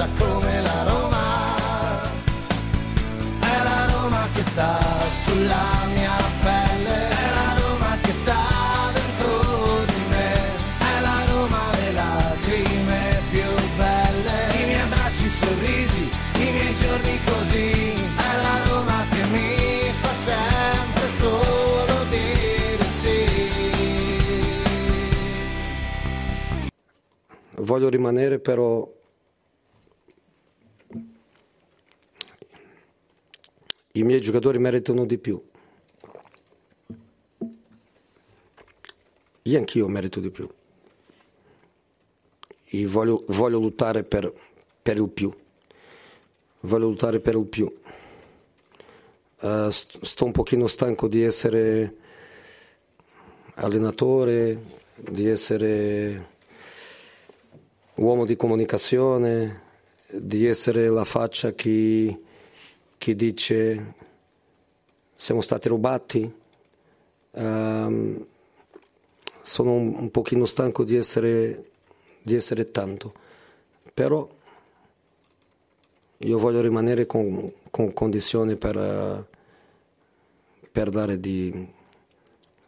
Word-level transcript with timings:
Rossa 0.00 0.08
come 0.18 0.62
la 0.62 0.82
Roma. 0.84 1.18
È 3.40 3.62
la 3.62 3.86
Roma 3.92 4.26
che 4.32 4.42
sta 4.42 4.78
sulla 5.24 5.86
mia 5.94 6.16
pelle. 6.42 7.08
È 7.08 7.30
la 7.30 7.60
Roma 7.60 7.98
che 8.02 8.12
sta 8.12 8.90
dentro 8.94 9.84
di 9.84 10.02
me. 10.08 10.32
È 10.78 11.00
la 11.00 11.24
Roma 11.30 11.60
le 11.80 11.92
lacrime 11.92 13.20
più 13.30 13.50
belle. 13.76 14.54
I 14.62 14.64
miei 14.66 14.80
abbracci, 14.80 15.28
sorrisi, 15.28 16.10
i 16.36 16.50
miei 16.50 16.74
giorni 16.74 17.20
così. 17.24 17.92
È 18.16 18.36
la 18.40 18.62
Roma 18.70 19.04
che 19.10 19.22
mi 19.24 19.92
fa 20.00 20.12
sempre 20.24 21.08
solo 21.18 22.04
dire 22.08 22.86
sì. 23.02 23.18
Voglio 27.56 27.88
rimanere 27.90 28.38
però 28.38 28.98
i 33.92 34.02
miei 34.02 34.20
giocatori 34.20 34.58
meritano 34.58 35.04
di 35.04 35.18
più. 35.18 35.42
Io 39.42 39.58
anch'io 39.58 39.88
merito 39.88 40.20
di 40.20 40.30
più. 40.30 40.48
E 42.64 42.86
voglio, 42.86 43.24
voglio 43.28 43.58
lottare 43.58 44.04
per, 44.04 44.32
per 44.80 44.96
il 44.96 45.08
più. 45.08 45.32
Voglio 46.60 46.88
lottare 46.88 47.20
per 47.20 47.34
il 47.34 47.46
più. 47.46 47.78
St- 49.38 50.04
sto 50.04 50.24
un 50.24 50.32
pochino 50.32 50.66
stanco 50.66 51.08
di 51.08 51.22
essere 51.22 51.94
allenatore, 53.54 54.62
di 54.94 55.26
essere 55.26 56.28
uomo 57.94 58.24
di 58.24 58.36
comunicazione, 58.36 59.62
di 60.10 60.46
essere 60.46 60.88
la 60.88 61.04
faccia 61.04 61.54
che, 61.54 62.20
che 63.00 63.16
dice 63.16 63.94
siamo 65.16 65.40
stati 65.40 65.68
rubati. 65.68 66.30
Ehm, 67.30 68.26
sono 69.40 69.72
un, 69.72 69.94
un 69.94 70.10
pochino 70.10 70.44
stanco 70.44 70.84
di 70.84 70.96
essere, 70.96 71.70
di 72.20 72.34
essere 72.34 72.70
tanto, 72.70 73.14
però 73.94 74.28
io 76.18 76.38
voglio 76.38 76.60
rimanere 76.60 77.06
con, 77.06 77.50
con 77.70 77.90
condizioni 77.94 78.56
per, 78.56 78.76
eh, 78.76 79.24
per, 80.70 80.90
dare 80.90 81.18
di, 81.18 81.66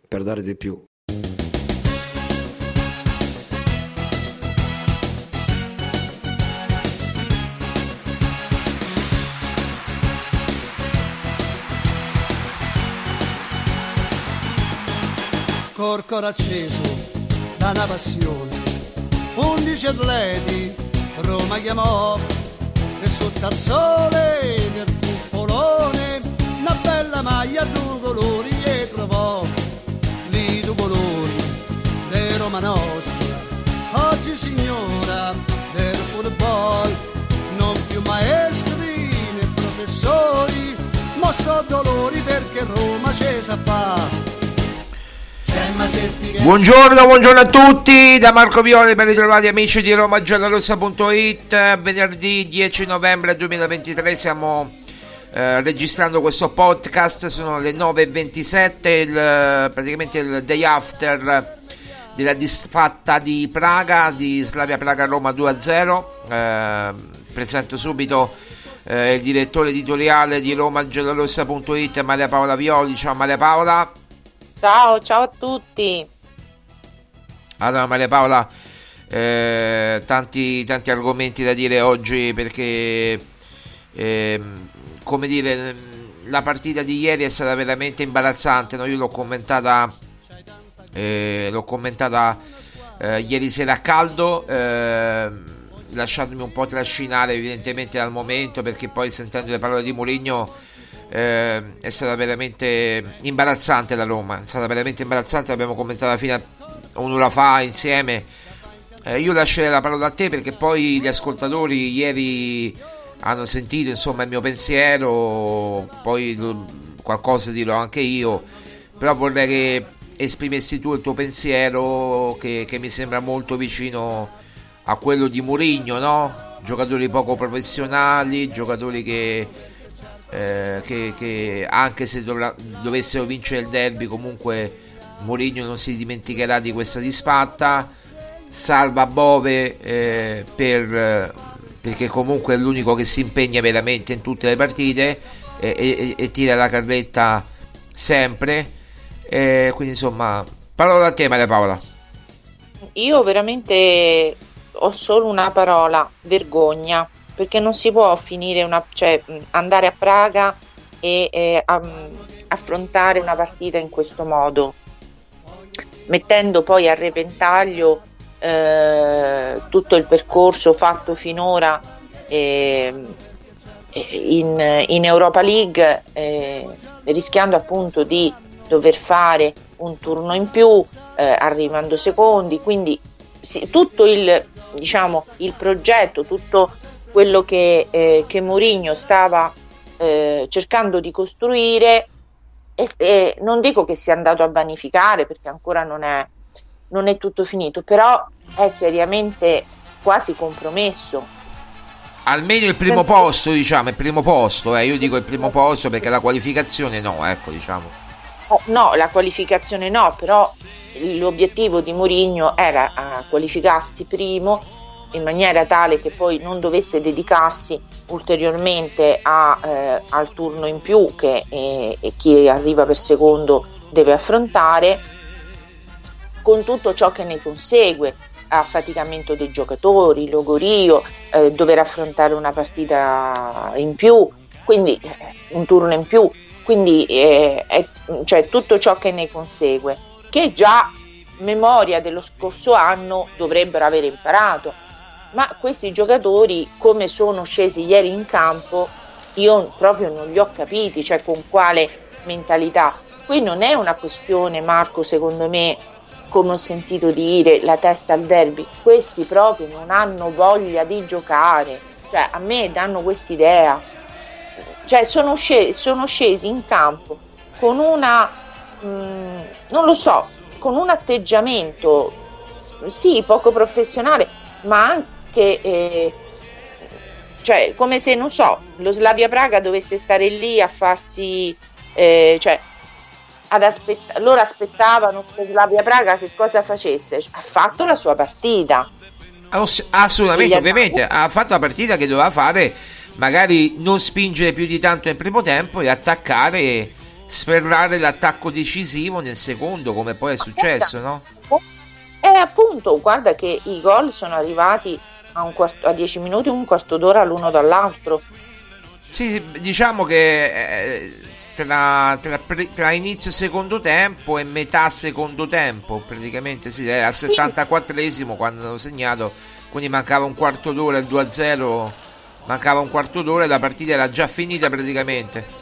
per 0.09 0.23
dare 0.23 0.43
di 0.43 0.57
più. 0.57 0.83
Col 16.03 16.05
coro 16.07 16.27
acceso 16.27 16.81
una 17.59 17.85
passione. 17.87 18.61
Undici 19.35 19.87
atleti 19.87 20.75
Roma 21.21 21.59
chiamò 21.59 22.19
e 23.01 23.09
sotto 23.09 23.47
al 23.47 23.55
sole 23.55 24.71
nel 24.75 24.97
cupolone 25.01 26.21
una 26.59 26.77
bella 26.83 27.23
maglia 27.23 27.63
a 27.63 27.65
due 27.67 28.01
colori 28.01 28.51
e 28.65 28.91
trovò 28.93 29.45
lì 30.31 30.61
due 30.61 30.75
colori 30.75 31.43
di 32.11 32.37
Roma 32.37 32.59
nostra. 32.59 33.41
Oggi 33.93 34.37
signora 34.37 35.33
del 35.75 35.95
football, 35.95 36.95
non 37.57 37.75
più 37.87 38.01
maestri 38.07 39.09
né 39.35 39.47
professori, 39.55 40.75
ma 41.21 41.33
so 41.33 41.65
dolori 41.69 42.21
perché 42.21 42.65
Roma 42.65 43.13
ci 43.15 43.43
sa 43.43 43.57
fa. 43.63 44.42
Buongiorno, 46.43 47.07
buongiorno 47.07 47.41
a 47.41 47.47
tutti 47.47 48.19
da 48.19 48.31
Marco 48.33 48.61
Violi, 48.61 48.95
ben 48.95 49.07
ritrovati 49.07 49.49
amici 49.49 49.81
di 49.81 49.95
RomaGiallorossa.it 49.95 51.81
Venerdì 51.81 52.47
10 52.47 52.85
novembre 52.85 53.35
2023 53.37 54.15
stiamo 54.15 54.71
eh, 55.33 55.63
registrando 55.63 56.21
questo 56.21 56.51
podcast, 56.51 57.27
sono 57.29 57.59
le 57.59 57.73
9.27, 57.73 58.89
il, 58.89 59.71
praticamente 59.73 60.19
il 60.19 60.43
day 60.45 60.63
after 60.63 61.61
della 62.15 62.35
disfatta 62.35 63.19
di 63.19 63.49
Praga, 63.51 64.13
di 64.15 64.43
Slavia 64.43 64.77
Praga 64.77 65.07
Roma 65.07 65.31
2-0 65.31 66.05
eh, 66.29 66.93
presento 67.33 67.79
subito 67.79 68.35
eh, 68.85 69.15
il 69.15 69.23
direttore 69.23 69.71
editoriale 69.71 70.43
di 70.43 70.53
RomaGiallorossa.it 70.53 72.03
Maria 72.03 72.29
Paola 72.29 72.57
Violi, 72.57 72.95
ciao 72.95 73.15
Maria 73.15 73.39
Paola 73.39 73.91
Ciao, 74.63 75.01
ciao 75.01 75.23
a 75.23 75.29
tutti. 75.37 76.07
Allora 77.59 77.87
Maria 77.87 78.07
Paola, 78.07 78.49
eh, 79.09 80.05
tanti, 80.07 80.63
tanti 80.63 80.93
argomenti 80.93 81.43
da 81.43 81.53
dire 81.53 81.81
oggi 81.81 82.33
perché, 82.33 83.21
eh, 83.93 84.41
come 85.03 85.27
dire, 85.27 85.75
la 86.27 86.43
partita 86.43 86.85
di 86.85 86.97
ieri 87.01 87.25
è 87.25 87.29
stata 87.29 87.57
veramente 87.57 88.05
imbarazzante, 88.05 88.77
no? 88.77 88.85
io 88.85 88.97
l'ho 88.97 89.09
commentata, 89.09 89.93
eh, 90.93 91.49
l'ho 91.51 91.65
commentata 91.65 92.39
eh, 92.99 93.19
ieri 93.19 93.51
sera 93.51 93.73
a 93.73 93.79
caldo, 93.81 94.47
eh, 94.47 95.29
lasciandomi 95.91 96.41
un 96.41 96.53
po' 96.53 96.67
trascinare 96.67 97.33
evidentemente 97.33 97.99
dal 97.99 98.13
momento 98.13 98.63
perché 98.63 98.89
poi 98.89 99.11
sentendo 99.11 99.51
le 99.51 99.59
parole 99.59 99.83
di 99.83 99.93
Mourinho 99.93 100.49
eh, 101.15 101.63
è 101.79 101.91
stata 101.91 102.15
veramente 102.17 103.17
imbarazzante 103.21 103.95
la 103.95 104.05
Roma, 104.05 104.43
è 104.43 104.47
stata 104.47 104.67
veramente 104.67 105.03
imbarazzante, 105.03 105.51
l'abbiamo 105.51 105.75
commentato 105.75 106.17
fino 106.17 106.33
a 106.33 106.41
un'ora 106.95 107.29
fa 107.29 107.61
insieme. 107.61 108.25
Eh, 109.05 109.21
io 109.21 109.35
lascerei 109.35 109.71
la 109.71 109.83
parola 109.83 110.07
a 110.07 110.11
te 110.11 110.31
perché 110.31 110.53
poi 110.53 111.01
gli 111.01 111.07
ascoltatori 111.07 111.93
ieri 111.93 112.75
hanno 113.21 113.45
sentito 113.45 113.91
insomma 113.91 114.23
il 114.23 114.31
mio 114.31 114.41
pensiero, 114.41 115.87
poi 116.03 116.57
qualcosa 117.03 117.51
dirò 117.51 117.77
anche 117.77 118.01
io, 118.01 118.43
però 118.97 119.15
vorrei 119.15 119.47
che 119.47 119.85
esprimessi 120.17 120.81
tu 120.81 120.95
il 120.95 121.03
tuo 121.03 121.13
pensiero 121.13 122.39
che, 122.41 122.65
che 122.67 122.79
mi 122.79 122.89
sembra 122.89 123.21
molto 123.21 123.59
vicino 123.59 124.31
a 124.85 124.97
quello 124.97 125.29
di 125.29 125.43
Mourinho, 125.43 125.99
no? 125.99 126.33
Giocatori 126.65 127.09
poco 127.11 127.37
professionali, 127.37 128.49
giocatori 128.49 129.03
che 129.03 129.49
eh, 130.33 130.81
che, 130.85 131.13
che, 131.17 131.67
anche 131.69 132.07
se 132.07 132.25
dovrà, 132.25 132.55
dovessero 132.81 133.25
vincere 133.25 133.61
il 133.61 133.69
derby 133.69 134.07
comunque 134.07 134.79
Mourinho 135.19 135.65
non 135.67 135.77
si 135.77 135.95
dimenticherà 135.97 136.59
di 136.59 136.73
questa 136.73 136.99
disfatta, 136.99 137.89
salva 138.49 139.07
Bove 139.07 139.79
eh, 139.79 140.45
per, 140.55 141.35
perché 141.81 142.09
comunque 142.09 142.55
è 142.55 142.57
l'unico 142.57 142.95
che 142.95 143.05
si 143.05 143.21
impegna 143.21 143.61
veramente 143.61 144.15
in 144.15 144.23
tutte 144.23 144.49
le 144.49 144.57
partite 144.57 145.21
e, 145.61 145.75
e, 145.77 146.15
e 146.17 146.31
tira 146.31 146.55
la 146.55 146.69
carretta 146.69 147.45
sempre. 147.95 148.67
quindi 149.29 149.91
insomma, 149.91 150.45
parola 150.75 151.07
a 151.07 151.13
te 151.13 151.29
Maria 151.29 151.47
Paola. 151.47 151.81
Io 152.95 153.23
veramente 153.23 154.35
ho 154.73 154.93
solo 154.93 155.27
una 155.27 155.51
parola, 155.51 156.09
vergogna, 156.23 157.09
perché 157.35 157.61
non 157.61 157.75
si 157.75 157.91
può 157.91 158.15
finire 158.17 158.63
una, 158.63 158.85
cioè, 158.93 159.23
andare 159.51 159.87
a 159.87 159.95
Praga 159.97 160.57
e 161.01 161.29
eh, 161.33 161.63
a, 161.65 161.81
affrontare 162.49 163.21
una 163.21 163.35
partita 163.35 163.79
in 163.79 163.89
questo 163.89 164.25
modo, 164.25 164.75
mettendo 166.07 166.63
poi 166.63 166.89
a 166.89 166.95
repentaglio 166.95 168.03
eh, 168.39 169.61
tutto 169.69 169.97
il 169.97 170.05
percorso 170.05 170.73
fatto 170.73 171.15
finora 171.15 171.81
eh, 172.29 172.95
in, 173.93 174.85
in, 174.89 175.05
Europa 175.05 175.41
League, 175.43 176.03
eh, 176.13 176.69
rischiando 177.05 177.57
appunto 177.57 178.05
di 178.05 178.33
dover 178.69 178.95
fare 178.95 179.53
un 179.79 179.99
turno 179.99 180.35
in 180.35 180.51
più, 180.51 180.85
eh, 181.17 181.37
arrivando 181.39 181.97
secondi, 181.97 182.61
quindi 182.61 182.99
sì, 183.41 183.69
tutto 183.71 184.07
il, 184.07 184.45
diciamo, 184.75 185.27
il 185.39 185.53
progetto, 185.53 186.25
tutto 186.25 186.71
quello 187.13 187.45
che, 187.45 187.87
eh, 187.91 188.25
che 188.27 188.41
Mourinho 188.41 188.95
stava 188.95 189.53
eh, 189.99 190.47
cercando 190.49 190.99
di 190.99 191.11
costruire 191.13 192.09
e, 192.75 192.89
e, 192.97 193.37
non 193.43 193.61
dico 193.61 193.85
che 193.85 193.95
sia 193.95 194.15
andato 194.15 194.43
a 194.43 194.49
vanificare 194.49 195.27
perché 195.27 195.49
ancora 195.49 195.85
non 195.85 196.03
è, 196.03 196.27
non 196.89 197.07
è 197.07 197.19
tutto 197.19 197.45
finito, 197.45 197.83
però 197.83 198.27
è 198.57 198.69
seriamente 198.71 199.65
quasi 200.03 200.35
compromesso. 200.35 201.41
Almeno 202.25 202.67
il 202.67 202.77
primo 202.77 203.03
Senza... 203.03 203.13
posto, 203.13 203.53
diciamo, 203.53 203.89
il 203.91 203.95
primo 203.95 204.23
posto, 204.23 204.75
eh, 204.77 204.87
io 204.87 204.97
dico 204.97 205.17
il 205.17 205.25
primo 205.25 205.51
posto 205.51 205.91
perché 205.91 206.09
la 206.09 206.21
qualificazione 206.21 207.01
no, 207.01 207.25
ecco, 207.27 207.51
diciamo. 207.51 207.89
Oh, 208.49 208.61
no, 208.67 208.95
la 208.95 209.09
qualificazione 209.09 209.89
no, 209.89 210.15
però 210.19 210.51
l'obiettivo 211.19 211.81
di 211.81 211.93
Mourinho 211.93 212.57
era 212.57 212.93
a 212.95 213.25
qualificarsi 213.29 214.05
primo 214.05 214.82
in 215.13 215.23
maniera 215.23 215.65
tale 215.65 216.01
che 216.01 216.11
poi 216.11 216.39
non 216.39 216.61
dovesse 216.61 217.01
dedicarsi 217.01 217.81
ulteriormente 218.07 219.19
a, 219.23 219.59
eh, 219.63 220.03
al 220.09 220.33
turno 220.33 220.67
in 220.67 220.81
più 220.81 221.15
che 221.17 221.45
eh, 221.49 221.99
chi 222.17 222.49
arriva 222.49 222.85
per 222.85 222.97
secondo 222.97 223.67
deve 223.91 224.13
affrontare. 224.13 225.01
Con 226.43 226.65
tutto 226.65 226.93
ciò 226.93 227.13
che 227.13 227.25
ne 227.25 227.41
consegue 227.41 228.15
affaticamento 228.49 229.35
dei 229.35 229.51
giocatori, 229.51 230.29
logorio, 230.29 231.03
eh, 231.31 231.53
dover 231.53 231.79
affrontare 231.79 232.35
una 232.35 232.53
partita 232.53 233.73
in 233.77 233.95
più, 233.95 234.29
quindi 234.65 234.99
eh, 235.03 235.17
un 235.51 235.65
turno 235.65 235.95
in 235.95 236.07
più, 236.07 236.31
quindi 236.65 237.05
eh, 237.05 237.65
è, 237.67 237.87
cioè, 238.25 238.49
tutto 238.49 238.79
ciò 238.79 238.97
che 238.97 239.13
ne 239.13 239.31
consegue, 239.31 239.97
che 240.31 240.53
già 240.53 240.91
memoria 241.39 242.01
dello 242.01 242.21
scorso 242.21 242.73
anno 242.73 243.29
dovrebbero 243.37 243.85
aver 243.85 244.05
imparato 244.05 244.73
ma 245.33 245.57
questi 245.61 245.93
giocatori 245.93 246.71
come 246.79 247.09
sono 247.09 247.45
scesi 247.45 247.85
ieri 247.85 248.13
in 248.13 248.27
campo 248.27 248.89
io 249.35 249.73
proprio 249.79 250.13
non 250.13 250.31
li 250.31 250.39
ho 250.39 250.51
capiti, 250.55 251.03
cioè 251.03 251.23
con 251.23 251.43
quale 251.49 251.89
mentalità. 252.25 252.95
Qui 253.25 253.41
non 253.41 253.63
è 253.63 253.73
una 253.75 253.95
questione, 253.95 254.61
Marco, 254.61 255.03
secondo 255.03 255.49
me, 255.49 255.77
come 256.29 256.53
ho 256.53 256.57
sentito 256.57 257.11
dire, 257.11 257.63
la 257.63 257.77
testa 257.77 258.13
al 258.13 258.23
derby, 258.23 258.67
questi 258.83 259.25
proprio 259.25 259.69
non 259.69 259.91
hanno 259.91 260.33
voglia 260.33 260.85
di 260.85 261.07
giocare, 261.07 261.81
cioè 262.11 262.29
a 262.31 262.39
me 262.39 262.71
danno 262.73 263.03
quest'idea, 263.03 263.81
cioè 264.85 265.05
sono 265.05 265.35
scesi, 265.35 265.73
sono 265.73 266.07
scesi 266.07 266.49
in 266.49 266.67
campo 266.67 267.19
con 267.59 267.79
una, 267.79 268.29
mh, 268.81 268.87
mm, 268.87 269.41
non 269.69 269.85
lo 269.85 269.95
so, 269.95 270.27
con 270.59 270.77
un 270.77 270.91
atteggiamento, 270.91 272.13
sì, 272.87 273.23
poco 273.25 273.53
professionale, 273.53 274.29
ma 274.63 274.89
anche 274.89 275.12
che 275.33 275.61
eh, 275.63 276.13
cioè 277.43 277.75
come 277.75 277.99
se 277.99 278.15
non 278.15 278.31
so 278.31 278.61
lo 278.77 278.93
Slavia 278.93 279.29
Praga 279.29 279.61
dovesse 279.61 279.99
stare 279.99 280.29
lì 280.29 280.61
a 280.61 280.69
farsi 280.69 281.57
eh, 281.95 282.37
cioè 282.41 282.61
ad 283.49 283.63
aspett- 283.63 284.19
loro 284.19 284.41
aspettavano 284.41 285.25
che 285.35 285.47
Slavia 285.47 285.83
Praga 285.83 286.17
che 286.17 286.31
cosa 286.35 286.63
facesse? 286.63 287.17
Ha 287.33 287.41
fatto 287.41 287.85
la 287.85 287.97
sua 287.97 288.15
partita. 288.15 288.91
Assolutamente 289.91 290.57
ovviamente 290.57 291.05
ha 291.05 291.29
fatto 291.29 291.53
la 291.53 291.59
partita 291.59 291.99
che 291.99 292.07
doveva 292.07 292.31
fare 292.31 292.75
magari 293.17 293.75
non 293.77 294.01
spingere 294.01 294.55
più 294.55 294.65
di 294.65 294.79
tanto 294.79 295.09
nel 295.09 295.19
primo 295.19 295.43
tempo 295.43 295.83
e 295.83 295.89
attaccare 295.89 296.91
sferrare 297.27 297.99
l'attacco 297.99 298.51
decisivo 298.51 299.21
nel 299.21 299.37
secondo 299.37 299.93
come 299.93 300.15
poi 300.15 300.35
è 300.35 300.37
successo 300.37 301.01
no? 301.01 301.23
e 302.21 302.29
appunto 302.29 302.99
guarda 303.01 303.35
che 303.35 303.61
i 303.65 303.81
gol 303.83 304.11
sono 304.11 304.35
arrivati 304.35 304.99
a, 305.33 305.43
un 305.43 305.53
quarto, 305.53 305.87
a 305.87 305.93
10 305.93 306.19
minuti 306.19 306.49
un 306.49 306.65
quarto 306.65 306.97
d'ora 306.97 307.25
l'uno 307.25 307.51
dall'altro. 307.51 308.21
Sì, 309.01 309.43
diciamo 309.59 310.05
che 310.05 311.07
tra, 311.55 312.19
tra, 312.21 312.41
tra, 312.75 312.91
inizio 312.93 313.31
secondo 313.31 313.81
tempo 313.81 314.39
e 314.39 314.45
metà 314.45 314.89
secondo 314.89 315.47
tempo, 315.47 316.03
praticamente 316.07 316.71
sì, 316.71 316.89
era 316.89 317.09
al 317.09 317.13
74esimo 317.13 318.37
quando 318.37 318.67
hanno 318.67 318.77
segnato, 318.77 319.33
quindi 319.71 319.89
mancava 319.89 320.25
un 320.25 320.35
quarto 320.35 320.73
d'ora, 320.73 320.99
il 320.99 321.07
2-0 321.07 321.91
mancava 322.45 322.81
un 322.81 322.91
quarto 322.91 323.23
d'ora 323.23 323.45
e 323.45 323.49
la 323.49 323.59
partita 323.59 323.93
era 323.93 324.11
già 324.11 324.27
finita 324.27 324.69
praticamente. 324.69 325.61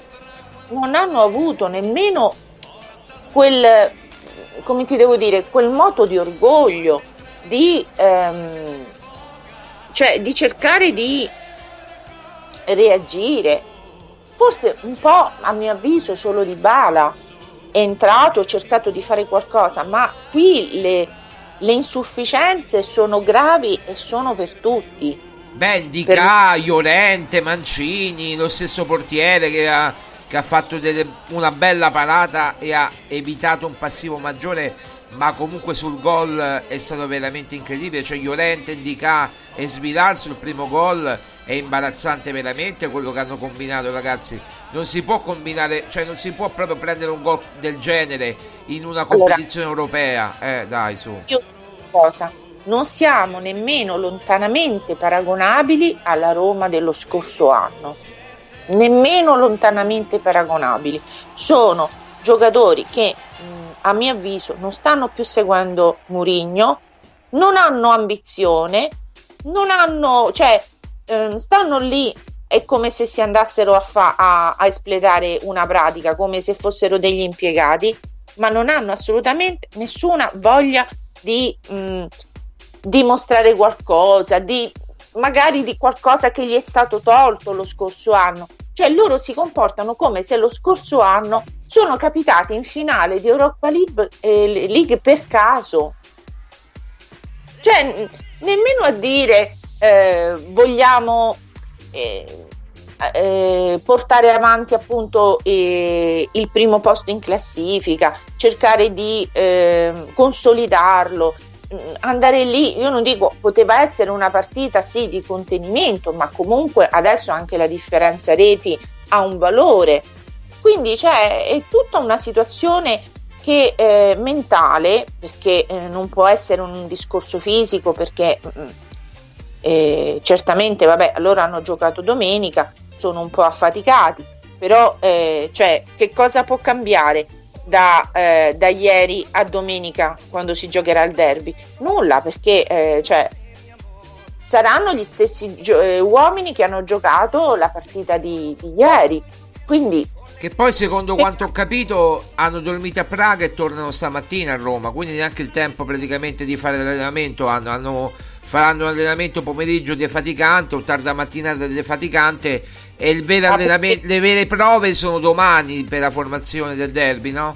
Non 0.69 0.95
hanno 0.95 1.21
avuto 1.23 1.67
nemmeno 1.67 2.33
quel, 3.33 3.91
come 4.63 4.85
ti 4.85 4.97
devo 4.97 5.17
dire, 5.17 5.47
quel 5.51 5.71
moto 5.71 6.07
di 6.07 6.17
orgoglio 6.17 7.03
di... 7.43 7.85
Ehm, 7.97 8.90
cioè 9.93 10.21
di 10.21 10.35
cercare 10.35 10.93
di 10.93 11.29
reagire. 12.67 13.62
Forse 14.35 14.79
un 14.83 14.99
po', 14.99 15.31
a 15.41 15.53
mio 15.53 15.73
avviso, 15.73 16.14
solo 16.14 16.45
di 16.45 16.55
bala 16.55 17.12
è 17.71 17.79
entrato, 17.79 18.41
ha 18.41 18.45
cercato 18.45 18.91
di 18.91 19.03
fare 19.03 19.26
qualcosa, 19.26 19.85
ma 19.85 20.12
qui 20.31 20.81
le, 20.81 21.09
le 21.59 21.73
insufficienze 21.73 22.83
sono 22.83 23.23
gravi 23.23 23.79
e 23.85 23.95
sono 23.95 24.35
per 24.35 24.55
tutti. 24.55 25.29
Bendica, 25.53 26.53
per... 26.53 26.64
Iolente, 26.64 27.41
Mancini, 27.41 28.37
lo 28.37 28.49
stesso 28.49 28.85
portiere 28.85 29.50
che 29.50 29.69
ha, 29.69 29.93
che 30.26 30.37
ha 30.37 30.43
fatto 30.43 30.79
delle, 30.79 31.07
una 31.29 31.53
bella 31.53 31.91
parata 31.91 32.55
e 32.59 32.73
ha 32.73 32.91
evitato 33.09 33.67
un 33.67 33.76
passivo 33.76 34.17
maggiore 34.17 34.99
ma 35.11 35.33
comunque 35.33 35.75
sul 35.75 36.00
gol 36.00 36.62
è 36.67 36.79
stato 36.79 37.07
veramente 37.07 37.55
incredibile, 37.55 38.02
cioè 38.02 38.19
Llorente, 38.19 38.73
Indica 38.73 39.31
e 39.55 39.67
Svilar 39.67 40.17
sul 40.17 40.37
primo 40.37 40.69
gol 40.69 41.19
è 41.45 41.52
imbarazzante 41.52 42.31
veramente 42.31 42.88
quello 42.88 43.11
che 43.11 43.19
hanno 43.19 43.37
combinato 43.37 43.90
ragazzi, 43.90 44.40
non 44.71 44.85
si 44.85 45.02
può 45.02 45.21
combinare, 45.21 45.87
cioè 45.88 46.05
non 46.05 46.17
si 46.17 46.31
può 46.31 46.49
proprio 46.49 46.76
prendere 46.76 47.11
un 47.11 47.23
gol 47.23 47.40
del 47.59 47.79
genere 47.81 48.37
in 48.67 48.85
una 48.85 49.05
competizione 49.05 49.67
allora, 49.67 49.81
europea, 49.81 50.35
eh 50.38 50.67
dai 50.69 50.97
su. 50.97 51.23
Io 51.26 51.43
cosa, 51.90 52.31
non 52.64 52.87
siamo 52.87 53.40
nemmeno 53.40 53.97
lontanamente 53.97 54.95
paragonabili 54.95 55.99
alla 56.05 56.31
Roma 56.31 56.69
dello 56.69 56.93
scorso 56.93 57.50
anno, 57.50 57.97
nemmeno 58.67 59.37
lontanamente 59.37 60.21
paragonabili, 60.21 61.00
sono 61.35 61.88
giocatori 62.23 62.87
che 62.88 63.14
a 63.83 63.93
mio 63.93 64.13
avviso 64.13 64.57
non 64.59 64.73
stanno 64.73 65.09
più 65.09 65.25
seguendo 65.25 65.99
Murigno, 66.07 66.81
non 67.31 67.57
hanno 67.57 67.91
ambizione, 67.91 68.89
non 69.45 69.71
hanno, 69.71 70.31
cioè 70.33 70.63
eh, 71.07 71.39
stanno 71.39 71.79
lì 71.79 72.15
è 72.47 72.65
come 72.65 72.91
se 72.91 73.07
si 73.07 73.21
andassero 73.21 73.75
a, 73.75 73.81
fa- 73.81 74.17
a, 74.17 74.57
a 74.59 74.67
espletare 74.67 75.39
una 75.43 75.67
pratica, 75.67 76.17
come 76.17 76.41
se 76.41 76.55
fossero 76.55 76.99
degli 76.99 77.21
impiegati, 77.21 77.97
ma 78.37 78.49
non 78.49 78.69
hanno 78.69 78.91
assolutamente 78.93 79.69
nessuna 79.77 80.29
voglia 80.35 80.87
di 81.21 81.57
mh, 81.69 82.07
dimostrare 82.83 83.55
qualcosa, 83.55 84.41
di 84.41 84.71
magari 85.15 85.63
di 85.63 85.77
qualcosa 85.77 86.31
che 86.31 86.47
gli 86.47 86.55
è 86.55 86.61
stato 86.61 87.01
tolto 87.01 87.53
lo 87.53 87.65
scorso 87.65 88.13
anno. 88.13 88.49
Cioè 88.73 88.89
loro 88.89 89.19
si 89.19 89.35
comportano 89.35 89.95
come 89.95 90.23
se 90.23 90.37
lo 90.37 90.53
scorso 90.53 91.01
anno 91.01 91.45
sono 91.71 91.97
capitati 91.97 92.53
in 92.53 92.65
finale 92.65 93.21
di 93.21 93.29
Europa 93.29 93.71
League, 93.71 94.09
eh, 94.19 94.67
League 94.69 94.99
per 94.99 95.29
caso. 95.29 95.95
Cioè, 97.61 98.09
nemmeno 98.41 98.81
a 98.83 98.91
dire 98.91 99.57
eh, 99.79 100.35
vogliamo, 100.49 101.37
eh, 101.93 102.47
eh, 103.12 103.81
portare 103.85 104.33
avanti 104.33 104.75
appunto 104.75 105.39
il 105.45 106.50
primo 106.53 106.81
posto 106.81 107.12
in 107.12 107.21
classifica, 107.21 108.19
cercare 108.35 108.93
di 108.93 109.29
eh, 109.31 110.11
consolidarlo, 110.12 111.37
mm, 111.73 111.95
andare 112.00 112.43
lì, 112.47 112.81
io 112.81 112.91
non 112.91 113.05
dico 113.05 113.33
poteva 113.41 113.81
essere 113.81 114.11
una 114.11 114.31
partita 114.31 114.83
sì 114.83 115.09
di 115.09 115.23
contenimento, 115.23 116.12
ma 116.12 116.29
comunque 116.35 116.89
adesso 116.91 117.31
anche 117.31 117.57
la 117.57 117.69
differenza 117.69 118.35
reti 118.35 118.77
ha 119.11 119.21
un 119.21 119.39
valore. 119.39 120.03
Quindi 120.61 120.97
cioè, 120.97 121.47
è 121.47 121.62
tutta 121.69 121.99
una 121.99 122.19
situazione 122.19 123.00
che 123.43 123.75
eh, 123.76 124.17
mentale, 124.19 125.07
perché 125.19 125.67
eh, 125.67 125.88
non 125.88 126.09
può 126.09 126.26
essere 126.26 126.61
un 126.61 126.87
discorso 126.87 127.38
fisico, 127.38 127.93
perché 127.93 128.38
mm, 128.47 128.67
eh, 129.62 130.21
certamente, 130.23 130.85
vabbè, 130.85 131.12
allora 131.14 131.45
hanno 131.45 131.62
giocato 131.62 132.02
domenica, 132.02 132.73
sono 132.97 133.21
un 133.21 133.31
po' 133.31 133.43
affaticati, 133.43 134.25
però 134.59 134.97
eh, 135.00 135.49
cioè, 135.52 135.83
che 135.97 136.12
cosa 136.12 136.45
può 136.45 136.59
cambiare 136.59 137.26
da, 137.64 138.11
eh, 138.12 138.55
da, 138.59 138.69
ieri 138.69 139.26
a 139.31 139.45
domenica 139.45 140.19
quando 140.29 140.55
si 140.55 140.69
giocherà 140.69 141.05
il 141.05 141.12
derby? 141.12 141.55
Nulla, 141.79 142.21
perché 142.21 142.67
eh, 142.67 143.02
cioè, 143.02 143.26
saranno 144.43 144.93
gli 144.93 145.05
stessi 145.05 145.55
gio- 145.55 145.81
uomini 146.05 146.52
che 146.52 146.64
hanno 146.64 146.85
giocato 146.85 147.57
la 147.57 147.71
partita 147.71 148.19
di, 148.19 148.55
di 148.61 148.75
ieri. 148.76 149.23
Quindi 149.64 150.07
che 150.40 150.49
poi, 150.49 150.73
secondo 150.73 151.16
quanto 151.16 151.44
ho 151.44 151.52
capito, 151.52 152.30
hanno 152.37 152.61
dormito 152.61 152.99
a 152.99 153.04
Praga 153.04 153.44
e 153.44 153.52
tornano 153.52 153.90
stamattina 153.90 154.54
a 154.54 154.56
Roma, 154.56 154.90
quindi 154.90 155.14
neanche 155.14 155.42
il 155.42 155.50
tempo 155.50 155.85
praticamente 155.85 156.47
di 156.47 156.56
fare 156.56 156.78
l'allenamento. 156.78 157.47
Hanno, 157.47 157.68
hanno, 157.68 158.11
faranno 158.40 158.85
un 158.85 158.88
allenamento 158.88 159.42
pomeriggio 159.42 159.94
defaticante 159.94 160.76
o 160.76 160.80
tarda 160.80 161.12
mattinata 161.12 161.66
defaticante 161.66 162.64
e 162.97 163.11
il 163.11 163.23
vero 163.23 163.49
allenamento, 163.49 164.06
le 164.06 164.18
vere 164.18 164.47
prove 164.47 164.94
sono 164.94 165.18
domani 165.18 165.85
per 165.85 166.00
la 166.00 166.11
formazione 166.11 166.75
del 166.75 166.90
derby, 166.90 167.32
no? 167.32 167.54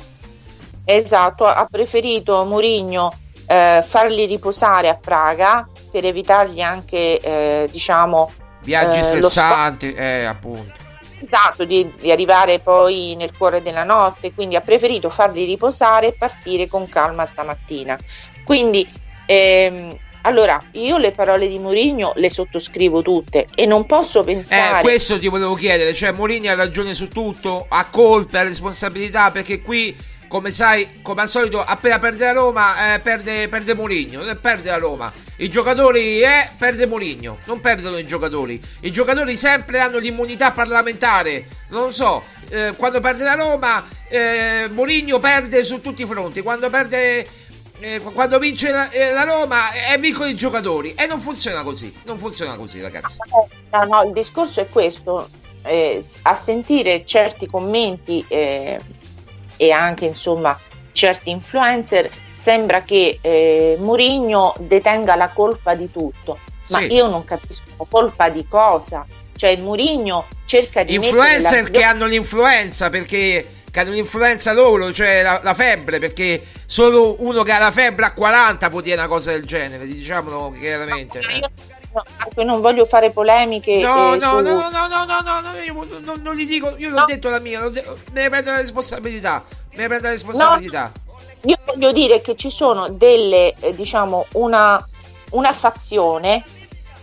Esatto, 0.84 1.46
ha 1.46 1.66
preferito 1.70 2.44
Mourinho 2.44 3.10
eh, 3.46 3.82
farli 3.82 4.26
riposare 4.26 4.90
a 4.90 4.94
Praga 4.96 5.66
per 5.90 6.04
evitargli 6.04 6.60
anche, 6.60 7.18
eh, 7.18 7.66
diciamo, 7.70 8.30
viaggi 8.62 8.98
eh, 8.98 9.02
stressanti, 9.02 9.94
eh, 9.94 10.24
appunto 10.24 10.83
Esatto, 11.26 11.64
di, 11.64 11.90
di, 12.00 12.11
arrivare 12.11 12.59
poi 12.59 13.14
nel 13.16 13.37
cuore 13.37 13.62
della 13.62 13.85
notte, 13.85 14.33
quindi 14.33 14.57
ha 14.57 14.61
preferito 14.61 15.11
farli 15.11 15.45
riposare 15.45 16.09
e 16.09 16.12
partire 16.12 16.66
con 16.66 16.88
calma 16.88 17.25
stamattina. 17.25 17.99
Quindi, 18.45 18.87
ehm, 19.26 19.97
allora, 20.23 20.62
io 20.73 20.97
le 20.99 21.12
parole 21.12 21.49
di 21.49 21.59
Mourinho 21.59 22.12
le 22.16 22.31
sottoscrivo 22.31 23.02
tutte 23.02 23.47
e 23.54 23.66
non 23.66 23.87
posso 23.87 24.23
pensare... 24.25 24.78
Eh, 24.78 24.83
questo 24.83 25.19
ti 25.19 25.28
volevo 25.28 25.54
chiedere, 25.54 25.93
cioè 25.93 26.12
Mourinho 26.12 26.50
ha 26.50 26.54
ragione 26.54 26.95
su 26.95 27.09
tutto, 27.09 27.66
ha 27.69 27.87
colpe, 27.90 28.38
ha 28.38 28.43
responsabilità, 28.43 29.31
perché 29.31 29.61
qui 29.61 29.95
come 30.28 30.50
sai, 30.50 31.00
come 31.02 31.23
al 31.23 31.28
solito, 31.28 31.61
appena 31.61 31.99
perde 31.99 32.25
la 32.25 32.33
Roma, 32.33 32.95
eh, 32.95 33.00
perde, 33.00 33.49
perde 33.49 33.75
Mourinho, 33.75 34.23
perde 34.40 34.71
la 34.71 34.78
Roma. 34.78 35.12
I 35.36 35.48
giocatori, 35.48 36.20
eh, 36.22 36.48
perde 36.56 36.86
Mourinho, 36.86 37.38
non 37.46 37.60
perdono 37.60 37.98
i 37.98 38.06
giocatori. 38.06 38.60
I 38.80 38.92
giocatori 38.92 39.36
sempre 39.36 39.80
hanno 39.80 39.98
l'immunità 39.98 40.52
parlamentare. 40.52 41.46
Non 41.70 41.92
so, 41.92 42.22
eh, 42.50 42.72
quando 42.76 43.00
perde 43.00 43.24
la 43.24 43.34
Roma, 43.34 43.84
eh, 44.08 44.68
Mourinho 44.70 45.18
perde 45.18 45.64
su 45.64 45.80
tutti 45.80 46.02
i 46.02 46.06
fronti. 46.06 46.40
Quando 46.40 46.70
perde 46.70 47.26
eh, 47.80 48.00
quando 48.00 48.38
vince 48.38 48.70
la, 48.70 48.88
eh, 48.90 49.10
la 49.12 49.24
Roma 49.24 49.72
è 49.72 49.98
vincono 49.98 50.28
i 50.28 50.34
giocatori 50.34 50.94
e 50.94 51.06
non 51.06 51.20
funziona 51.20 51.62
così 51.62 51.92
non 52.04 52.18
funziona 52.18 52.54
così 52.54 52.80
ragazzi 52.80 53.16
no 53.72 53.84
no 53.84 54.02
il 54.04 54.12
discorso 54.12 54.60
è 54.60 54.68
questo 54.68 55.28
eh, 55.62 56.02
a 56.22 56.34
sentire 56.36 57.04
certi 57.04 57.46
commenti 57.46 58.24
eh, 58.28 58.78
e 59.56 59.70
anche 59.72 60.06
insomma 60.06 60.58
certi 60.92 61.30
influencer 61.30 62.10
sembra 62.44 62.82
che 62.82 63.20
eh, 63.22 63.78
Mourinho 63.80 64.54
detenga 64.58 65.16
la 65.16 65.30
colpa 65.30 65.74
di 65.74 65.90
tutto, 65.90 66.38
ma 66.68 66.80
sì. 66.80 66.92
io 66.92 67.08
non 67.08 67.24
capisco 67.24 67.86
colpa 67.88 68.28
di 68.28 68.46
cosa. 68.46 69.06
Cioè 69.34 69.56
Mourinho 69.56 70.26
cerca 70.44 70.84
di 70.84 70.96
influencer 70.96 71.62
la... 71.62 71.70
che 71.70 71.82
hanno 71.82 72.04
l'influenza 72.04 72.90
perché 72.90 73.46
che 73.70 73.80
hanno 73.80 73.92
l'influenza 73.92 74.52
loro, 74.52 74.92
cioè 74.92 75.22
la, 75.22 75.40
la, 75.42 75.54
febbre, 75.54 75.98
perché 75.98 76.46
solo 76.66 77.16
uno 77.20 77.42
che 77.42 77.50
ha 77.50 77.58
la 77.58 77.70
febbre 77.70 78.04
a 78.04 78.12
40 78.12 78.68
può 78.68 78.82
dire 78.82 78.96
una 78.96 79.08
cosa 79.08 79.30
del 79.30 79.46
genere, 79.46 79.86
diciamolo 79.86 80.54
chiaramente. 80.60 81.20
No, 81.20 82.02
io 82.36 82.44
no, 82.44 82.52
non 82.52 82.60
voglio 82.60 82.84
fare 82.84 83.10
polemiche. 83.10 83.80
No, 83.80 84.14
eh, 84.14 84.18
no, 84.18 84.28
su... 84.28 84.34
no, 84.34 84.42
no, 84.42 84.68
no, 84.68 85.04
no, 85.06 85.20
no, 85.24 85.40
no, 85.40 85.58
io 85.60 86.00
non, 86.00 86.20
non 86.20 86.36
gli 86.36 86.46
dico, 86.46 86.74
io 86.76 86.90
l'ho 86.90 87.06
detto 87.06 87.30
la 87.30 87.40
mia, 87.40 87.62
me 87.62 87.82
ne 88.12 88.28
prendo 88.28 88.50
la 88.50 88.60
responsabilità, 88.60 89.42
me 89.72 89.80
ne 89.80 89.86
prendo 89.88 90.06
la 90.08 90.12
responsabilità. 90.12 90.92
Io 91.46 91.56
voglio 91.66 91.92
dire 91.92 92.20
che 92.20 92.36
ci 92.36 92.50
sono 92.50 92.88
delle, 92.88 93.54
eh, 93.60 93.74
diciamo, 93.74 94.26
una, 94.32 94.82
una 95.32 95.52
fazione 95.52 96.42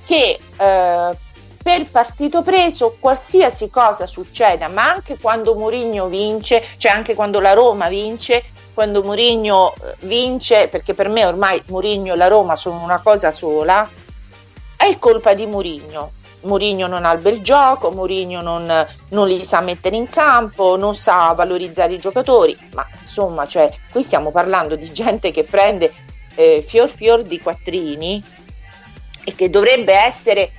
che 0.05 0.39
eh, 0.57 1.17
per 1.63 1.89
partito 1.91 2.41
preso 2.41 2.97
qualsiasi 2.99 3.69
cosa 3.69 4.07
succeda, 4.07 4.67
ma 4.67 4.89
anche 4.89 5.19
quando 5.19 5.53
Mourinho 5.53 6.07
vince, 6.07 6.65
cioè 6.77 6.91
anche 6.91 7.13
quando 7.13 7.39
la 7.39 7.53
Roma 7.53 7.87
vince, 7.87 8.43
quando 8.73 9.03
Mourinho 9.03 9.73
eh, 9.75 9.95
vince, 9.99 10.67
perché 10.69 10.95
per 10.95 11.07
me 11.07 11.23
ormai 11.23 11.61
Mourinho 11.67 12.13
e 12.13 12.17
la 12.17 12.27
Roma 12.27 12.55
sono 12.55 12.81
una 12.81 12.99
cosa 12.99 13.31
sola, 13.31 13.87
è 14.75 14.97
colpa 14.97 15.35
di 15.35 15.45
Mourinho. 15.45 16.13
Mourinho 16.41 16.87
non 16.87 17.05
ha 17.05 17.11
il 17.11 17.21
bel 17.21 17.41
gioco, 17.41 17.91
Mourinho 17.91 18.41
non, 18.41 18.87
non, 19.09 19.27
li 19.27 19.43
sa 19.43 19.61
mettere 19.61 19.95
in 19.95 20.07
campo, 20.09 20.77
non 20.77 20.95
sa 20.95 21.31
valorizzare 21.33 21.93
i 21.93 21.99
giocatori, 21.99 22.57
ma 22.73 22.87
insomma, 22.99 23.45
cioè, 23.45 23.71
qui 23.91 24.01
stiamo 24.03 24.31
parlando 24.31 24.75
di 24.75 24.91
gente 24.91 25.31
che 25.31 25.43
prende 25.43 25.91
eh, 26.35 26.63
fior 26.65 26.89
fior 26.89 27.23
di 27.23 27.39
quattrini 27.39 28.23
e 29.23 29.35
che 29.35 29.49
dovrebbe 29.49 29.93
essere 29.93 30.51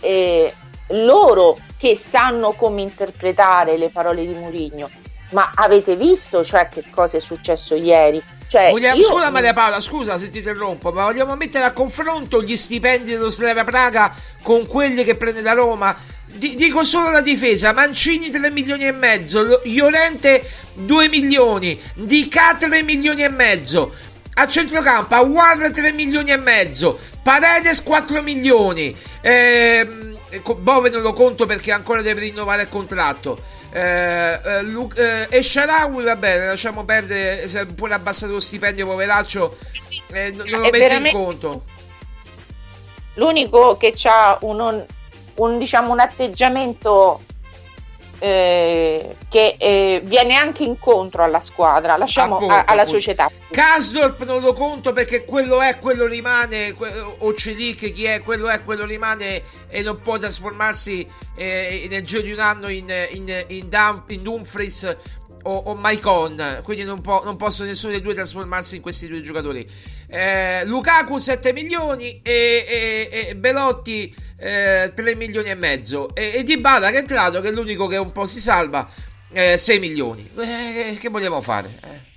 eh, 0.00 0.52
loro 0.88 1.58
che 1.76 1.96
sanno 1.96 2.52
come 2.52 2.82
interpretare 2.82 3.76
le 3.76 3.90
parole 3.90 4.26
di 4.26 4.34
Mourinho. 4.34 4.90
Ma 5.30 5.52
avete 5.54 5.94
visto 5.94 6.42
cioè, 6.42 6.68
che 6.68 6.84
cosa 6.90 7.16
è 7.16 7.20
successo 7.20 7.74
ieri? 7.74 8.20
Cioè, 8.50 8.70
vogliamo, 8.70 8.98
io... 8.98 9.04
Scusa 9.04 9.30
Maria 9.30 9.52
Paola, 9.52 9.80
scusa 9.80 10.18
se 10.18 10.28
ti 10.28 10.38
interrompo, 10.38 10.90
ma 10.90 11.04
vogliamo 11.04 11.36
mettere 11.36 11.64
a 11.64 11.70
confronto 11.70 12.42
gli 12.42 12.56
stipendi 12.56 13.12
dello 13.12 13.30
Sleva 13.30 13.62
Praga 13.62 14.12
con 14.42 14.66
quelli 14.66 15.04
che 15.04 15.14
prende 15.14 15.40
la 15.40 15.52
Roma? 15.52 15.96
D- 16.26 16.56
dico 16.56 16.82
solo 16.82 17.12
la 17.12 17.20
difesa, 17.20 17.72
Mancini 17.72 18.28
3 18.28 18.50
milioni 18.50 18.88
e 18.88 18.90
mezzo, 18.90 19.60
Llorente 19.62 20.50
2 20.72 21.08
milioni, 21.08 21.80
Dica 21.94 22.56
3 22.58 22.82
milioni 22.82 23.22
e 23.22 23.28
mezzo, 23.28 23.94
a 24.34 24.48
centrocampo 24.48 25.14
Awar 25.14 25.70
3 25.70 25.92
milioni 25.92 26.32
e 26.32 26.36
mezzo, 26.36 26.98
Paredes 27.22 27.84
4 27.84 28.20
milioni, 28.20 28.96
ehm, 29.20 30.18
Bove 30.58 30.90
non 30.90 31.02
lo 31.02 31.12
conto 31.12 31.46
perché 31.46 31.70
ancora 31.70 32.02
deve 32.02 32.22
rinnovare 32.22 32.62
il 32.62 32.68
contratto. 32.68 33.58
Eh, 33.72 34.40
eh, 34.44 34.62
Lu- 34.62 34.90
eh, 34.96 35.28
e 35.30 35.42
Sharawi 35.42 36.02
va 36.02 36.16
bene, 36.16 36.46
lasciamo 36.46 36.84
perdere, 36.84 37.42
è 37.42 37.66
pure 37.66 37.94
abbassato 37.94 38.32
lo 38.32 38.40
stipendio 38.40 38.86
poveraccio, 38.86 39.56
eh, 40.12 40.30
non, 40.32 40.48
non 40.48 40.60
lo 40.60 40.70
metto 40.70 40.94
in 40.94 41.10
conto. 41.12 41.64
L'unico 43.14 43.76
che 43.76 43.94
ha 44.04 44.38
un, 44.42 44.84
un, 45.34 45.58
diciamo, 45.58 45.92
un 45.92 46.00
atteggiamento 46.00 47.22
eh, 48.20 49.16
che 49.28 49.56
eh, 49.58 50.00
viene 50.04 50.34
anche 50.34 50.62
incontro 50.62 51.24
alla 51.24 51.40
squadra, 51.40 51.96
lasciamo 51.96 52.36
appunto, 52.36 52.54
a, 52.54 52.64
alla 52.66 52.82
appunto. 52.82 53.00
società. 53.00 53.30
Kasdorp 53.50 54.24
non 54.24 54.42
lo 54.42 54.52
conto 54.52 54.92
perché 54.92 55.24
quello 55.24 55.60
è, 55.60 55.78
quello 55.78 56.06
rimane, 56.06 56.76
o 57.18 57.34
Celic 57.34 57.92
chi 57.92 58.04
è, 58.04 58.22
quello 58.22 58.48
è, 58.48 58.62
quello 58.62 58.84
rimane 58.84 59.42
e 59.68 59.82
non 59.82 60.00
può 60.00 60.18
trasformarsi 60.18 61.08
eh, 61.34 61.86
nel 61.90 62.04
giro 62.04 62.22
di 62.22 62.32
un 62.32 62.40
anno 62.40 62.68
in, 62.68 62.92
in, 63.12 63.44
in, 63.48 63.68
Dum, 63.68 64.04
in 64.08 64.22
Dumfries 64.22 64.96
o, 65.42 65.56
o 65.56 65.74
Maicon, 65.74 66.60
quindi 66.62 66.84
non, 66.84 67.00
può, 67.00 67.22
non 67.24 67.36
possono 67.36 67.68
nessuno 67.68 67.92
dei 67.92 68.00
due 68.00 68.14
trasformarsi 68.14 68.76
in 68.76 68.82
questi 68.82 69.08
due 69.08 69.20
giocatori. 69.22 69.68
Eh, 70.08 70.64
Lukaku 70.64 71.18
7 71.18 71.52
milioni 71.52 72.20
e, 72.22 73.08
e, 73.12 73.28
e 73.28 73.36
Belotti 73.36 74.14
eh, 74.38 74.92
3 74.94 75.14
milioni 75.14 75.50
e 75.50 75.54
mezzo 75.54 76.14
e, 76.14 76.32
e 76.34 76.42
Dybala 76.42 76.90
che 76.90 76.96
è 76.96 77.00
entrato 77.00 77.40
che 77.40 77.48
è 77.48 77.52
l'unico 77.52 77.86
che 77.86 77.96
un 77.96 78.10
po' 78.10 78.26
si 78.26 78.40
salva 78.40 78.88
eh, 79.32 79.56
6 79.56 79.78
milioni. 79.78 80.28
Eh, 80.36 80.96
che 80.98 81.08
vogliamo 81.08 81.40
fare? 81.40 81.78
Eh. 81.84 82.08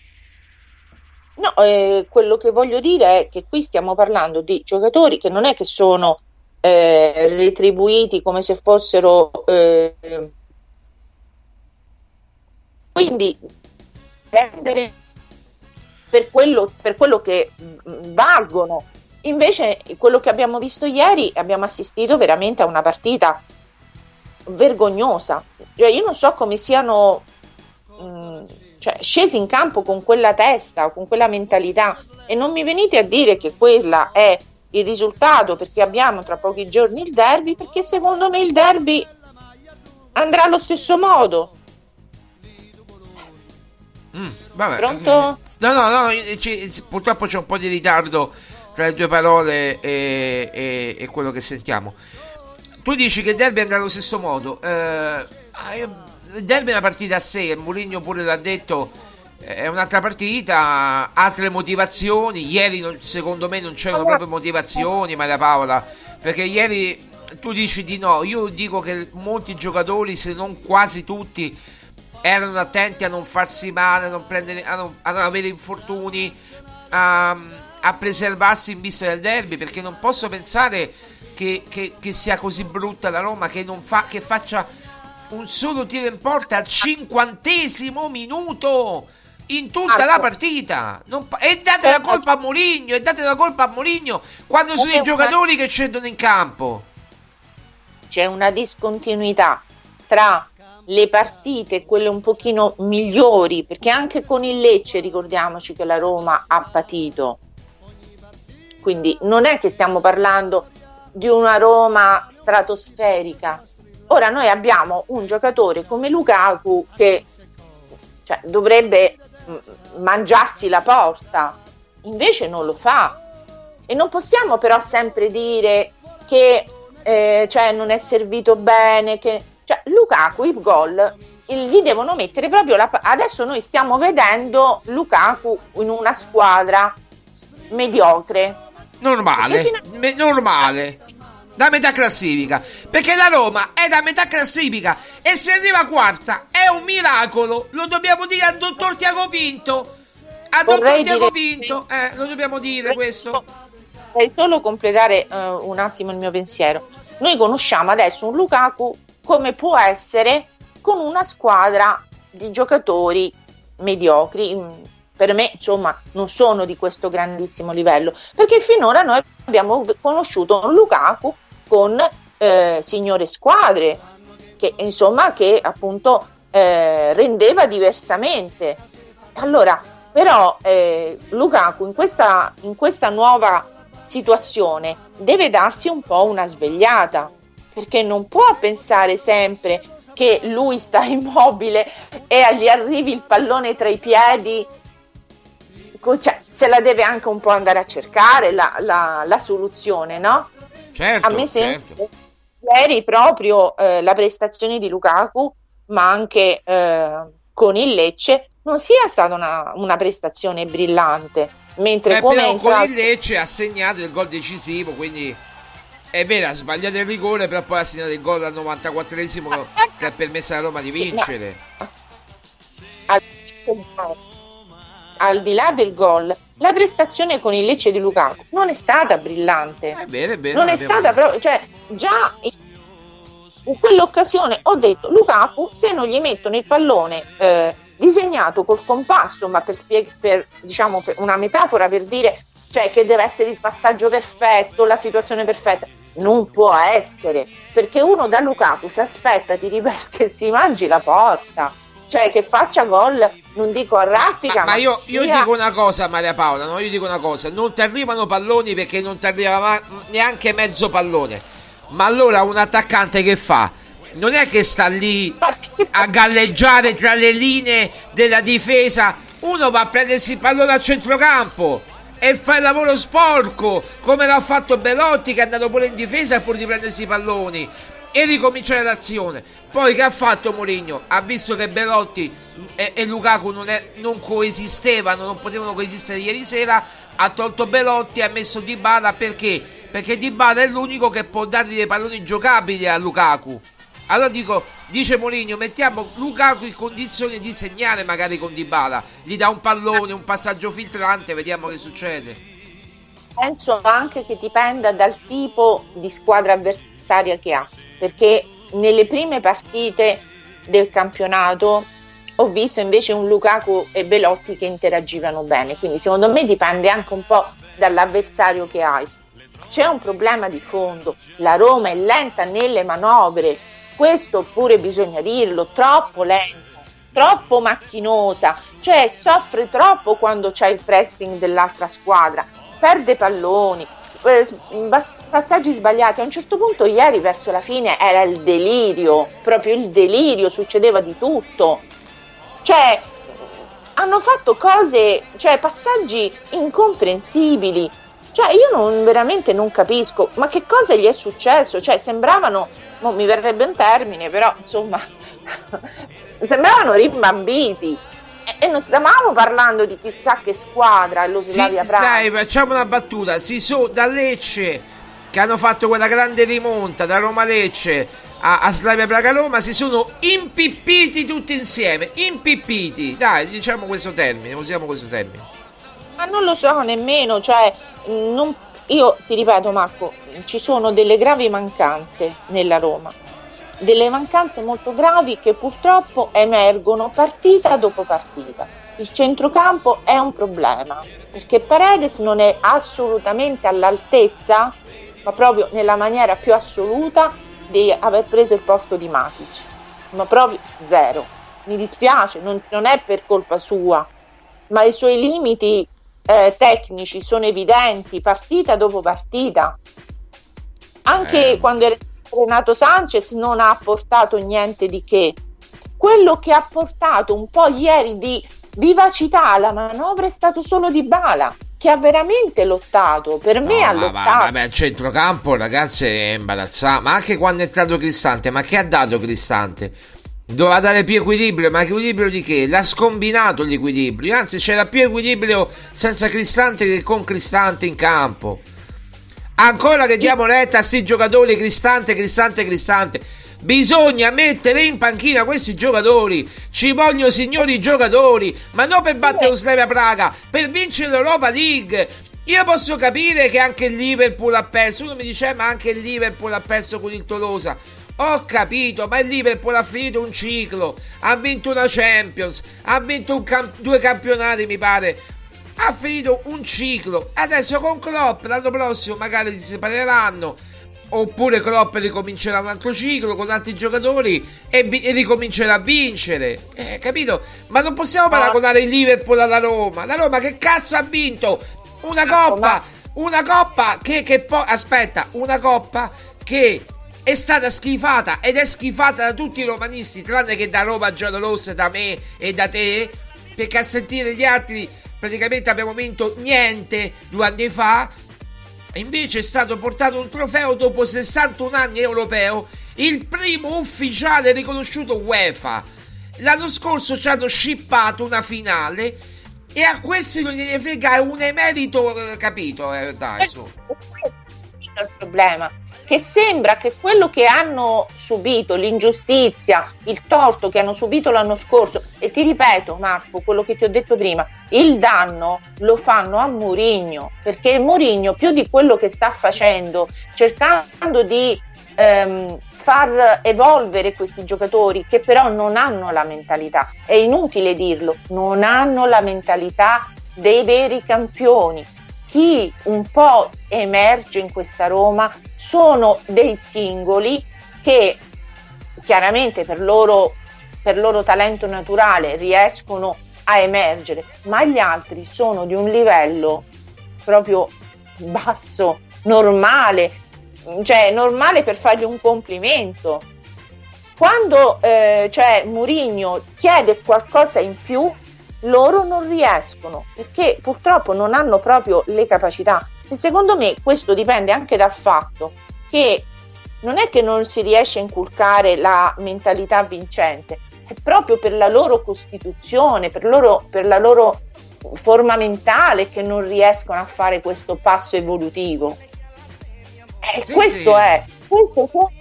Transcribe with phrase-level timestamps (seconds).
[1.36, 5.46] No, eh, quello che voglio dire è che qui stiamo parlando di giocatori che non
[5.46, 6.20] è che sono
[6.65, 9.32] retribuiti come se fossero
[12.94, 13.38] quindi
[14.30, 14.94] prendere
[16.10, 18.84] per quello, per quello che mm, valgono.
[19.22, 23.42] Invece quello che abbiamo visto ieri abbiamo assistito veramente a una partita
[24.46, 25.44] vergognosa.
[25.76, 27.24] Cioè, io non so come siano
[28.00, 28.46] mm,
[28.78, 33.04] cioè, scesi in campo con quella testa, con quella mentalità e non mi venite a
[33.04, 34.38] dire che quella è
[34.72, 39.06] il risultato perché abbiamo tra pochi giorni il derby, perché secondo me il derby
[40.14, 41.62] andrà allo stesso modo.
[44.15, 44.75] Mm, vabbè.
[44.77, 45.39] Pronto?
[45.60, 48.32] No, no, no, ci, purtroppo c'è un po' di ritardo
[48.74, 51.93] tra le due parole e, e, e quello che sentiamo.
[52.84, 54.62] Tu dici che derby andrà allo stesso modo.
[54.62, 55.25] Eh, ah,
[56.39, 58.91] derby è una partita a sé, Mourinho pure l'ha detto,
[59.39, 62.51] è un'altra partita, altre motivazioni.
[62.51, 65.86] Ieri secondo me non c'erano proprio motivazioni, Maria Paola,
[66.22, 71.58] perché ieri tu dici di no, io dico che molti giocatori, se non quasi tutti,
[72.25, 76.34] erano attenti a non farsi male, a non, prendere, a non, a non avere infortuni,
[76.88, 77.38] a,
[77.82, 80.89] a preservarsi in vista del derby, perché non posso pensare
[81.34, 84.65] che, che, che sia così brutta la Roma che, non fa, che faccia
[85.32, 89.08] un solo tiro in porta al cinquantesimo minuto
[89.48, 91.01] in tutta la partita.
[91.08, 94.94] Non, e date la colpa a Moligno e date la colpa a Moligno quando sono
[94.94, 96.84] i giocatori che scendono in campo.
[98.08, 99.62] c'è una discontinuità
[100.08, 100.48] tra
[100.86, 106.46] le partite, quelle un pochino migliori, perché anche con il Lecce ricordiamoci che la Roma
[106.48, 107.40] ha patito.
[108.82, 110.68] Quindi non è che stiamo parlando
[111.12, 113.63] di una Roma stratosferica.
[114.08, 117.25] Ora noi abbiamo un giocatore come Lukaku che
[118.24, 119.18] cioè, dovrebbe
[119.98, 121.58] mangiarsi la porta,
[122.04, 123.20] invece non lo fa.
[123.86, 125.94] E non possiamo però sempre dire
[126.25, 126.66] che
[127.04, 131.15] eh, cioè, non è servito bene, che cioè, Lukaku il gol
[131.46, 136.93] gli devono mettere proprio la adesso noi stiamo vedendo Lukaku in una squadra
[137.70, 138.63] mediocre
[139.03, 141.00] Normale, me, normale.
[141.55, 142.63] Da metà classifica.
[142.89, 144.98] Perché la Roma è da metà classifica.
[145.22, 147.68] E se arriva quarta è un miracolo.
[147.72, 149.98] Lo dobbiamo dire al dottor Tiago Pinto.
[150.50, 151.85] Al dottor Tiago Pinto.
[151.90, 153.44] Eh, lo dobbiamo dire questo.
[154.14, 156.88] Vorrei solo completare uh, un attimo il mio pensiero.
[157.18, 160.48] Noi conosciamo adesso un Lukaku come può essere
[160.81, 163.33] con una squadra di giocatori
[163.77, 164.70] mediocri, mm,
[165.16, 171.33] per me insomma non sono di questo grandissimo livello perché finora noi abbiamo conosciuto Lukaku
[171.68, 171.98] con
[172.38, 174.00] eh, signore squadre
[174.57, 178.77] che insomma che appunto eh, rendeva diversamente.
[179.33, 179.81] Allora
[180.12, 183.66] però eh, Lukaku in questa, in questa nuova
[184.05, 187.31] situazione deve darsi un po' una svegliata
[187.74, 189.81] perché non può pensare sempre
[190.14, 191.90] che lui sta immobile
[192.27, 194.66] e gli arrivi il pallone tra i piedi
[196.20, 200.50] cioè, se la deve anche un po' andare a cercare la, la, la soluzione, no?
[200.92, 202.09] Certo, a me sembra certo.
[202.75, 205.53] ieri proprio eh, la prestazione di Lukaku,
[205.88, 211.62] ma anche eh, con il Lecce, non sia stata una, una prestazione brillante.
[211.77, 212.81] Mentre eh, come però entrato...
[212.81, 215.36] con il Lecce ha segnato il gol decisivo, quindi
[216.14, 219.66] è vero, ha sbagliato il rigore, però poi ha segnato il gol al 94esimo
[219.98, 221.56] che ha permesso alla Roma di vincere.
[223.66, 224.32] No
[225.18, 229.18] al di là del gol, la prestazione con il Lecce di Lukaku non è stata
[229.18, 229.94] brillante.
[229.94, 235.70] È bene, è bene, non è stata proprio, cioè, già in quell'occasione ho detto Lukaku
[235.72, 241.02] se non gli mettono il pallone eh, disegnato col compasso, ma per, spieg- per, diciamo,
[241.02, 245.88] per una metafora per dire cioè, che deve essere il passaggio perfetto, la situazione perfetta.
[246.16, 251.00] Non può essere perché uno da Lukaku si aspetta, ti ripeto, che si mangi la
[251.00, 251.72] porta
[252.14, 254.60] cioè che faccia gol, non dico a raffica.
[254.60, 255.24] Ma, ma, ma io, sia...
[255.24, 256.78] io, dico una cosa, Maria Paola, no?
[256.78, 261.42] io dico una cosa, non ti arrivano palloni perché non ti arriva neanche mezzo pallone.
[261.90, 263.72] Ma allora un attaccante che fa?
[264.14, 265.36] Non è che sta lì
[265.90, 271.82] a galleggiare tra le linee della difesa, uno va a prendersi il pallone a centrocampo
[272.24, 276.40] e fa il lavoro sporco come l'ha fatto Belotti che è andato pure in difesa
[276.40, 277.70] pur di prendersi i palloni
[278.14, 279.44] e ricominciare l'azione.
[279.70, 281.01] Poi che ha fatto Mourinho?
[281.07, 282.33] Ha visto che Belotti
[282.75, 288.22] e, e Lukaku non, è, non, coesistevano, non potevano coesistere ieri sera, ha tolto Belotti
[288.22, 289.62] e ha messo Dybala perché?
[289.92, 293.59] Perché Dybala è l'unico che può dargli dei palloni giocabili a Lukaku.
[294.14, 299.50] Allora dico, dice Mourinho, mettiamo Lukaku in condizione di segnare magari con Dybala, gli dà
[299.50, 302.38] un pallone, un passaggio filtrante, vediamo che succede.
[303.34, 310.22] Penso anche che dipenda dal tipo di squadra avversaria che ha, perché nelle prime partite
[310.68, 311.84] del campionato
[312.36, 317.16] ho visto invece un Lukaku e Belotti che interagivano bene, quindi secondo me dipende anche
[317.16, 317.48] un po'
[317.78, 319.08] dall'avversario che hai.
[319.70, 323.58] C'è un problema di fondo, la Roma è lenta nelle manovre,
[323.96, 331.38] questo pure bisogna dirlo, troppo lenta, troppo macchinosa, cioè soffre troppo quando c'è il pressing
[331.38, 332.46] dell'altra squadra,
[332.79, 333.88] perde palloni,
[334.24, 334.48] eh,
[335.29, 336.22] passaggi sbagliati.
[336.22, 341.01] A un certo punto, ieri verso la fine, era il delirio, proprio il delirio, succedeva
[341.01, 341.82] di tutto.
[342.62, 343.01] Cioè,
[343.96, 347.90] hanno fatto cose, cioè passaggi incomprensibili.
[348.32, 351.79] Cioè, io non, veramente non capisco, ma che cosa gli è successo?
[351.79, 352.68] Cioè, sembravano,
[353.03, 355.00] mo, mi verrebbe un termine, però insomma,
[356.42, 357.96] sembravano rimbambiti.
[358.59, 362.05] E, non stavamo parlando di chissà che squadra, lo Slavia sì, Praga.
[362.05, 363.39] Dai, facciamo una battuta.
[363.39, 364.81] Si so, da Lecce,
[365.29, 368.07] che hanno fatto quella grande rimonta, da Roma Lecce
[368.46, 372.11] a, a Slavia Praga Roma, si sono impippiti tutti insieme.
[372.16, 375.42] Impippiti, dai, diciamo questo termine, usiamo questo termine.
[376.18, 377.74] Ma non lo so nemmeno, cioè,
[378.05, 378.53] non,
[378.94, 380.14] io ti ripeto Marco,
[380.46, 383.12] ci sono delle gravi mancanze nella Roma
[383.84, 388.68] delle mancanze molto gravi che purtroppo emergono partita dopo partita.
[388.98, 394.74] Il centrocampo è un problema perché Paredes non è assolutamente all'altezza,
[395.24, 397.34] ma proprio nella maniera più assoluta,
[397.68, 399.66] di aver preso il posto di Matic,
[400.12, 401.25] ma proprio zero.
[401.64, 404.06] Mi dispiace, non, non è per colpa sua,
[404.68, 405.88] ma i suoi limiti
[406.25, 409.77] eh, tecnici sono evidenti partita dopo partita.
[411.03, 411.59] Anche eh.
[411.59, 411.88] quando
[412.31, 415.33] Renato Sanchez non ha portato niente di che.
[415.98, 418.46] Quello che ha portato un po' ieri di
[418.77, 423.40] vivacità alla manovra è stato solo Di Bala che ha veramente lottato.
[423.40, 424.46] Per me no, ha lottato.
[424.46, 427.03] Vabbè, il centrocampo, ragazzi, è imbarazzante.
[427.03, 429.92] Ma anche quando è entrato Cristante, ma che ha dato Cristante?
[430.46, 432.68] Doveva dare più equilibrio, ma equilibrio di che?
[432.68, 434.36] L'ha scombinato l'equilibrio.
[434.36, 438.62] Anzi, c'era più equilibrio senza Cristante che con Cristante in campo.
[439.56, 443.22] Ancora che diamo retta a questi giocatori Cristante, Cristante, Cristante.
[443.62, 446.48] Bisogna mettere in panchina questi giocatori.
[446.70, 452.10] Ci vogliono signori giocatori, ma non per battere lo Slavia Praga, per vincere l'Europa League.
[452.46, 455.03] Io posso capire che anche il Liverpool ha perso.
[455.03, 457.77] Uno mi dice, ma anche il Liverpool ha perso con il Tolosa.
[458.25, 463.44] Ho capito, ma il Liverpool ha finito un ciclo, ha vinto una Champions, ha vinto
[463.44, 465.20] camp- due campionati, mi pare
[465.75, 467.31] ha finito un ciclo.
[467.33, 470.55] Adesso con Klopp l'anno prossimo magari si separeranno.
[471.09, 476.57] Oppure Klopp ricomincerà un altro ciclo con altri giocatori e, vi- e ricomincerà a vincere.
[476.75, 477.42] Eh, capito?
[477.68, 480.05] Ma non possiamo paragonare il Liverpool alla Roma.
[480.05, 481.62] La Roma che cazzo ha vinto?
[482.01, 482.81] Una coppa!
[483.16, 484.64] Una coppa che, che poi.
[484.66, 486.09] Aspetta, una coppa
[486.44, 486.83] che
[487.24, 491.74] è stata schifata ed è schifata da tutti i romanisti, tranne che da Roma giallorossa,
[491.74, 493.09] da me e da te.
[493.55, 498.09] Perché a sentire gli altri praticamente abbiamo vinto niente due anni fa.
[498.96, 505.83] Invece è stato portato un trofeo dopo 61 anni europeo, il primo ufficiale riconosciuto UEFA.
[506.38, 509.18] L'anno scorso ci hanno shippato una finale
[509.72, 512.94] e a questi non gliene frega un emerito, eh, capito?
[512.94, 513.68] Eh, dai, su.
[513.88, 515.72] il problema
[516.05, 522.03] che sembra che quello che hanno subito, l'ingiustizia, il torto che hanno subito l'anno scorso,
[522.20, 526.48] e ti ripeto Marco, quello che ti ho detto prima, il danno lo fanno a
[526.48, 531.59] Murigno, perché Murigno più di quello che sta facendo, cercando di
[531.96, 538.63] ehm, far evolvere questi giocatori che però non hanno la mentalità, è inutile dirlo, non
[538.63, 541.85] hanno la mentalità dei veri campioni
[542.33, 547.46] chi un po' emerge in questa Roma sono dei singoli
[547.83, 548.17] che
[549.03, 550.33] chiaramente per loro,
[550.81, 556.63] per loro talento naturale riescono a emergere, ma gli altri sono di un livello
[557.24, 557.69] proprio
[558.17, 560.09] basso, normale,
[560.81, 563.22] cioè normale per fargli un complimento.
[564.17, 568.11] Quando eh, cioè, Murigno chiede qualcosa in più,
[568.64, 574.52] loro non riescono perché purtroppo non hanno proprio le capacità e secondo me questo dipende
[574.52, 575.54] anche dal fatto
[575.90, 576.24] che
[576.82, 581.68] non è che non si riesce a inculcare la mentalità vincente, è proprio per la
[581.68, 584.42] loro costituzione, per, loro, per la loro
[584.94, 588.98] forma mentale che non riescono a fare questo passo evolutivo.
[590.20, 591.00] E sì, questo sì.
[591.00, 592.12] è, questo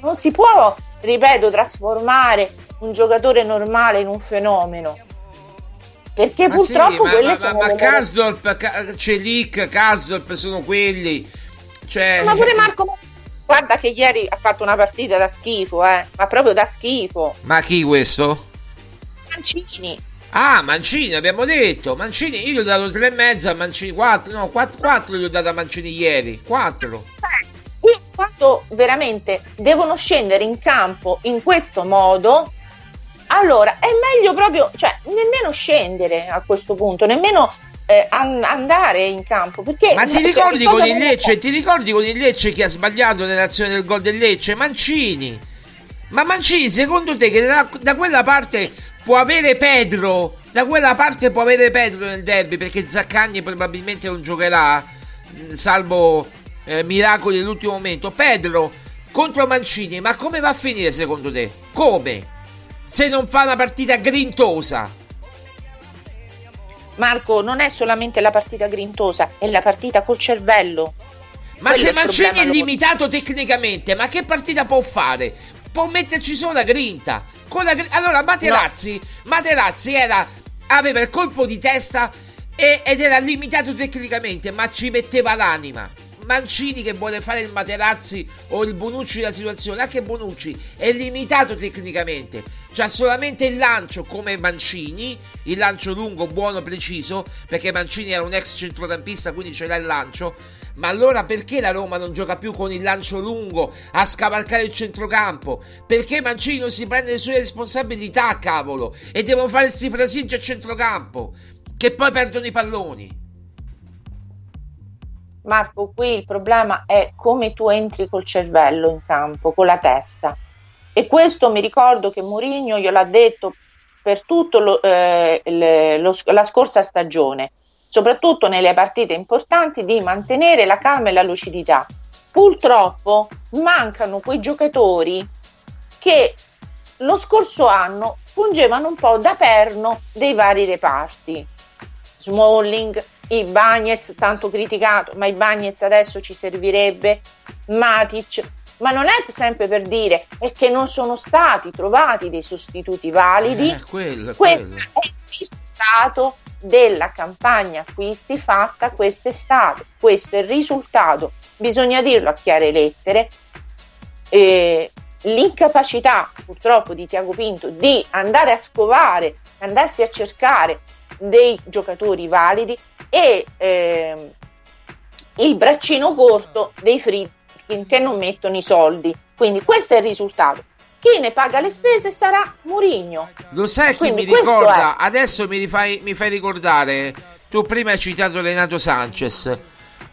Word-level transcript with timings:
non 0.00 0.16
si 0.16 0.30
può, 0.30 0.74
ripeto, 1.00 1.50
trasformare 1.50 2.50
un 2.78 2.92
giocatore 2.92 3.42
normale 3.42 4.00
in 4.00 4.08
un 4.08 4.20
fenomeno 4.20 5.05
perché 6.16 6.48
purtroppo 6.48 6.94
sì, 6.94 7.02
ma, 7.02 7.10
quelle 7.10 7.28
ma, 7.28 7.36
sono 7.36 7.58
ma, 7.58 7.66
ma 7.66 7.74
Karsdorp, 7.74 8.96
Celic, 8.96 9.68
Karsdorp 9.68 10.32
sono 10.32 10.60
quelli 10.60 11.30
cioè... 11.86 12.22
ma 12.24 12.34
pure 12.34 12.54
Marco 12.54 12.96
guarda 13.44 13.76
che 13.76 13.88
ieri 13.88 14.26
ha 14.26 14.38
fatto 14.40 14.62
una 14.62 14.76
partita 14.76 15.18
da 15.18 15.28
schifo 15.28 15.84
eh 15.84 16.06
ma 16.16 16.26
proprio 16.26 16.54
da 16.54 16.64
schifo 16.64 17.34
ma 17.42 17.60
chi 17.60 17.82
questo? 17.82 18.46
Mancini 19.34 20.14
Ah, 20.30 20.60
Mancini, 20.60 21.14
abbiamo 21.14 21.44
detto. 21.46 21.96
Mancini, 21.96 22.46
io 22.46 22.54
gli 22.54 22.58
ho 22.58 22.62
dato 22.62 22.90
tre 22.90 23.06
e 23.06 23.10
mezzo 23.10 23.48
a 23.48 23.54
Mancini. 23.54 23.92
Quattro, 23.92 24.32
no, 24.32 24.48
quattro, 24.48 24.78
quattro 24.78 25.16
gli 25.16 25.24
ho 25.24 25.30
dato 25.30 25.48
a 25.48 25.52
Mancini 25.52 25.90
ieri. 25.90 26.42
Quattro. 26.44 27.06
Eh, 27.20 27.46
io 27.88 28.00
quando 28.14 28.64
veramente 28.70 29.40
devono 29.54 29.96
scendere 29.96 30.44
in 30.44 30.58
campo 30.58 31.20
in 31.22 31.42
questo 31.42 31.84
modo, 31.84 32.52
allora 33.28 33.78
è 33.78 33.88
meglio 34.14 34.34
proprio, 34.34 34.70
cioè 34.76 34.96
nemmeno 35.04 35.50
scendere 35.50 36.26
a 36.28 36.42
questo 36.44 36.74
punto, 36.74 37.06
nemmeno 37.06 37.52
eh, 37.86 38.06
an- 38.08 38.42
andare 38.42 39.04
in 39.04 39.22
campo. 39.22 39.62
Perché, 39.62 39.94
Ma 39.94 40.04
ti 40.04 40.12
cioè, 40.12 40.22
ricordi 40.22 40.64
cosa 40.64 40.78
con 40.78 40.86
il 40.86 40.96
Lecce? 40.98 41.38
Ti 41.38 41.50
ricordi 41.50 41.92
con 41.92 42.04
il 42.04 42.18
Lecce 42.18 42.50
chi 42.50 42.62
ha 42.62 42.68
sbagliato 42.68 43.24
nell'azione 43.24 43.70
del 43.70 43.84
gol 43.84 44.00
del 44.00 44.18
Lecce? 44.18 44.54
Mancini. 44.54 45.38
Ma 46.08 46.24
Mancini, 46.24 46.70
secondo 46.70 47.16
te 47.16 47.30
che 47.30 47.44
da, 47.44 47.68
da 47.80 47.96
quella 47.96 48.22
parte 48.22 48.72
può 49.02 49.16
avere 49.16 49.56
Pedro? 49.56 50.38
Da 50.52 50.64
quella 50.64 50.94
parte 50.94 51.30
può 51.30 51.42
avere 51.42 51.70
Pedro 51.70 52.06
nel 52.06 52.22
derby 52.22 52.56
perché 52.56 52.86
Zaccagni 52.88 53.42
probabilmente 53.42 54.08
non 54.08 54.22
giocherà, 54.22 54.84
salvo 55.52 56.26
eh, 56.64 56.82
miracoli 56.82 57.38
dell'ultimo 57.38 57.72
momento. 57.72 58.10
Pedro 58.10 58.72
contro 59.10 59.46
Mancini, 59.46 60.00
ma 60.00 60.14
come 60.14 60.40
va 60.40 60.50
a 60.50 60.54
finire 60.54 60.92
secondo 60.92 61.30
te? 61.32 61.50
Come? 61.72 62.34
Se 62.96 63.08
non 63.08 63.28
fa 63.28 63.42
una 63.42 63.56
partita 63.56 63.96
grintosa. 63.96 64.90
Marco, 66.94 67.42
non 67.42 67.60
è 67.60 67.68
solamente 67.68 68.22
la 68.22 68.30
partita 68.30 68.68
grintosa, 68.68 69.32
è 69.36 69.46
la 69.50 69.60
partita 69.60 70.00
col 70.00 70.16
cervello. 70.16 70.94
Ma 71.58 71.72
Quello 71.72 71.84
se 71.84 71.92
Mancini 71.92 72.38
è 72.38 72.46
limitato 72.46 73.06
tecnicamente, 73.10 73.94
ma 73.94 74.08
che 74.08 74.22
partita 74.22 74.64
può 74.64 74.80
fare? 74.80 75.34
Può 75.70 75.84
metterci 75.88 76.34
solo 76.34 76.54
la 76.54 76.62
grinta. 76.62 77.22
Con 77.48 77.64
la 77.64 77.74
gri- 77.74 77.88
allora 77.90 78.22
Materazzi, 78.22 78.98
Materazzi 79.24 79.92
era, 79.92 80.26
aveva 80.68 81.00
il 81.00 81.10
colpo 81.10 81.44
di 81.44 81.58
testa 81.58 82.10
e- 82.56 82.80
ed 82.82 82.98
era 82.98 83.18
limitato 83.18 83.74
tecnicamente, 83.74 84.52
ma 84.52 84.70
ci 84.70 84.88
metteva 84.88 85.34
l'anima. 85.34 85.86
Mancini 86.26 86.82
che 86.82 86.92
vuole 86.92 87.20
fare 87.20 87.42
il 87.42 87.52
Materazzi 87.52 88.28
o 88.48 88.64
il 88.64 88.74
Bonucci 88.74 89.18
della 89.18 89.30
situazione, 89.30 89.80
anche 89.80 90.02
Bonucci 90.02 90.60
è 90.76 90.92
limitato 90.92 91.54
tecnicamente, 91.54 92.42
c'ha 92.72 92.88
solamente 92.88 93.46
il 93.46 93.56
lancio 93.56 94.02
come 94.02 94.36
Mancini, 94.36 95.16
il 95.44 95.56
lancio 95.56 95.94
lungo, 95.94 96.26
buono, 96.26 96.62
preciso, 96.62 97.24
perché 97.48 97.70
Mancini 97.70 98.10
era 98.10 98.24
un 98.24 98.34
ex 98.34 98.56
centrocampista, 98.56 99.32
quindi 99.32 99.54
ce 99.54 99.68
l'ha 99.68 99.76
il 99.76 99.86
lancio, 99.86 100.34
ma 100.74 100.88
allora 100.88 101.24
perché 101.24 101.60
la 101.60 101.70
Roma 101.70 101.96
non 101.96 102.12
gioca 102.12 102.36
più 102.36 102.52
con 102.52 102.72
il 102.72 102.82
lancio 102.82 103.20
lungo 103.20 103.72
a 103.92 104.04
scavalcare 104.04 104.64
il 104.64 104.72
centrocampo? 104.72 105.62
Perché 105.86 106.20
Mancini 106.20 106.58
non 106.58 106.72
si 106.72 106.88
prende 106.88 107.12
le 107.12 107.18
sue 107.18 107.38
responsabilità, 107.38 108.36
cavolo, 108.40 108.96
e 109.12 109.22
devono 109.22 109.48
fare 109.48 109.68
questi 109.68 109.88
fraseggi 109.88 110.34
a 110.34 110.40
centrocampo, 110.40 111.34
che 111.76 111.92
poi 111.92 112.10
perdono 112.10 112.46
i 112.46 112.52
palloni. 112.52 113.24
Marco, 115.46 115.92
qui 115.94 116.18
il 116.18 116.24
problema 116.24 116.84
è 116.86 117.12
come 117.16 117.52
tu 117.52 117.68
entri 117.68 118.08
col 118.08 118.24
cervello 118.24 118.90
in 118.90 119.00
campo, 119.06 119.52
con 119.52 119.66
la 119.66 119.78
testa. 119.78 120.36
E 120.92 121.06
questo 121.06 121.50
mi 121.50 121.60
ricordo 121.60 122.10
che 122.10 122.22
Mourinho 122.22 122.78
gliel'ha 122.78 123.04
detto 123.04 123.54
per 124.02 124.22
tutta 124.24 124.58
la 124.60 126.44
scorsa 126.44 126.82
stagione, 126.82 127.52
soprattutto 127.88 128.48
nelle 128.48 128.74
partite 128.74 129.12
importanti, 129.12 129.84
di 129.84 130.00
mantenere 130.00 130.66
la 130.66 130.78
calma 130.78 131.10
e 131.10 131.12
la 131.12 131.22
lucidità. 131.22 131.86
Purtroppo 132.30 133.28
mancano 133.50 134.18
quei 134.18 134.40
giocatori 134.40 135.26
che 135.98 136.34
lo 136.98 137.18
scorso 137.18 137.66
anno 137.66 138.16
fungevano 138.24 138.88
un 138.88 138.94
po' 138.94 139.18
da 139.18 139.34
perno 139.34 140.00
dei 140.12 140.34
vari 140.34 140.64
reparti. 140.64 141.46
Smalling, 142.18 143.04
Ibagnez, 143.28 144.14
tanto 144.16 144.50
criticato, 144.50 145.12
ma 145.16 145.26
Ibagnez 145.26 145.82
adesso 145.82 146.20
ci 146.20 146.34
servirebbe, 146.34 147.20
Matic, 147.66 148.42
ma 148.78 148.90
non 148.90 149.06
è 149.06 149.24
sempre 149.30 149.68
per 149.68 149.82
dire 149.82 150.26
è 150.38 150.52
che 150.52 150.68
non 150.68 150.86
sono 150.86 151.16
stati 151.16 151.70
trovati 151.70 152.30
dei 152.30 152.42
sostituti 152.42 153.10
validi. 153.10 153.70
Eh, 153.70 153.82
quello, 153.88 154.34
Questo 154.34 154.58
quello. 154.58 154.74
è 154.74 155.06
il 155.06 155.14
risultato 155.28 156.36
della 156.60 157.12
campagna 157.12 157.84
acquisti 157.86 158.38
fatta 158.38 158.90
quest'estate. 158.90 159.84
Questo 159.98 160.36
è 160.36 160.38
il 160.40 160.48
risultato, 160.48 161.32
bisogna 161.56 162.02
dirlo 162.02 162.28
a 162.28 162.34
chiare 162.34 162.70
lettere. 162.70 163.28
Eh, 164.28 164.90
l'incapacità 165.22 166.30
purtroppo 166.44 166.94
di 166.94 167.06
Tiago 167.06 167.32
Pinto 167.32 167.68
di 167.70 168.04
andare 168.10 168.52
a 168.52 168.58
scovare, 168.58 169.38
andarsi 169.58 170.02
a 170.02 170.08
cercare 170.10 170.80
dei 171.18 171.58
giocatori 171.64 172.28
validi 172.28 172.76
e 173.08 173.44
ehm, 173.56 174.30
il 175.38 175.56
braccino 175.56 176.14
corto 176.14 176.72
dei 176.80 177.00
Fritkin 177.00 177.86
che 177.86 177.98
non 177.98 178.18
mettono 178.18 178.56
i 178.56 178.62
soldi. 178.62 179.14
Quindi 179.36 179.62
questo 179.62 179.94
è 179.94 179.98
il 179.98 180.04
risultato. 180.04 180.64
Chi 180.98 181.20
ne 181.20 181.30
paga 181.30 181.60
le 181.60 181.70
spese 181.70 182.10
sarà 182.10 182.54
Murigno. 182.62 183.30
Lo 183.50 183.66
sai 183.66 183.92
chi 183.92 183.98
Quindi 183.98 184.26
mi 184.26 184.34
ricorda? 184.34 184.96
Adesso 184.96 185.46
mi, 185.46 185.58
rifai- 185.58 186.00
mi 186.02 186.14
fai 186.14 186.30
ricordare. 186.30 187.14
Tu 187.48 187.62
prima 187.62 187.92
hai 187.92 187.98
citato 187.98 188.40
Renato 188.40 188.78
Sanchez. 188.78 189.56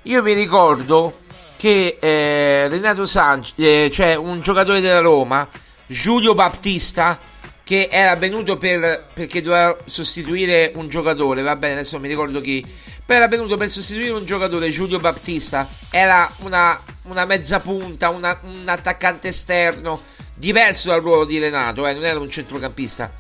Io 0.04 0.22
mi 0.22 0.34
ricordo 0.34 1.22
che 1.58 1.98
eh, 2.00 2.68
Renato 2.68 3.06
Sanchez, 3.06 3.54
eh, 3.58 3.90
cioè 3.92 4.16
un 4.16 4.42
giocatore 4.42 4.82
della 4.82 5.00
Roma, 5.00 5.48
Giulio 5.86 6.36
Battista, 6.36 7.18
che 7.64 7.88
era 7.90 8.16
venuto 8.16 8.58
per, 8.58 9.08
perché 9.14 9.42
doveva 9.42 9.78
sostituire 9.86 10.72
un 10.76 10.90
giocatore. 10.90 11.42
Va 11.42 11.56
bene, 11.56 11.74
adesso 11.74 12.00
mi 12.00 12.08
ricordo 12.08 12.42
chi. 12.42 12.66
Però 13.06 13.20
era 13.20 13.28
venuto 13.28 13.58
per 13.58 13.70
sostituire 13.70 14.12
un 14.12 14.26
giocatore, 14.26 14.70
Giulio 14.70 15.00
Battista. 15.00 15.68
Era 15.90 16.30
una, 16.40 16.80
una 17.04 17.26
mezza 17.26 17.60
punta, 17.60 18.10
una- 18.10 18.40
un 18.44 18.64
attaccante 18.68 19.30
esterno, 19.30 20.02
diverso 20.34 20.90
dal 20.90 21.02
ruolo 21.02 21.26
di 21.26 21.40
Renato, 21.40 21.86
eh, 21.88 21.94
non 21.94 22.06
era 22.06 22.20
un 22.20 22.30
centrocampista. 22.30 23.12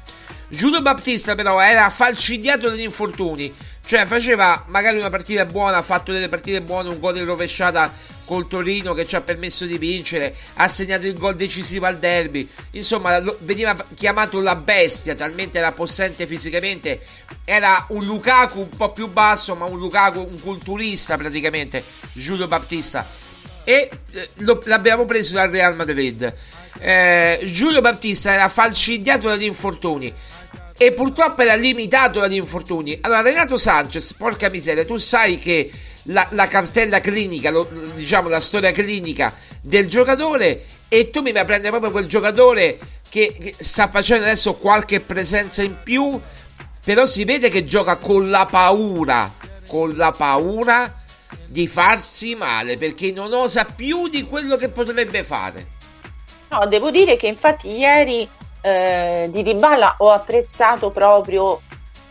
Giulio 0.47 0.81
Battista 0.81 1.35
però 1.35 1.59
era 1.59 1.89
falcidiato 1.89 2.69
dagli 2.69 2.81
infortuni, 2.81 3.51
cioè 3.85 4.05
faceva 4.05 4.63
magari 4.67 4.97
una 4.97 5.09
partita 5.09 5.45
buona, 5.45 5.77
ha 5.77 5.81
fatto 5.81 6.11
delle 6.11 6.29
partite 6.29 6.61
buone, 6.61 6.89
un 6.89 6.99
gol 6.99 7.17
in 7.17 7.25
rovesciata 7.25 7.91
col 8.25 8.47
Torino 8.47 8.93
che 8.93 9.05
ci 9.05 9.15
ha 9.15 9.21
permesso 9.21 9.65
di 9.65 9.77
vincere, 9.77 10.35
ha 10.55 10.67
segnato 10.67 11.05
il 11.05 11.17
gol 11.17 11.35
decisivo 11.35 11.85
al 11.85 11.97
derby, 11.97 12.47
insomma 12.71 13.21
veniva 13.39 13.75
chiamato 13.95 14.39
la 14.41 14.55
bestia, 14.55 15.15
talmente 15.15 15.57
era 15.57 15.71
possente 15.71 16.25
fisicamente, 16.27 17.01
era 17.45 17.85
un 17.89 18.05
Lukaku 18.05 18.59
un 18.59 18.69
po' 18.69 18.91
più 18.91 19.07
basso, 19.07 19.55
ma 19.55 19.65
un 19.65 19.77
Lukaku, 19.77 20.19
un 20.19 20.41
culturista 20.41 21.17
praticamente, 21.17 21.83
Giulio 22.13 22.47
Battista 22.47 23.05
e 23.65 23.89
eh, 24.11 24.29
lo- 24.37 24.61
l'abbiamo 24.65 25.05
preso 25.05 25.33
dal 25.33 25.49
Real 25.49 25.75
Madrid. 25.75 26.33
Eh, 26.79 27.39
Giulio 27.45 27.81
Battista 27.81 28.33
era 28.33 28.49
falcidiato 28.49 29.27
dagli 29.27 29.43
infortuni 29.43 30.13
e 30.75 30.91
purtroppo 30.91 31.41
era 31.43 31.55
limitato 31.55 32.19
dagli 32.19 32.35
infortuni. 32.35 32.97
Allora, 33.01 33.21
Renato 33.21 33.57
Sanchez, 33.57 34.13
porca 34.13 34.49
miseria, 34.49 34.83
tu 34.85 34.97
sai 34.97 35.37
che 35.37 35.71
la, 36.03 36.27
la 36.31 36.47
cartella 36.47 36.99
clinica, 36.99 37.49
lo- 37.49 37.69
diciamo 37.95 38.29
la 38.29 38.39
storia 38.39 38.71
clinica 38.71 39.33
del 39.61 39.87
giocatore, 39.87 40.65
e 40.87 41.09
tu 41.09 41.21
mi 41.21 41.31
vai 41.31 41.41
a 41.41 41.45
prendere 41.45 41.69
proprio 41.69 41.91
quel 41.91 42.07
giocatore 42.07 42.77
che, 43.09 43.35
che 43.39 43.55
sta 43.59 43.89
facendo 43.89 44.25
adesso 44.25 44.55
qualche 44.55 44.99
presenza 44.99 45.61
in 45.61 45.75
più, 45.81 46.19
però 46.83 47.05
si 47.05 47.23
vede 47.23 47.49
che 47.49 47.63
gioca 47.63 47.97
con 47.97 48.29
la 48.29 48.45
paura, 48.45 49.31
con 49.67 49.95
la 49.95 50.11
paura 50.11 51.01
di 51.45 51.67
farsi 51.67 52.35
male 52.35 52.77
perché 52.77 53.11
non 53.11 53.33
osa 53.33 53.65
più 53.65 54.07
di 54.07 54.23
quello 54.23 54.55
che 54.55 54.69
potrebbe 54.69 55.23
fare. 55.23 55.67
No, 56.49 56.65
devo 56.67 56.91
dire 56.91 57.15
che 57.15 57.27
infatti 57.27 57.69
ieri 57.69 58.27
eh, 58.61 59.27
di 59.31 59.41
Dybala 59.41 59.95
ho 59.99 60.11
apprezzato 60.11 60.91
proprio 60.91 61.61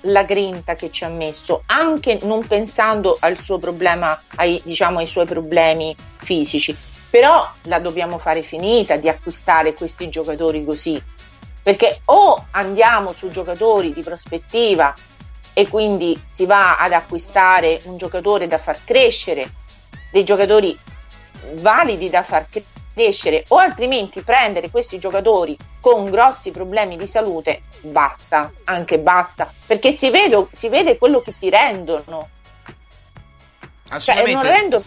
la 0.02 0.24
grinta 0.24 0.74
che 0.74 0.90
ci 0.90 1.04
ha 1.04 1.08
messo, 1.08 1.62
anche 1.66 2.18
non 2.22 2.46
pensando 2.46 3.16
al 3.20 3.38
suo 3.38 3.58
problema, 3.58 4.20
ai, 4.36 4.60
diciamo, 4.64 4.98
ai 4.98 5.06
suoi 5.06 5.26
problemi 5.26 5.94
fisici. 6.18 6.76
Però 7.10 7.46
la 7.62 7.78
dobbiamo 7.78 8.18
fare 8.18 8.42
finita 8.42 8.96
di 8.96 9.08
acquistare 9.08 9.74
questi 9.74 10.08
giocatori 10.08 10.64
così, 10.64 11.00
perché 11.62 12.00
o 12.06 12.46
andiamo 12.52 13.12
su 13.12 13.30
giocatori 13.30 13.92
di 13.92 14.02
prospettiva 14.02 14.94
e 15.52 15.68
quindi 15.68 16.18
si 16.30 16.46
va 16.46 16.78
ad 16.78 16.92
acquistare 16.92 17.80
un 17.84 17.98
giocatore 17.98 18.48
da 18.48 18.56
far 18.58 18.78
crescere, 18.84 19.50
dei 20.10 20.24
giocatori 20.24 20.76
validi 21.54 22.08
da 22.08 22.22
far 22.22 22.48
crescere 22.48 22.81
o 23.48 23.56
altrimenti 23.56 24.20
prendere 24.22 24.70
questi 24.70 24.98
giocatori 24.98 25.56
con 25.80 26.10
grossi 26.10 26.50
problemi 26.50 26.96
di 26.96 27.06
salute, 27.06 27.62
basta, 27.80 28.52
anche 28.64 28.98
basta, 28.98 29.52
perché 29.66 29.92
si 29.92 30.10
vede, 30.10 30.46
si 30.52 30.68
vede 30.68 30.98
quello 30.98 31.20
che 31.20 31.34
ti 31.38 31.50
rendono. 31.50 32.28
Cioè, 33.98 34.32
non 34.32 34.42
rendo... 34.42 34.82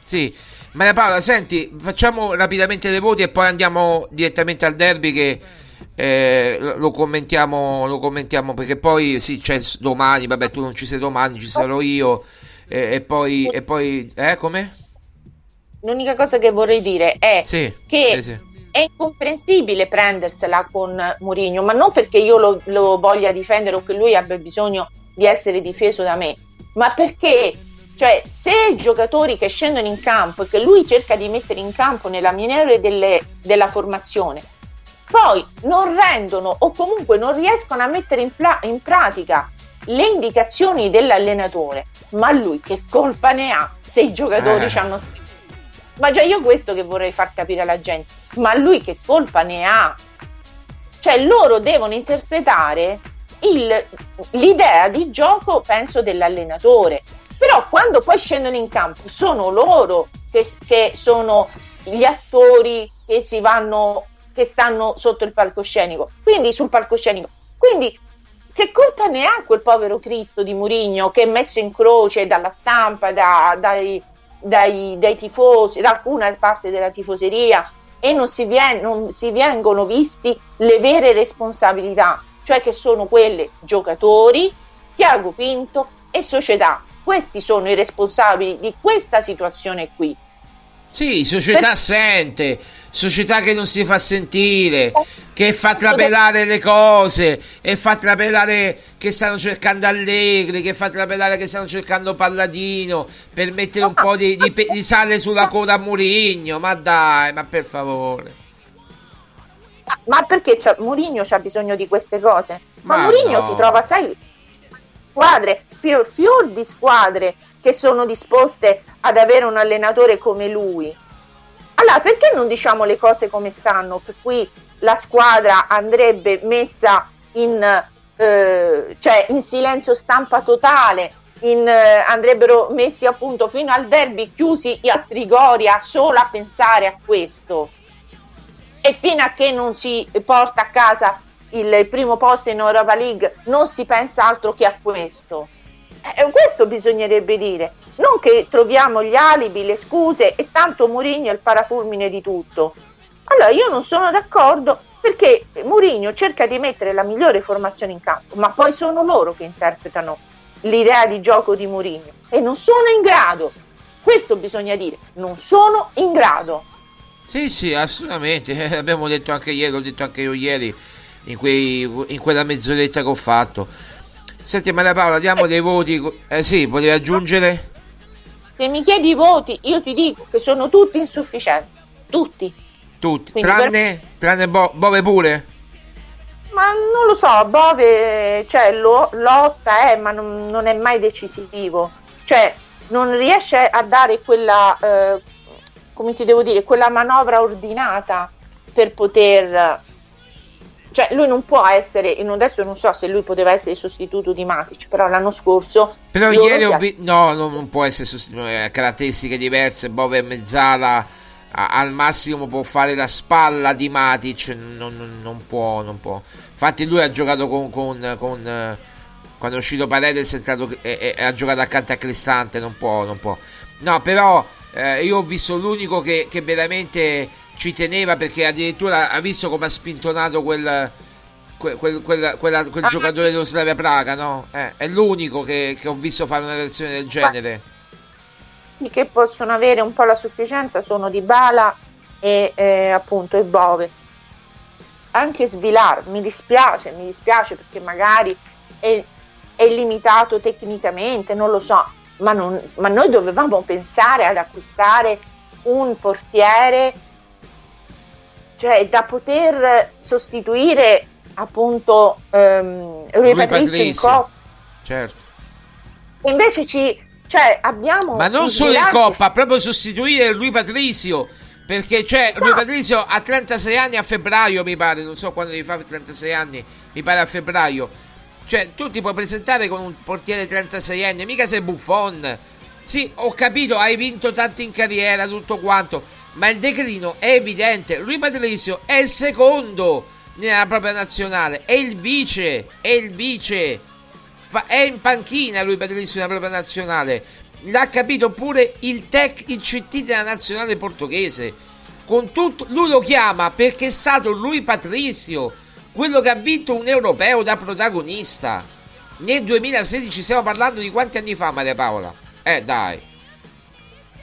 Sì, 0.00 0.34
Maria 0.72 0.92
Paola, 0.92 1.20
senti, 1.20 1.66
facciamo 1.80 2.34
rapidamente 2.34 2.90
le 2.90 2.98
voti 2.98 3.22
e 3.22 3.28
poi 3.28 3.46
andiamo 3.46 4.06
direttamente 4.10 4.64
al 4.66 4.76
derby 4.76 5.12
che 5.12 5.40
eh, 5.94 6.58
lo 6.60 6.90
commentiamo, 6.90 7.86
lo 7.86 7.98
commentiamo 7.98 8.54
perché 8.54 8.76
poi 8.76 9.20
sì, 9.20 9.38
c'è 9.38 9.60
domani, 9.78 10.26
vabbè 10.26 10.50
tu 10.50 10.60
non 10.60 10.74
ci 10.74 10.86
sei 10.86 10.98
domani, 10.98 11.40
ci 11.40 11.48
sarò 11.48 11.80
io 11.80 12.24
eh, 12.68 12.94
e 12.94 13.00
poi, 13.00 13.46
e 13.46 13.62
poi 13.62 14.12
eh, 14.14 14.36
come? 14.36 14.76
L'unica 15.84 16.16
cosa 16.16 16.38
che 16.38 16.50
vorrei 16.50 16.82
dire 16.82 17.16
è 17.18 17.42
Sì, 17.46 17.72
che 17.86 18.10
sì, 18.14 18.22
sì. 18.22 18.38
è 18.70 18.80
incomprensibile 18.80 19.86
prendersela 19.86 20.66
con 20.70 21.16
Mourinho, 21.20 21.62
ma 21.62 21.72
non 21.72 21.92
perché 21.92 22.18
io 22.18 22.38
lo, 22.38 22.60
lo 22.64 22.98
voglia 22.98 23.32
difendere 23.32 23.76
o 23.76 23.82
che 23.82 23.92
lui 23.92 24.16
abbia 24.16 24.38
bisogno 24.38 24.88
di 25.14 25.26
essere 25.26 25.60
difeso 25.60 26.02
da 26.02 26.16
me, 26.16 26.34
ma 26.74 26.92
perché 26.94 27.52
cioè, 27.96 28.22
se 28.26 28.50
i 28.72 28.76
giocatori 28.76 29.36
che 29.38 29.48
scendono 29.48 29.86
in 29.86 30.00
campo 30.00 30.42
e 30.42 30.48
che 30.48 30.60
lui 30.60 30.84
cerca 30.86 31.14
di 31.14 31.28
mettere 31.28 31.60
in 31.60 31.72
campo 31.72 32.08
nella 32.08 32.32
maniera 32.32 32.76
delle- 32.78 33.20
della 33.40 33.68
formazione, 33.68 34.42
poi 35.08 35.44
non 35.62 35.94
rendono 35.94 36.56
o 36.58 36.72
comunque 36.72 37.18
non 37.18 37.38
riescono 37.38 37.82
a 37.82 37.86
mettere 37.86 38.22
in, 38.22 38.34
pla- 38.34 38.58
in 38.62 38.82
pratica 38.82 39.48
le 39.84 40.06
indicazioni 40.08 40.90
dell'allenatore, 40.90 41.86
ma 42.10 42.32
lui 42.32 42.58
che 42.58 42.82
colpa 42.90 43.30
ne 43.32 43.50
ha 43.52 43.70
se 43.80 44.00
i 44.00 44.12
giocatori 44.12 44.64
Eh. 44.64 44.68
ci 44.68 44.78
hanno 44.78 44.98
ma 45.98 46.10
già 46.10 46.22
io 46.22 46.40
questo 46.40 46.74
che 46.74 46.82
vorrei 46.82 47.12
far 47.12 47.32
capire 47.34 47.60
alla 47.62 47.80
gente, 47.80 48.12
ma 48.34 48.54
lui 48.54 48.80
che 48.82 48.98
colpa 49.04 49.42
ne 49.42 49.64
ha? 49.64 49.94
Cioè 51.00 51.18
loro 51.24 51.58
devono 51.58 51.92
interpretare 51.92 52.98
il- 53.40 53.84
l'idea 54.30 54.88
di 54.88 55.10
gioco, 55.10 55.60
penso, 55.60 56.02
dell'allenatore. 56.02 57.02
Però 57.38 57.66
quando 57.68 58.00
poi 58.00 58.18
scendono 58.18 58.56
in 58.56 58.68
campo 58.68 59.02
sono 59.08 59.50
loro 59.50 60.08
che, 60.30 60.46
che 60.66 60.92
sono 60.94 61.48
gli 61.82 62.04
attori 62.04 62.90
che 63.06 63.20
si 63.22 63.40
vanno, 63.40 64.06
che 64.32 64.46
stanno 64.46 64.94
sotto 64.96 65.24
il 65.24 65.32
palcoscenico, 65.32 66.10
quindi 66.22 66.52
sul 66.52 66.70
palcoscenico. 66.70 67.28
Quindi 67.58 67.98
che 68.52 68.70
colpa 68.72 69.06
ne 69.06 69.26
ha 69.26 69.42
quel 69.46 69.60
povero 69.62 69.98
Cristo 69.98 70.42
di 70.42 70.54
Murigno 70.54 71.10
che 71.10 71.22
è 71.22 71.26
messo 71.26 71.58
in 71.58 71.72
croce 71.72 72.26
dalla 72.26 72.50
stampa, 72.50 73.12
da- 73.12 73.56
dai, 73.60 74.02
dai- 74.44 74.96
dai 74.98 75.16
tifosi, 75.16 75.80
da 75.80 75.90
alcuna 75.90 76.34
parte 76.38 76.70
della 76.70 76.90
tifoseria 76.90 77.70
e 77.98 78.12
non 78.12 78.28
si, 78.28 78.44
vien- 78.44 78.80
non 78.80 79.10
si 79.12 79.30
vengono 79.30 79.86
visti 79.86 80.38
le 80.58 80.78
vere 80.78 81.12
responsabilità, 81.12 82.22
cioè 82.42 82.60
che 82.60 82.72
sono 82.72 83.06
quelle 83.06 83.50
giocatori, 83.60 84.52
Tiago 84.94 85.32
Pinto 85.32 85.88
e 86.10 86.22
società. 86.22 86.82
Questi 87.02 87.40
sono 87.40 87.68
i 87.68 87.74
responsabili 87.74 88.58
di 88.60 88.74
questa 88.80 89.20
situazione 89.20 89.90
qui. 89.96 90.14
Sì, 90.94 91.24
società 91.24 91.72
assente, 91.72 92.56
società 92.88 93.40
che 93.40 93.52
non 93.52 93.66
si 93.66 93.84
fa 93.84 93.98
sentire, 93.98 94.92
che 95.32 95.52
fa 95.52 95.74
trapelare 95.74 96.44
le 96.44 96.60
cose 96.60 97.42
e 97.60 97.74
fa 97.74 97.96
trapelare 97.96 98.78
che 98.96 99.10
stanno 99.10 99.36
cercando 99.36 99.88
Allegri, 99.88 100.62
che 100.62 100.72
fa 100.72 100.90
trapelare 100.90 101.36
che 101.36 101.48
stanno 101.48 101.66
cercando 101.66 102.14
Palladino 102.14 103.08
per 103.32 103.50
mettere 103.50 103.86
un 103.86 103.94
po' 103.94 104.16
di, 104.16 104.36
di 104.36 104.54
di 104.54 104.82
sale 104.84 105.18
sulla 105.18 105.48
coda 105.48 105.72
a 105.72 105.78
Murigno. 105.78 106.60
Ma 106.60 106.74
dai, 106.74 107.32
ma 107.32 107.42
per 107.42 107.64
favore. 107.64 108.32
Ma 110.04 110.22
perché 110.22 110.58
c'ha, 110.58 110.76
Mourinho 110.78 111.24
c'ha 111.24 111.40
bisogno 111.40 111.74
di 111.74 111.88
queste 111.88 112.20
cose? 112.20 112.60
Ma, 112.82 112.98
Ma 112.98 113.02
Mourinho 113.02 113.40
no. 113.40 113.44
si 113.44 113.56
trova, 113.56 113.82
sai, 113.82 114.16
squadre, 115.10 115.64
fior, 115.80 116.06
fior 116.06 116.50
di 116.50 116.64
squadre 116.64 117.34
che 117.64 117.72
sono 117.72 118.04
disposte 118.04 118.84
ad 119.00 119.16
avere 119.16 119.46
un 119.46 119.56
allenatore 119.56 120.18
come 120.18 120.48
lui. 120.48 120.94
Allora, 121.76 121.98
perché 122.00 122.30
non 122.34 122.46
diciamo 122.46 122.84
le 122.84 122.98
cose 122.98 123.30
come 123.30 123.48
stanno? 123.48 124.02
Per 124.04 124.16
cui 124.20 124.46
la 124.80 124.96
squadra 124.96 125.66
andrebbe 125.66 126.40
messa 126.42 127.08
in, 127.32 127.62
eh, 128.16 128.96
cioè 128.98 129.26
in 129.30 129.40
silenzio 129.40 129.94
stampa 129.94 130.42
totale, 130.42 131.10
in, 131.40 131.66
eh, 131.66 132.04
andrebbero 132.06 132.68
messi 132.70 133.06
appunto 133.06 133.48
fino 133.48 133.72
al 133.72 133.88
derby 133.88 134.34
chiusi 134.34 134.78
a 134.84 134.98
Trigoria 134.98 135.78
solo 135.80 136.18
a 136.18 136.28
pensare 136.30 136.86
a 136.86 136.98
questo 137.02 137.70
e 138.82 138.92
fino 138.92 139.22
a 139.22 139.32
che 139.32 139.52
non 139.52 139.74
si 139.74 140.06
porta 140.22 140.60
a 140.60 140.70
casa 140.70 141.18
il 141.50 141.88
primo 141.88 142.18
posto 142.18 142.50
in 142.50 142.58
Europa 142.58 142.94
League 142.94 143.36
non 143.44 143.66
si 143.66 143.86
pensa 143.86 144.26
altro 144.26 144.52
che 144.52 144.66
a 144.66 144.76
questo. 144.82 145.48
Eh, 146.16 146.30
questo 146.30 146.66
bisognerebbe 146.66 147.38
dire, 147.38 147.72
non 147.96 148.18
che 148.20 148.46
troviamo 148.50 149.02
gli 149.02 149.14
alibi, 149.14 149.64
le 149.64 149.76
scuse 149.76 150.34
e 150.34 150.48
tanto 150.52 150.86
Mourinho 150.86 151.30
è 151.30 151.32
il 151.32 151.38
parafulmine 151.38 152.10
di 152.10 152.20
tutto. 152.20 152.74
Allora 153.24 153.48
io 153.48 153.68
non 153.70 153.82
sono 153.82 154.10
d'accordo 154.10 154.78
perché 155.00 155.46
Mourinho 155.64 156.12
cerca 156.12 156.46
di 156.46 156.58
mettere 156.58 156.92
la 156.92 157.02
migliore 157.04 157.40
formazione 157.40 157.92
in 157.92 158.00
campo, 158.00 158.36
ma 158.36 158.50
poi 158.50 158.72
sono 158.72 159.02
loro 159.02 159.34
che 159.34 159.44
interpretano 159.44 160.18
l'idea 160.62 161.06
di 161.06 161.20
gioco 161.20 161.54
di 161.54 161.66
Mourinho 161.66 162.12
e 162.28 162.40
non 162.40 162.56
sono 162.56 162.88
in 162.94 163.00
grado. 163.00 163.52
Questo 164.02 164.36
bisogna 164.36 164.76
dire, 164.76 164.98
non 165.14 165.38
sono 165.38 165.90
in 165.94 166.12
grado. 166.12 166.64
Sì, 167.26 167.48
sì, 167.48 167.72
assolutamente. 167.72 168.52
Abbiamo 168.76 169.08
detto 169.08 169.32
anche 169.32 169.52
ieri, 169.52 169.72
l'ho 169.72 169.80
detto 169.80 170.02
anche 170.02 170.20
io 170.20 170.34
ieri 170.34 170.74
in, 171.24 171.36
quei- 171.38 171.82
in 172.08 172.18
quella 172.18 172.44
mezz'oretta 172.44 173.02
che 173.02 173.08
ho 173.08 173.14
fatto. 173.14 173.66
Senti 174.44 174.72
Maria 174.72 174.92
Paola, 174.92 175.18
diamo 175.18 175.46
dei 175.46 175.60
voti. 175.60 176.00
Eh 176.28 176.42
sì, 176.42 176.66
volevi 176.66 176.90
aggiungere? 176.90 177.70
Se 178.56 178.68
mi 178.68 178.82
chiedi 178.82 179.08
i 179.08 179.14
voti, 179.14 179.58
io 179.62 179.82
ti 179.82 179.94
dico 179.94 180.26
che 180.30 180.38
sono 180.38 180.68
tutti 180.68 180.98
insufficienti, 180.98 181.70
tutti. 182.10 182.54
Tutti, 182.98 183.32
Quindi 183.32 183.50
tranne, 183.50 184.00
tranne 184.18 184.46
Bo- 184.48 184.70
Bove 184.74 185.02
pure? 185.02 185.46
Ma 186.52 186.72
non 186.72 187.06
lo 187.06 187.14
so, 187.14 187.44
Bove 187.46 188.44
cioè, 188.46 188.72
lo- 188.72 189.10
lotta, 189.12 189.90
eh, 189.92 189.96
ma 189.96 190.12
non, 190.12 190.46
non 190.46 190.66
è 190.66 190.74
mai 190.74 190.98
decisivo. 190.98 191.90
Cioè, 192.24 192.54
non 192.88 193.16
riesce 193.16 193.56
a 193.66 193.82
dare 193.82 194.20
quella, 194.22 194.76
eh, 194.78 195.22
come 195.92 196.12
ti 196.12 196.24
devo 196.24 196.42
dire, 196.42 196.62
quella 196.62 196.90
manovra 196.90 197.40
ordinata 197.40 198.30
per 198.72 198.92
poter... 198.94 199.80
Cioè, 200.94 201.08
lui 201.12 201.26
non 201.26 201.44
può 201.44 201.66
essere, 201.66 202.14
adesso 202.14 202.62
non 202.62 202.76
so 202.76 202.92
se 202.92 203.08
lui 203.08 203.22
poteva 203.22 203.50
essere 203.50 203.72
il 203.72 203.76
sostituto 203.76 204.32
di 204.32 204.44
Matic, 204.44 204.86
però 204.86 205.08
l'anno 205.08 205.32
scorso... 205.32 205.96
Però 206.12 206.30
ieri 206.30 206.62
ho 206.62 206.78
visto. 206.78 207.02
No, 207.02 207.32
non, 207.32 207.68
può 207.68 207.82
essere 207.82 208.04
sostituito. 208.06 208.46
eh, 208.46 208.70
caratteristiche 208.72 209.36
diverse. 209.36 209.90
Bove 209.90 210.18
e 210.18 210.22
Mezzala 210.22 211.04
al 211.50 211.90
massimo 211.90 212.46
può 212.46 212.62
fare 212.62 212.94
la 212.94 213.08
spalla 213.08 213.72
di 213.72 213.88
Matic. 213.88 214.48
Non, 214.56 214.96
non- 214.96 215.18
non 215.20 215.44
può, 215.48 215.82
non 215.82 215.98
può. 215.98 216.22
Infatti, 216.52 216.86
lui 216.86 217.02
ha 217.02 217.10
giocato 217.10 217.48
con. 217.48 217.70
con- 217.70 218.16
con, 218.16 218.46
eh, 218.46 218.78
quando 219.36 219.56
è 219.56 219.60
uscito 219.60 219.88
Paredes 219.88 220.32
è 220.32 220.36
entrato, 220.36 220.70
e, 220.80 221.14
e- 221.16 221.24
ha 221.24 221.32
giocato 221.34 221.60
accanto 221.60 221.92
a 221.92 221.96
Cristante. 221.96 222.60
Non 222.60 222.76
può, 222.78 223.04
non 223.04 223.18
può. 223.18 223.36
No, 223.80 224.00
però 224.00 224.46
eh, 224.72 225.04
io 225.04 225.16
ho 225.16 225.22
visto 225.24 225.56
l'unico 225.56 226.00
che, 226.00 226.28
che 226.30 226.40
veramente 226.40 227.28
ci 227.56 227.72
teneva 227.72 228.16
perché 228.16 228.46
addirittura 228.46 229.10
ha 229.10 229.20
visto 229.20 229.48
come 229.50 229.66
ha 229.66 229.70
spintonato 229.70 230.42
quel. 230.42 230.90
que- 231.56 231.76
quel, 231.76 232.02
quel- 232.02 232.36
quella- 232.38 232.64
quel 232.64 232.84
Ah. 232.84 232.88
giocatore 232.88 233.30
dello 233.30 233.44
Slavia 233.44 233.74
Praga, 233.74 234.14
no? 234.14 234.48
Eh, 234.50 234.72
è 234.76 234.86
l'unico 234.86 235.42
che, 235.42 235.76
che 235.80 235.88
ho 235.88 235.94
visto 235.94 236.26
fare 236.26 236.44
una 236.44 236.54
reazione 236.56 236.92
del 236.92 237.08
genere. 237.08 237.60
quelli 238.76 238.90
che 238.92 239.06
possono 239.06 239.52
avere 239.52 239.80
un 239.80 239.92
po' 239.94 240.04
la 240.04 240.16
sufficienza 240.16 240.82
sono 240.82 241.08
Di 241.08 241.22
Bala 241.22 241.74
e 242.20 242.52
eh, 242.54 242.90
appunto 242.90 243.38
e 243.38 243.44
Bove. 243.44 243.88
Anche 245.12 245.46
Svilar, 245.46 246.06
mi 246.08 246.20
dispiace, 246.20 246.90
mi 246.90 247.04
dispiace 247.06 247.54
perché 247.54 247.78
magari 247.80 248.36
è, 248.80 249.02
è 249.54 249.66
limitato 249.68 250.40
tecnicamente, 250.40 251.34
non 251.34 251.50
lo 251.50 251.60
so, 251.60 251.82
ma, 252.18 252.32
non- 252.32 252.60
ma 252.74 252.88
noi 252.88 253.08
dovevamo 253.08 253.62
pensare 253.62 254.26
ad 254.26 254.36
acquistare 254.36 255.18
un 255.62 255.96
portiere 255.98 256.92
cioè 258.64 258.88
da 258.88 259.02
poter 259.02 259.90
sostituire 259.98 261.06
appunto 261.34 262.20
ehm, 262.30 263.10
Rui, 263.10 263.32
Rui 263.32 263.34
Patrizio 263.34 263.82
in. 263.82 263.94
Coppa. 263.94 264.30
Certo. 264.82 265.20
Invece 266.22 266.64
ci 266.64 266.98
cioè 267.26 267.58
abbiamo 267.60 268.14
Ma 268.16 268.28
non 268.28 268.48
solo 268.48 268.72
in 268.72 268.88
Coppa, 268.90 269.30
proprio 269.32 269.58
sostituire 269.58 270.32
lui 270.32 270.50
Patrizio. 270.50 271.28
Perché 271.66 272.04
c'è 272.04 272.32
lui 272.36 272.52
Patrizio 272.52 273.04
ha 273.06 273.20
36 273.20 273.76
anni 273.76 273.96
a 273.96 274.02
febbraio, 274.02 274.64
mi 274.64 274.76
pare. 274.76 275.02
Non 275.02 275.16
so 275.16 275.32
quando 275.32 275.52
devi 275.52 275.64
fare 275.64 275.84
36 275.84 276.32
anni, 276.32 276.64
mi 276.92 277.02
pare 277.02 277.20
a 277.20 277.26
febbraio. 277.26 277.90
Cioè, 278.46 278.70
tu 278.74 278.90
ti 278.90 279.02
puoi 279.02 279.12
presentare 279.12 279.68
con 279.68 279.80
un 279.82 279.94
portiere 280.02 280.46
36 280.46 281.04
anni, 281.04 281.26
mica 281.26 281.46
sei 281.46 281.60
buffon. 281.60 282.38
Sì, 282.84 283.10
ho 283.16 283.30
capito, 283.32 283.76
hai 283.76 283.96
vinto 283.96 284.32
tanto 284.32 284.62
in 284.62 284.70
carriera, 284.70 285.26
tutto 285.26 285.58
quanto. 285.58 286.22
Ma 286.34 286.48
il 286.48 286.58
declino 286.58 287.16
è 287.18 287.32
evidente. 287.32 287.98
Lui 287.98 288.18
Patrizio 288.18 288.80
è 288.86 288.94
il 288.94 289.08
secondo 289.08 290.06
nella 290.34 290.66
propria 290.66 290.92
nazionale. 290.92 291.64
È 291.64 291.72
il 291.72 291.96
vice. 291.96 292.66
È 292.80 292.88
il 292.88 293.12
vice. 293.12 293.80
È 294.66 294.80
in 294.80 295.00
panchina 295.00 295.62
lui 295.62 295.76
Patrizio 295.76 296.20
nella 296.20 296.32
propria 296.32 296.50
nazionale. 296.50 297.24
L'ha 297.66 297.88
capito 297.88 298.30
pure 298.30 298.74
il 298.80 299.08
tech, 299.08 299.44
il 299.46 299.60
CT 299.60 300.04
della 300.04 300.22
nazionale 300.22 300.76
portoghese. 300.76 301.72
Con 302.04 302.32
tutto, 302.32 302.66
lui 302.68 302.88
lo 302.88 302.98
chiama 302.98 303.50
perché 303.50 303.86
è 303.86 303.90
stato 303.90 304.30
lui 304.30 304.60
Patrizio, 304.62 305.52
quello 305.92 306.20
che 306.20 306.28
ha 306.28 306.34
vinto 306.34 306.76
un 306.76 306.86
europeo 306.86 307.42
da 307.42 307.56
protagonista. 307.56 308.64
Nel 309.18 309.44
2016 309.44 310.22
stiamo 310.22 310.42
parlando 310.42 310.80
di 310.80 310.90
quanti 310.90 311.16
anni 311.16 311.34
fa, 311.34 311.50
Maria 311.52 311.74
Paola? 311.74 312.12
Eh, 312.42 312.62
dai. 312.62 313.00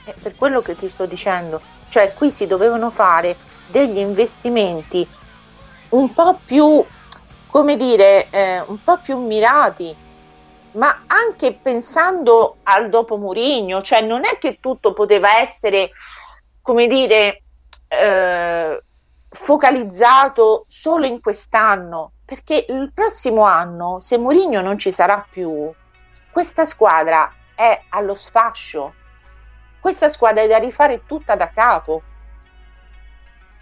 È 0.04 0.14
per 0.20 0.36
quello 0.36 0.62
che 0.62 0.76
ti 0.76 0.88
sto 0.88 1.06
dicendo, 1.06 1.60
cioè 1.92 2.14
qui 2.14 2.30
si 2.30 2.46
dovevano 2.46 2.88
fare 2.88 3.36
degli 3.66 3.98
investimenti 3.98 5.06
un 5.90 6.14
po' 6.14 6.40
più, 6.42 6.82
come 7.48 7.76
dire, 7.76 8.30
eh, 8.30 8.60
un 8.60 8.82
po' 8.82 8.96
più 8.96 9.18
mirati, 9.18 9.94
ma 10.72 11.02
anche 11.06 11.52
pensando 11.52 12.56
al 12.62 12.88
dopo 12.88 13.18
Murigno, 13.18 13.82
cioè 13.82 14.00
non 14.00 14.24
è 14.24 14.38
che 14.38 14.56
tutto 14.58 14.94
poteva 14.94 15.38
essere, 15.40 15.90
come 16.62 16.86
dire, 16.86 17.42
eh, 17.88 18.82
focalizzato 19.28 20.64
solo 20.68 21.04
in 21.04 21.20
quest'anno, 21.20 22.12
perché 22.24 22.64
il 22.70 22.90
prossimo 22.94 23.42
anno, 23.42 24.00
se 24.00 24.16
Mourinho 24.16 24.62
non 24.62 24.78
ci 24.78 24.92
sarà 24.92 25.22
più, 25.30 25.70
questa 26.30 26.64
squadra 26.64 27.30
è 27.54 27.82
allo 27.90 28.14
sfascio. 28.14 28.94
Questa 29.82 30.08
squadra 30.08 30.44
è 30.44 30.46
da 30.46 30.58
rifare 30.58 31.02
tutta 31.08 31.34
da 31.34 31.50
capo. 31.52 32.02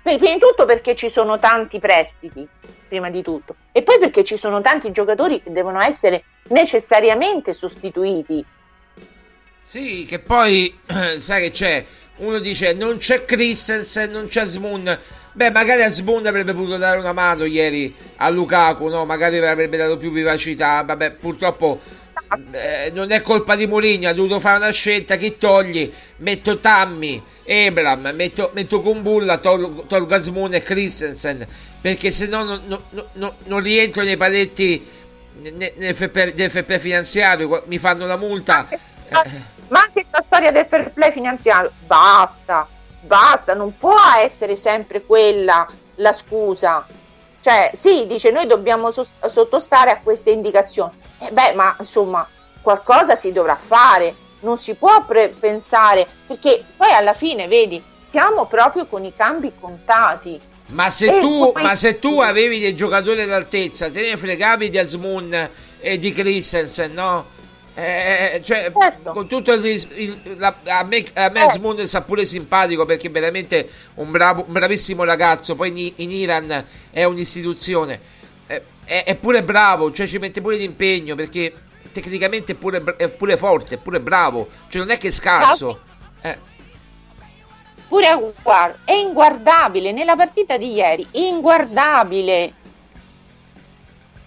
Prima 0.03 0.35
di 0.35 0.39
tutto 0.39 0.67
perché 0.67 0.95
ci 0.95 1.09
sono 1.09 1.39
tanti 1.39 1.79
prestiti, 1.79 2.47
prima 2.87 3.09
di 3.09 3.23
tutto, 3.23 3.57
e 3.73 3.83
poi 3.83 3.99
perché 3.99 4.23
ci 4.23 4.37
sono 4.37 4.61
tanti 4.61 4.93
giocatori 4.93 5.43
che 5.43 5.51
devono 5.51 5.81
essere 5.81 6.25
necessariamente 6.49 7.55
sostituiti. 7.55 8.45
Sì, 9.63 10.05
che 10.05 10.19
poi 10.19 10.79
sai 11.19 11.45
che 11.45 11.51
c'è, 11.53 11.85
uno 12.17 12.39
dice 12.39 12.75
non 12.75 12.99
c'è 12.99 13.25
Christensen, 13.25 14.11
non 14.11 14.29
c'è 14.29 14.45
Smoon, 14.45 14.99
Beh, 15.33 15.51
magari 15.51 15.85
Asbund 15.85 16.27
avrebbe 16.27 16.53
potuto 16.53 16.77
dare 16.77 16.99
una 16.99 17.13
mano 17.13 17.45
ieri 17.45 17.95
a 18.17 18.29
Lukaku, 18.31 18.89
no? 18.89 19.05
Magari 19.05 19.39
avrebbe 19.39 19.77
dato 19.77 19.97
più 19.97 20.11
vivacità. 20.11 20.83
Vabbè, 20.83 21.13
purtroppo 21.13 21.81
eh, 22.53 22.91
non 22.93 23.11
è 23.11 23.21
colpa 23.23 23.57
di 23.57 23.67
Mourinho, 23.67 24.09
ha 24.09 24.13
dovuto 24.13 24.41
fare 24.41 24.59
una 24.59 24.71
scelta. 24.71 25.17
Chi 25.17 25.37
togli? 25.37 25.93
Metto 26.17 26.59
Tammy, 26.59 27.23
Ebram, 27.45 28.13
metto, 28.15 28.51
metto 28.55 28.81
Kumbulla, 28.81 29.39
tolgo, 29.39 29.85
tolgo 29.87 30.15
Asbund 30.15 30.55
e 30.55 30.63
Christensen. 30.63 31.47
Perché 31.81 32.11
se 32.11 32.27
no 32.27 32.45
non, 32.45 32.63
non, 32.67 32.83
non, 33.13 33.35
non 33.45 33.61
rientro 33.61 34.03
nei 34.03 34.17
paletti 34.17 34.99
nel 35.41 35.95
fair 35.95 36.65
play 36.65 36.79
finanziario, 36.79 37.63
mi 37.67 37.79
fanno 37.79 38.07
la 38.07 38.17
multa. 38.17 38.69
Ma 39.69 39.81
anche 39.81 39.93
questa 39.93 40.21
storia 40.21 40.51
del 40.51 40.67
fair 40.69 40.91
play 40.93 41.13
finanziario, 41.13 41.73
basta 41.87 42.69
basta, 43.01 43.55
non 43.55 43.77
può 43.77 43.97
essere 44.23 44.57
sempre 44.57 45.03
quella 45.03 45.67
la 45.97 46.13
scusa. 46.13 46.87
Cioè, 47.41 47.71
sì, 47.75 48.07
dice 48.07 48.31
noi 48.31 48.47
dobbiamo 48.47 48.91
so- 48.91 49.07
sottostare 49.27 49.91
a 49.91 50.01
queste 50.01 50.31
indicazioni. 50.31 50.93
Eh 51.19 51.31
beh, 51.31 51.55
ma 51.55 51.75
insomma, 51.79 52.27
qualcosa 52.61 53.17
si 53.17 53.33
dovrà 53.33 53.57
fare, 53.57 54.15
non 54.41 54.59
si 54.59 54.75
può 54.75 55.05
pre- 55.05 55.31
pensare, 55.31 56.07
perché 56.27 56.65
poi 56.77 56.93
alla 56.93 57.15
fine, 57.15 57.49
vedi, 57.49 57.83
siamo 58.07 58.47
proprio 58.47 58.87
con 58.87 59.05
i 59.05 59.15
cambi 59.15 59.53
contati. 59.59 60.41
Ma 60.67 60.91
se, 60.91 61.19
tu, 61.19 61.51
poi... 61.53 61.63
ma 61.63 61.75
se 61.75 61.99
tu 61.99 62.21
avevi 62.21 62.61
dei 62.61 62.77
giocatori 62.77 63.25
d'altezza, 63.27 63.91
te 63.91 64.03
ne 64.03 64.17
fregavi 64.17 64.71
di 64.71 64.79
Asmoon 64.79 65.51
e 65.81 65.99
di 65.99 66.13
Christensen, 66.13 66.93
no? 66.93 67.39
Eh, 67.75 68.41
cioè, 68.45 68.73
certo. 68.79 69.13
con 69.13 69.29
tutto 69.29 69.53
il, 69.53 69.65
il 69.65 70.37
la, 70.37 70.55
a 70.67 70.85
me, 70.85 71.05
a 71.15 71.31
me 71.31 71.47
eh. 71.47 71.87
sta 71.87 72.03
pure 72.03 72.27
simpatico 72.27 72.85
perché 72.85 73.07
è 73.07 73.11
veramente 73.11 73.69
un, 73.95 74.11
bravo, 74.11 74.45
un 74.47 74.53
bravissimo 74.53 75.05
ragazzo. 75.05 75.55
Poi 75.55 75.69
in, 75.69 75.93
in 75.97 76.11
Iran 76.11 76.65
è 76.91 77.05
un'istituzione, 77.05 78.01
eh, 78.47 78.63
è, 78.85 79.05
è, 79.05 79.15
pure 79.15 79.43
bravo, 79.43 79.93
cioè 79.93 80.07
ci 80.07 80.19
mette 80.19 80.41
pure 80.41 80.57
l'impegno 80.57 81.15
perché 81.15 81.53
tecnicamente 81.93 82.53
è 82.53 82.55
pure, 82.57 82.83
è 82.97 83.09
pure 83.09 83.37
forte, 83.37 83.77
è 83.77 83.79
pure 83.79 84.01
bravo, 84.01 84.49
cioè 84.69 84.83
non 84.83 84.91
è 84.91 84.99
che 84.99 85.09
è 85.09 85.13
scarso. 85.13 85.81
Eh. 86.23 86.49
Pure 87.89 88.07
è 88.85 88.93
inguardabile 88.93 89.91
nella 89.93 90.15
partita 90.17 90.57
di 90.57 90.73
ieri, 90.75 91.07
inguardabile 91.13 92.55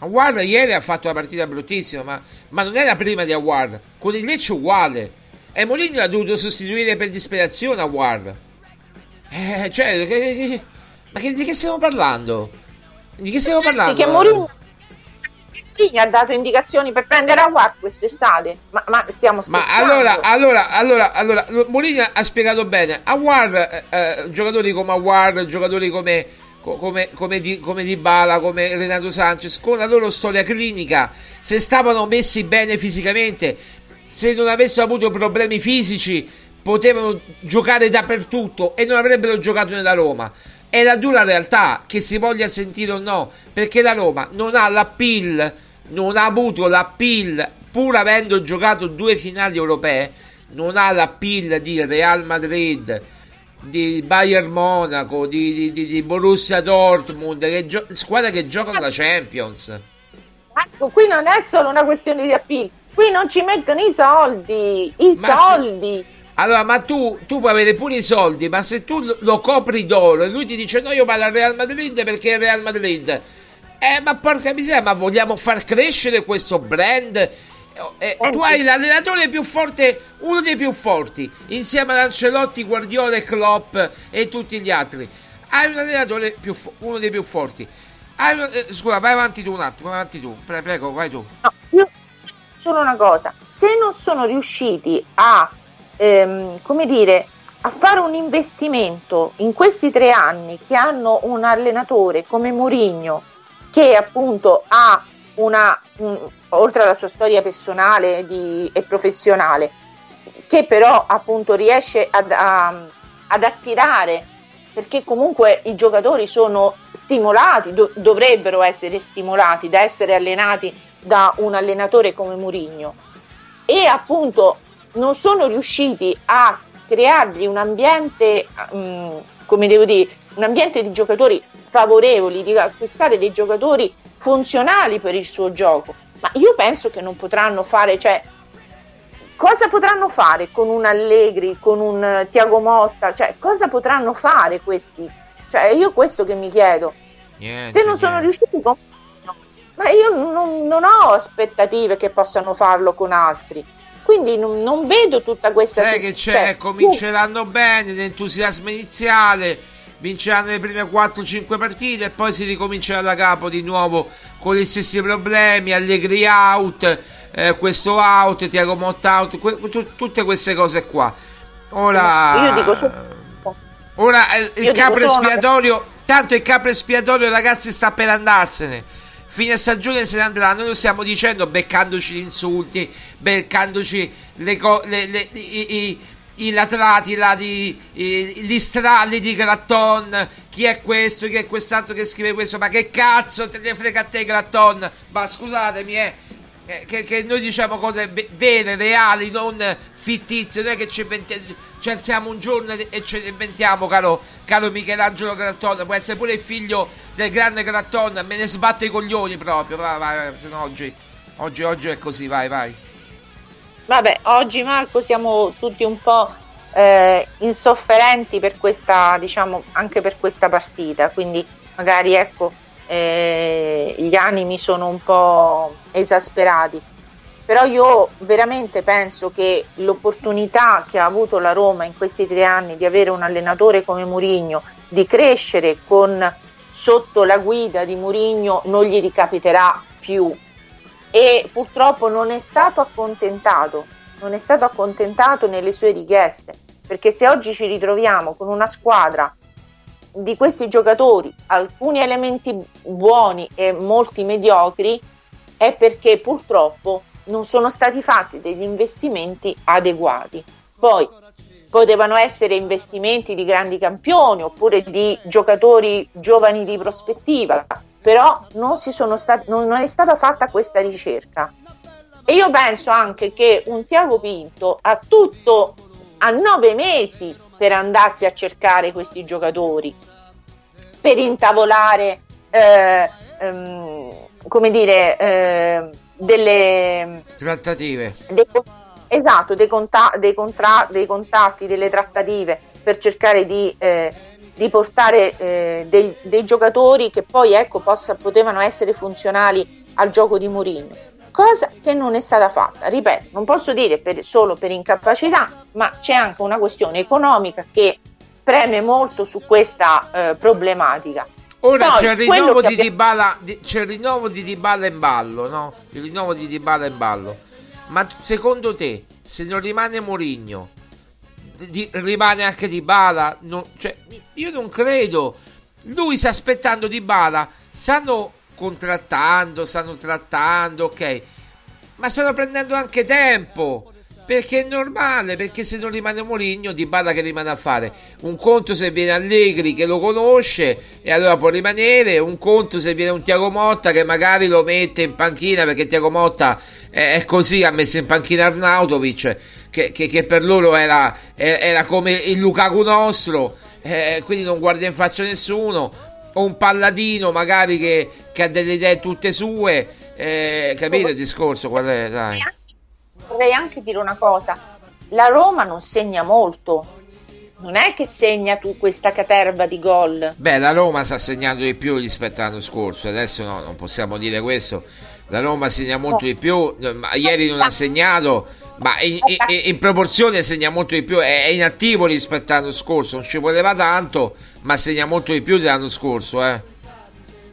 Awar 0.03 0.43
ieri 0.43 0.73
ha 0.73 0.81
fatto 0.81 1.07
una 1.07 1.19
partita 1.19 1.47
bruttissima, 1.47 2.03
ma, 2.03 2.21
ma 2.49 2.63
non 2.63 2.75
era 2.75 2.95
prima 2.95 3.23
di 3.23 3.31
Awar. 3.31 3.79
Con 3.97 4.13
il 4.15 4.25
Lecce 4.25 4.51
uguale. 4.51 5.21
E 5.53 5.65
Mourinho 5.65 6.01
ha 6.01 6.07
dovuto 6.07 6.35
sostituire 6.35 6.97
per 6.97 7.09
disperazione 7.09 7.81
Awar. 7.81 8.35
Eh, 9.29 9.71
cioè, 9.71 10.05
che, 10.05 10.19
che, 10.19 10.61
ma 11.11 11.19
che, 11.19 11.33
di 11.33 11.45
che 11.45 11.53
stiamo 11.53 11.77
parlando? 11.77 12.51
Di 13.15 13.31
che 13.31 13.39
stiamo 13.39 13.61
parlando? 13.61 13.95
Sì, 13.95 14.03
che 14.03 14.09
Mourinho 14.09 14.49
ha 15.95 16.07
dato 16.07 16.33
indicazioni 16.33 16.91
per 16.91 17.07
prendere 17.07 17.39
Awar 17.39 17.75
quest'estate. 17.79 18.57
Ma, 18.71 18.83
ma 18.87 19.05
stiamo 19.07 19.41
scherzando. 19.41 19.85
Ma 19.85 19.93
allora, 19.93 20.19
allora, 20.21 20.69
allora, 20.69 21.13
allora, 21.13 21.45
Mourinho 21.67 22.03
ha 22.11 22.23
spiegato 22.23 22.65
bene. 22.65 22.99
Awar, 23.03 23.55
eh, 23.55 23.83
eh, 23.89 24.31
giocatori 24.31 24.73
come 24.73 24.91
Awar, 24.91 25.45
giocatori 25.45 25.89
come 25.89 26.27
come, 26.63 27.09
come, 27.13 27.41
di, 27.41 27.59
come 27.59 27.83
Di 27.83 27.97
Bala, 27.97 28.39
come 28.39 28.75
Renato 28.75 29.09
Sanchez, 29.09 29.59
con 29.59 29.77
la 29.77 29.85
loro 29.85 30.09
storia 30.09 30.43
clinica, 30.43 31.11
se 31.41 31.59
stavano 31.59 32.05
messi 32.07 32.43
bene 32.45 32.77
fisicamente, 32.77 33.55
se 34.07 34.33
non 34.33 34.47
avessero 34.47 34.85
avuto 34.85 35.11
problemi 35.11 35.59
fisici, 35.59 36.27
potevano 36.61 37.19
giocare 37.41 37.89
dappertutto 37.89 38.75
e 38.75 38.85
non 38.85 38.97
avrebbero 38.97 39.37
giocato 39.37 39.73
nella 39.73 39.93
Roma. 39.93 40.31
È 40.69 40.81
la 40.81 40.95
dura 40.95 41.23
realtà, 41.23 41.83
che 41.85 41.99
si 41.99 42.17
voglia 42.17 42.47
sentire 42.47 42.93
o 42.93 42.99
no, 42.99 43.29
perché 43.51 43.81
la 43.81 43.93
Roma 43.93 44.29
non 44.31 44.55
ha 44.55 44.69
l'appeal, 44.69 45.53
non 45.89 46.17
ha 46.17 46.25
avuto 46.25 46.67
l'appeal, 46.67 47.47
pur 47.69 47.95
avendo 47.95 48.41
giocato 48.41 48.87
due 48.87 49.17
finali 49.17 49.57
europee, 49.57 50.11
non 50.51 50.77
ha 50.77 50.91
l'appeal 50.91 51.59
di 51.61 51.83
Real 51.85 52.23
Madrid, 52.25 53.01
di 53.63 54.01
Bayern 54.05 54.51
Monaco, 54.51 55.25
di, 55.25 55.71
di, 55.71 55.85
di 55.87 56.01
Borussia 56.01 56.61
Dortmund, 56.61 57.39
che 57.41 57.65
gio- 57.65 57.85
squadre 57.91 58.31
che 58.31 58.47
giocano 58.47 58.79
la 58.79 58.89
Champions. 58.91 59.79
Ecco, 60.55 60.89
qui 60.89 61.07
non 61.07 61.27
è 61.27 61.41
solo 61.41 61.69
una 61.69 61.83
questione 61.83 62.25
di 62.25 62.31
appeal, 62.31 62.69
qui 62.93 63.09
non 63.11 63.29
ci 63.29 63.41
mettono 63.41 63.79
i 63.79 63.91
soldi, 63.91 64.93
i 64.97 65.17
ma 65.19 65.35
soldi. 65.35 65.95
Se... 65.97 66.21
Allora, 66.35 66.63
ma 66.63 66.79
tu, 66.79 67.19
tu, 67.27 67.39
puoi 67.39 67.51
avere 67.51 67.73
pure 67.75 67.95
i 67.95 68.03
soldi, 68.03 68.49
ma 68.49 68.63
se 68.63 68.83
tu 68.83 69.03
lo 69.19 69.39
copri 69.39 69.85
d'oro 69.85 70.23
e 70.23 70.29
lui 70.29 70.45
ti 70.45 70.55
dice 70.55 70.81
no, 70.81 70.91
io 70.91 71.05
vado 71.05 71.23
al 71.23 71.31
Real 71.31 71.55
Madrid 71.55 72.03
perché 72.03 72.31
è 72.31 72.33
il 72.33 72.39
Real 72.39 72.61
Madrid. 72.61 73.21
Eh, 73.79 74.01
ma 74.01 74.15
porca 74.15 74.53
miseria, 74.53 74.81
ma 74.81 74.93
vogliamo 74.93 75.35
far 75.35 75.63
crescere 75.63 76.23
questo 76.23 76.57
brand 76.57 77.29
eh, 77.97 78.17
tu 78.31 78.39
hai 78.39 78.63
l'allenatore 78.63 79.29
più 79.29 79.43
forte, 79.43 80.01
uno 80.19 80.41
dei 80.41 80.55
più 80.55 80.71
forti, 80.71 81.31
insieme 81.47 81.93
ad 81.93 81.99
Ancelotti, 81.99 82.63
Guardiola 82.63 83.15
e 83.15 83.23
Klopp 83.23 83.75
e 84.09 84.27
tutti 84.27 84.59
gli 84.59 84.71
altri. 84.71 85.07
Hai 85.49 85.71
un 85.71 85.77
allenatore 85.77 86.31
più 86.31 86.53
fo- 86.53 86.73
uno 86.79 86.99
dei 86.99 87.09
più 87.09 87.23
forti. 87.23 87.67
Una, 88.17 88.49
eh, 88.49 88.67
scusa, 88.71 88.99
vai 88.99 89.11
avanti 89.11 89.43
tu 89.43 89.51
un 89.51 89.61
attimo, 89.61 89.89
vai 89.89 89.99
avanti 89.99 90.21
tu. 90.21 90.35
Pre- 90.45 90.61
prego, 90.61 90.91
vai 90.91 91.09
tu. 91.09 91.23
No, 91.41 91.53
io 91.71 91.87
solo 92.55 92.79
una 92.79 92.95
cosa, 92.95 93.33
se 93.49 93.77
non 93.79 93.93
sono 93.93 94.25
riusciti 94.25 95.03
a, 95.15 95.49
ehm, 95.97 96.61
come 96.61 96.85
dire, 96.85 97.27
a 97.61 97.69
fare 97.69 97.99
un 97.99 98.13
investimento 98.13 99.33
in 99.37 99.53
questi 99.53 99.89
tre 99.89 100.11
anni 100.11 100.59
che 100.65 100.75
hanno 100.75 101.19
un 101.23 101.43
allenatore 101.43 102.25
come 102.25 102.51
Mourinho 102.51 103.23
che 103.71 103.95
appunto 103.95 104.63
ha 104.67 105.03
una, 105.35 105.79
mh, 105.97 106.15
oltre 106.49 106.83
alla 106.83 106.95
sua 106.95 107.07
storia 107.07 107.41
personale 107.41 108.25
di, 108.25 108.69
e 108.73 108.83
professionale, 108.83 109.71
che 110.47 110.65
però 110.65 111.05
appunto 111.07 111.55
riesce 111.55 112.07
ad, 112.09 112.31
a, 112.31 112.87
ad 113.27 113.43
attirare, 113.43 114.25
perché 114.73 115.03
comunque 115.03 115.61
i 115.65 115.75
giocatori 115.75 116.27
sono 116.27 116.75
stimolati, 116.93 117.73
do, 117.73 117.91
dovrebbero 117.95 118.61
essere 118.63 118.99
stimolati 118.99 119.69
da 119.69 119.81
essere 119.81 120.15
allenati 120.15 120.73
da 120.99 121.33
un 121.37 121.53
allenatore 121.53 122.13
come 122.13 122.35
Murigno 122.35 123.11
e 123.65 123.85
appunto 123.85 124.57
non 124.93 125.15
sono 125.15 125.47
riusciti 125.47 126.17
a 126.25 126.59
creargli 126.87 127.45
un 127.45 127.57
ambiente, 127.57 128.47
mh, 128.71 129.17
come 129.45 129.67
devo 129.67 129.85
dire, 129.85 130.09
un 130.35 130.43
ambiente 130.43 130.83
di 130.83 130.91
giocatori 130.91 131.41
favorevoli, 131.69 132.43
di 132.43 132.57
acquistare 132.57 133.17
dei 133.17 133.31
giocatori 133.31 133.93
funzionali 134.23 134.99
per 134.99 135.15
il 135.15 135.25
suo 135.25 135.51
gioco. 135.51 135.93
Ma 136.21 136.31
io 136.35 136.55
penso 136.55 136.89
che 136.89 137.01
non 137.01 137.17
potranno 137.17 137.63
fare, 137.63 137.99
cioè, 137.99 138.23
cosa 139.35 139.67
potranno 139.67 140.07
fare 140.07 140.49
con 140.49 140.69
un 140.69 140.85
Allegri, 140.85 141.57
con 141.59 141.81
un 141.81 142.25
Tiago 142.31 142.61
Motta? 142.61 143.13
Cioè, 143.13 143.35
cosa 143.37 143.67
potranno 143.67 144.13
fare 144.13 144.61
questi? 144.61 145.11
Cioè, 145.49 145.71
io 145.71 145.91
questo 145.91 146.23
che 146.23 146.35
mi 146.35 146.49
chiedo. 146.49 146.93
Niente, 147.37 147.77
Se 147.77 147.85
non 147.85 147.97
sono 147.97 148.21
riusciti 148.21 148.61
con... 148.61 148.77
ma 149.75 149.89
io 149.89 150.15
non, 150.15 150.67
non, 150.67 150.85
ho 150.85 151.11
aspettative 151.11 151.97
che 151.97 152.09
possano 152.09 152.53
farlo 152.53 152.93
con 152.93 153.11
altri. 153.11 153.65
Quindi 154.03 154.37
non, 154.37 154.63
non 154.63 154.87
vedo 154.87 155.21
tutta 155.21 155.51
questa... 155.51 155.83
Sai 155.83 155.99
che 155.99 156.13
c'è, 156.13 156.31
cioè, 156.31 156.57
cominceranno 156.57 157.43
bene, 157.43 157.91
l'entusiasmo 157.91 158.69
iniziale 158.69 159.72
vinceranno 160.03 160.47
le 160.49 160.59
prime 160.59 160.81
4-5 160.83 161.57
partite 161.57 162.03
e 162.03 162.09
poi 162.09 162.33
si 162.33 162.43
ricomincerà 162.43 162.99
da 162.99 163.15
capo 163.15 163.47
di 163.47 163.61
nuovo 163.61 164.09
con 164.37 164.53
gli 164.53 164.65
stessi 164.65 165.01
problemi, 165.01 165.71
Allegri 165.71 166.25
out, 166.25 166.99
eh, 167.31 167.55
questo 167.57 167.93
out, 167.93 168.45
Tiago 168.49 168.75
Motta 168.75 169.21
out, 169.21 169.39
que- 169.39 169.69
t- 169.69 169.95
tutte 169.95 170.23
queste 170.25 170.53
cose 170.55 170.83
qua. 170.87 171.15
Ora, 171.69 172.47
io 172.47 172.53
dico 172.53 172.75
solo... 172.75 173.55
ora 173.95 174.33
eh, 174.33 174.51
il 174.55 174.71
capro 174.73 175.05
una- 175.05 175.13
espiatorio, 175.13 175.85
tanto 176.03 176.35
il 176.35 176.41
capro 176.41 176.69
espiatorio 176.69 177.29
ragazzi 177.29 177.71
sta 177.71 177.91
per 177.93 178.09
andarsene. 178.09 178.83
Fine 179.25 179.55
stagione 179.57 180.05
se 180.05 180.17
ne 180.17 180.23
andrà, 180.23 180.53
noi 180.53 180.67
lo 180.67 180.73
stiamo 180.75 181.01
dicendo 181.01 181.47
beccandoci 181.47 182.13
gli 182.13 182.17
insulti, 182.19 182.91
beccandoci 183.17 184.13
le 184.35 184.57
co- 184.57 184.81
le- 184.85 185.07
le- 185.07 185.29
i, 185.31 185.73
i- 185.89 185.99
i 186.35 186.51
latrati, 186.51 187.15
là 187.15 187.35
di, 187.35 187.79
i- 187.93 188.41
gli 188.41 188.59
stralli 188.59 189.19
di 189.19 189.35
Gratton, 189.35 190.27
chi 190.49 190.63
è 190.65 190.81
questo, 190.81 191.27
chi 191.27 191.35
è 191.35 191.45
quest'altro 191.45 191.93
che 191.93 192.05
scrive 192.05 192.33
questo, 192.33 192.57
ma 192.57 192.69
che 192.69 192.89
cazzo 192.89 193.49
te 193.49 193.59
ne 193.59 193.75
frega 193.75 194.01
a 194.01 194.03
te 194.05 194.25
Gratton? 194.25 194.89
Ma 195.11 195.27
scusatemi, 195.27 195.95
eh, 195.95 196.13
eh, 196.65 196.85
che, 196.87 197.03
che 197.03 197.23
noi 197.23 197.39
diciamo 197.39 197.77
cose 197.77 198.07
ve- 198.07 198.29
vere, 198.35 198.75
reali, 198.75 199.29
non 199.29 199.77
fittizie, 199.93 200.63
non 200.63 200.71
è 200.71 200.75
che 200.75 200.87
ci, 200.87 201.01
inventi- 201.01 201.55
ci 201.79 201.89
alziamo 201.89 202.29
un 202.29 202.39
giorno 202.39 202.73
e 202.73 203.03
ce 203.05 203.19
ne 203.19 203.27
inventiamo, 203.27 203.87
caro, 203.87 204.23
caro 204.45 204.71
Michelangelo 204.71 205.35
Gratton, 205.35 205.85
può 205.85 205.93
essere 205.93 206.17
pure 206.17 206.33
il 206.33 206.39
figlio 206.39 206.89
del 207.13 207.29
grande 207.29 207.63
Gratton, 207.63 208.23
me 208.25 208.37
ne 208.37 208.47
sbatto 208.47 208.85
i 208.85 208.89
coglioni 208.89 209.37
proprio, 209.37 209.77
vai, 209.77 209.99
vai, 209.99 210.31
vai, 210.31 210.51
oggi, 210.53 210.93
oggi, 211.37 211.63
oggi 211.63 211.87
è 211.89 211.97
così, 211.97 212.27
vai, 212.27 212.47
vai. 212.47 212.73
Vabbè, 213.85 214.19
oggi 214.23 214.63
Marco 214.63 215.01
siamo 215.01 215.53
tutti 215.59 215.83
un 215.83 215.99
po' 216.01 216.29
eh, 216.73 217.27
insofferenti 217.39 218.39
per 218.39 218.57
questa, 218.57 219.17
diciamo, 219.19 219.63
anche 219.73 219.99
per 219.99 220.17
questa 220.17 220.47
partita, 220.47 221.09
quindi 221.09 221.45
magari 221.75 222.13
ecco, 222.13 222.53
eh, 222.87 223.93
gli 223.97 224.15
animi 224.15 224.57
sono 224.57 224.87
un 224.87 225.03
po' 225.03 225.75
esasperati. 225.91 226.81
Però 227.45 227.65
io 227.65 228.09
veramente 228.19 228.83
penso 228.83 229.29
che 229.31 229.65
l'opportunità 229.75 230.85
che 230.89 230.97
ha 230.97 231.03
avuto 231.03 231.39
la 231.39 231.51
Roma 231.51 231.83
in 231.83 231.97
questi 231.97 232.25
tre 232.25 232.45
anni 232.45 232.77
di 232.77 232.85
avere 232.85 233.09
un 233.09 233.21
allenatore 233.21 233.83
come 233.83 234.05
Mourinho, 234.05 234.63
di 234.87 235.05
crescere 235.05 235.79
con 235.85 236.35
sotto 236.71 237.25
la 237.25 237.37
guida 237.37 237.83
di 237.83 237.97
Mourinho 237.97 238.61
non 238.65 238.85
gli 238.85 239.01
ricapiterà 239.01 239.83
più 239.99 240.33
e 241.15 241.47
purtroppo 241.53 242.09
non 242.09 242.31
è 242.31 242.39
stato 242.39 242.81
accontentato, 242.81 243.85
non 244.19 244.33
è 244.33 244.39
stato 244.39 244.65
accontentato 244.65 245.45
nelle 245.45 245.71
sue 245.71 245.91
richieste, 245.91 246.55
perché 246.87 247.11
se 247.11 247.27
oggi 247.27 247.53
ci 247.53 247.67
ritroviamo 247.67 248.33
con 248.33 248.47
una 248.47 248.65
squadra 248.65 249.31
di 250.11 250.35
questi 250.35 250.67
giocatori, 250.67 251.31
alcuni 251.47 251.99
elementi 251.99 252.59
buoni 252.81 253.47
e 253.53 253.73
molti 253.73 254.23
mediocri, 254.23 254.99
è 255.55 255.75
perché 255.75 256.17
purtroppo 256.17 257.03
non 257.25 257.45
sono 257.45 257.69
stati 257.69 258.01
fatti 258.01 258.41
degli 258.41 258.63
investimenti 258.63 259.55
adeguati. 259.65 260.43
Poi 260.79 261.07
potevano 261.69 262.15
essere 262.15 262.55
investimenti 262.55 263.35
di 263.35 263.45
grandi 263.45 263.77
campioni 263.77 264.41
oppure 264.41 264.81
di 264.81 265.15
giocatori 265.25 266.09
giovani 266.11 266.65
di 266.65 266.75
prospettiva, 266.79 267.67
però 268.03 268.45
non, 268.55 268.77
si 268.77 268.91
sono 268.91 269.15
stati, 269.15 269.49
non, 269.49 269.65
non 269.65 269.79
è 269.79 269.87
stata 269.87 270.17
fatta 270.17 270.49
questa 270.49 270.81
ricerca. 270.81 271.51
E 272.25 272.33
io 272.33 272.51
penso 272.51 272.89
anche 272.89 273.31
che 273.33 273.63
un 273.67 273.85
Tiago 273.85 274.19
Pinto 274.19 274.77
ha 274.81 274.99
tutto 275.07 275.73
a 276.19 276.29
nove 276.31 276.73
mesi 276.75 277.35
per 277.57 277.71
andarsi 277.71 278.25
a 278.25 278.33
cercare 278.33 278.91
questi 278.91 279.23
giocatori, 279.23 279.95
per 280.99 281.17
intavolare, 281.17 282.21
eh, 282.49 283.09
ehm, 283.39 284.15
come 284.47 284.69
dire, 284.69 285.17
eh, 285.17 285.89
delle 286.15 287.23
Trattative. 287.37 288.13
dei, 288.29 288.45
esatto, 289.07 289.55
dei, 289.55 289.67
conta- 289.67 290.13
dei 290.17 290.33
contra- 290.33 290.87
dei 290.89 291.05
contatti, 291.05 291.67
delle 291.67 291.89
trattative 291.89 292.59
per 292.83 292.97
cercare 292.97 293.45
di, 293.45 293.73
eh, 293.77 294.13
di 294.55 294.69
portare 294.69 295.35
eh, 295.37 295.85
dei, 295.89 296.15
dei 296.21 296.45
giocatori 296.45 297.09
che 297.09 297.23
poi 297.23 297.53
ecco, 297.53 297.79
possa- 297.79 298.15
potevano 298.15 298.59
essere 298.59 298.93
funzionali 298.93 299.85
al 299.95 300.09
gioco 300.09 300.37
di 300.37 300.47
Mourinho. 300.47 300.89
Cosa 301.31 301.71
che 301.81 301.93
non 301.95 302.13
è 302.13 302.21
stata 302.21 302.49
fatta, 302.49 302.87
ripeto, 302.87 303.29
non 303.31 303.43
posso 303.45 303.73
dire 303.73 303.97
per- 303.97 304.23
solo 304.23 304.55
per 304.55 304.69
incapacità, 304.71 305.65
ma 305.71 305.89
c'è 305.99 306.13
anche 306.13 306.41
una 306.43 306.59
questione 306.59 306.99
economica 306.99 307.65
che 307.71 307.97
preme 308.43 308.81
molto 308.81 309.23
su 309.25 309.41
questa 309.45 310.09
eh, 310.31 310.35
problematica. 310.35 311.25
Ora 311.61 311.87
Poi, 311.91 311.97
c'è 311.99 312.11
il 312.11 312.17
rinnovo 312.17 312.59
di 312.61 312.65
abbiamo- 312.67 312.83
Dybala, 312.83 313.37
di- 313.39 313.59
c'è 313.61 313.79
il 313.81 313.87
rinnovo 313.87 314.27
di 314.29 314.43
Dybala 314.43 314.85
in 314.85 314.99
ballo, 314.99 315.49
no? 315.49 315.73
Il 315.91 316.01
rinnovo 316.03 316.33
di 316.33 316.45
Dybala 316.47 316.85
in 316.85 316.97
ballo. 316.97 317.35
Ma 317.87 318.05
secondo 318.15 318.75
te, 318.75 319.05
se 319.21 319.43
non 319.45 319.59
rimane 319.61 320.01
Mourinho, 320.01 320.69
di- 321.55 321.69
di- 321.69 321.89
rimane 321.91 322.43
anche 322.43 322.67
Dybala? 322.67 323.37
Non- 323.41 323.63
cioè, 323.77 323.95
io 324.35 324.51
non 324.51 324.69
credo. 324.69 325.37
Lui 325.87 326.17
sta 326.17 326.29
aspettando 326.29 326.87
Dybala, 326.87 327.49
stanno 327.69 328.31
contrattando, 328.55 329.65
stanno 329.65 329.95
trattando, 329.95 330.85
ok. 330.85 331.21
Ma 331.97 332.09
stanno 332.09 332.33
prendendo 332.33 332.73
anche 332.75 333.05
tempo. 333.05 333.87
Perché 334.25 334.63
è 334.63 334.67
normale, 334.69 335.35
perché 335.35 335.65
se 335.65 335.75
non 335.75 335.91
rimane 335.91 336.21
Mourinho, 336.21 336.71
Di 336.71 336.85
Bala 336.85 337.11
che 337.11 337.19
rimane 337.19 337.49
a 337.49 337.57
fare? 337.57 337.91
Un 338.21 338.37
conto 338.37 338.73
se 338.73 338.89
viene 338.89 339.11
Allegri 339.11 339.73
che 339.73 339.85
lo 339.85 339.99
conosce 339.99 341.01
e 341.01 341.11
allora 341.11 341.35
può 341.35 341.49
rimanere, 341.49 342.19
un 342.19 342.37
conto 342.37 342.79
se 342.79 342.93
viene 342.93 343.11
un 343.11 343.21
Tiago 343.21 343.49
Motta 343.49 343.91
che 343.91 344.05
magari 344.05 344.47
lo 344.47 344.63
mette 344.63 345.01
in 345.01 345.15
panchina 345.15 345.65
perché 345.65 345.87
Tiago 345.87 346.09
Motta 346.09 346.57
è 346.89 347.21
così, 347.25 347.63
ha 347.63 347.71
messo 347.71 347.97
in 347.97 348.05
panchina 348.05 348.45
Arnautovic 348.45 349.37
che, 349.73 349.91
che- 349.91 350.07
che 350.07 350.23
per 350.23 350.43
loro 350.43 350.75
era, 350.75 351.17
era 351.33 351.83
come 351.85 352.11
il 352.11 352.37
Lukaku 352.37 352.83
nostro, 352.83 353.57
eh, 353.81 354.21
quindi 354.23 354.43
non 354.43 354.59
guarda 354.59 354.85
in 354.85 354.93
faccia 354.93 355.23
nessuno, 355.23 355.91
o 356.31 356.43
un 356.43 356.57
palladino 356.57 357.31
magari 357.31 357.79
che, 357.79 358.09
che 358.31 358.43
ha 358.43 358.47
delle 358.47 358.73
idee 358.73 358.99
tutte 358.99 359.31
sue, 359.31 359.95
eh, 360.15 360.75
capito 360.79 361.07
il 361.07 361.15
discorso 361.15 361.69
qual 361.69 361.85
è? 361.85 362.07
Dai. 362.11 362.37
Vorrei 363.27 363.51
anche 363.51 363.81
dire 363.81 363.97
una 363.97 364.15
cosa, 364.15 364.55
la 365.09 365.25
Roma 365.27 365.63
non 365.63 365.81
segna 365.81 366.21
molto, 366.21 367.01
non 367.57 367.75
è 367.75 367.95
che 367.95 368.05
segna 368.05 368.57
tu 368.57 368.77
questa 368.77 369.11
caterva 369.11 369.65
di 369.65 369.79
gol. 369.79 370.33
Beh, 370.35 370.59
la 370.59 370.71
Roma 370.71 371.03
sta 371.03 371.17
segnando 371.17 371.63
di 371.63 371.73
più 371.73 371.97
rispetto 371.97 372.41
all'anno 372.41 372.61
scorso, 372.61 373.07
adesso 373.07 373.43
no, 373.43 373.59
non 373.63 373.75
possiamo 373.75 374.17
dire 374.17 374.39
questo. 374.39 374.83
La 375.27 375.39
Roma 375.39 375.69
segna 375.69 375.97
molto 375.97 376.25
di 376.25 376.35
più, 376.35 376.75
ieri 377.15 377.49
non 377.49 377.61
ha 377.61 377.69
segnato, 377.71 378.45
ma 378.83 378.99
in, 379.01 379.19
in- 379.25 379.61
in 379.63 379.79
proporzione 379.79 380.43
segna 380.43 380.69
molto 380.69 380.93
di 380.93 381.01
più, 381.03 381.17
è, 381.17 381.47
inattivo 381.47 382.05
rispetto 382.05 382.53
all'anno 382.53 382.71
scorso, 382.71 383.15
non 383.17 383.25
ci 383.25 383.37
voleva 383.39 383.73
tanto, 383.73 384.35
ma 384.61 384.77
segna 384.77 385.05
molto 385.05 385.31
di 385.31 385.41
più 385.41 385.57
dell'anno 385.57 385.89
scorso, 385.89 386.43
eh. 386.45 386.61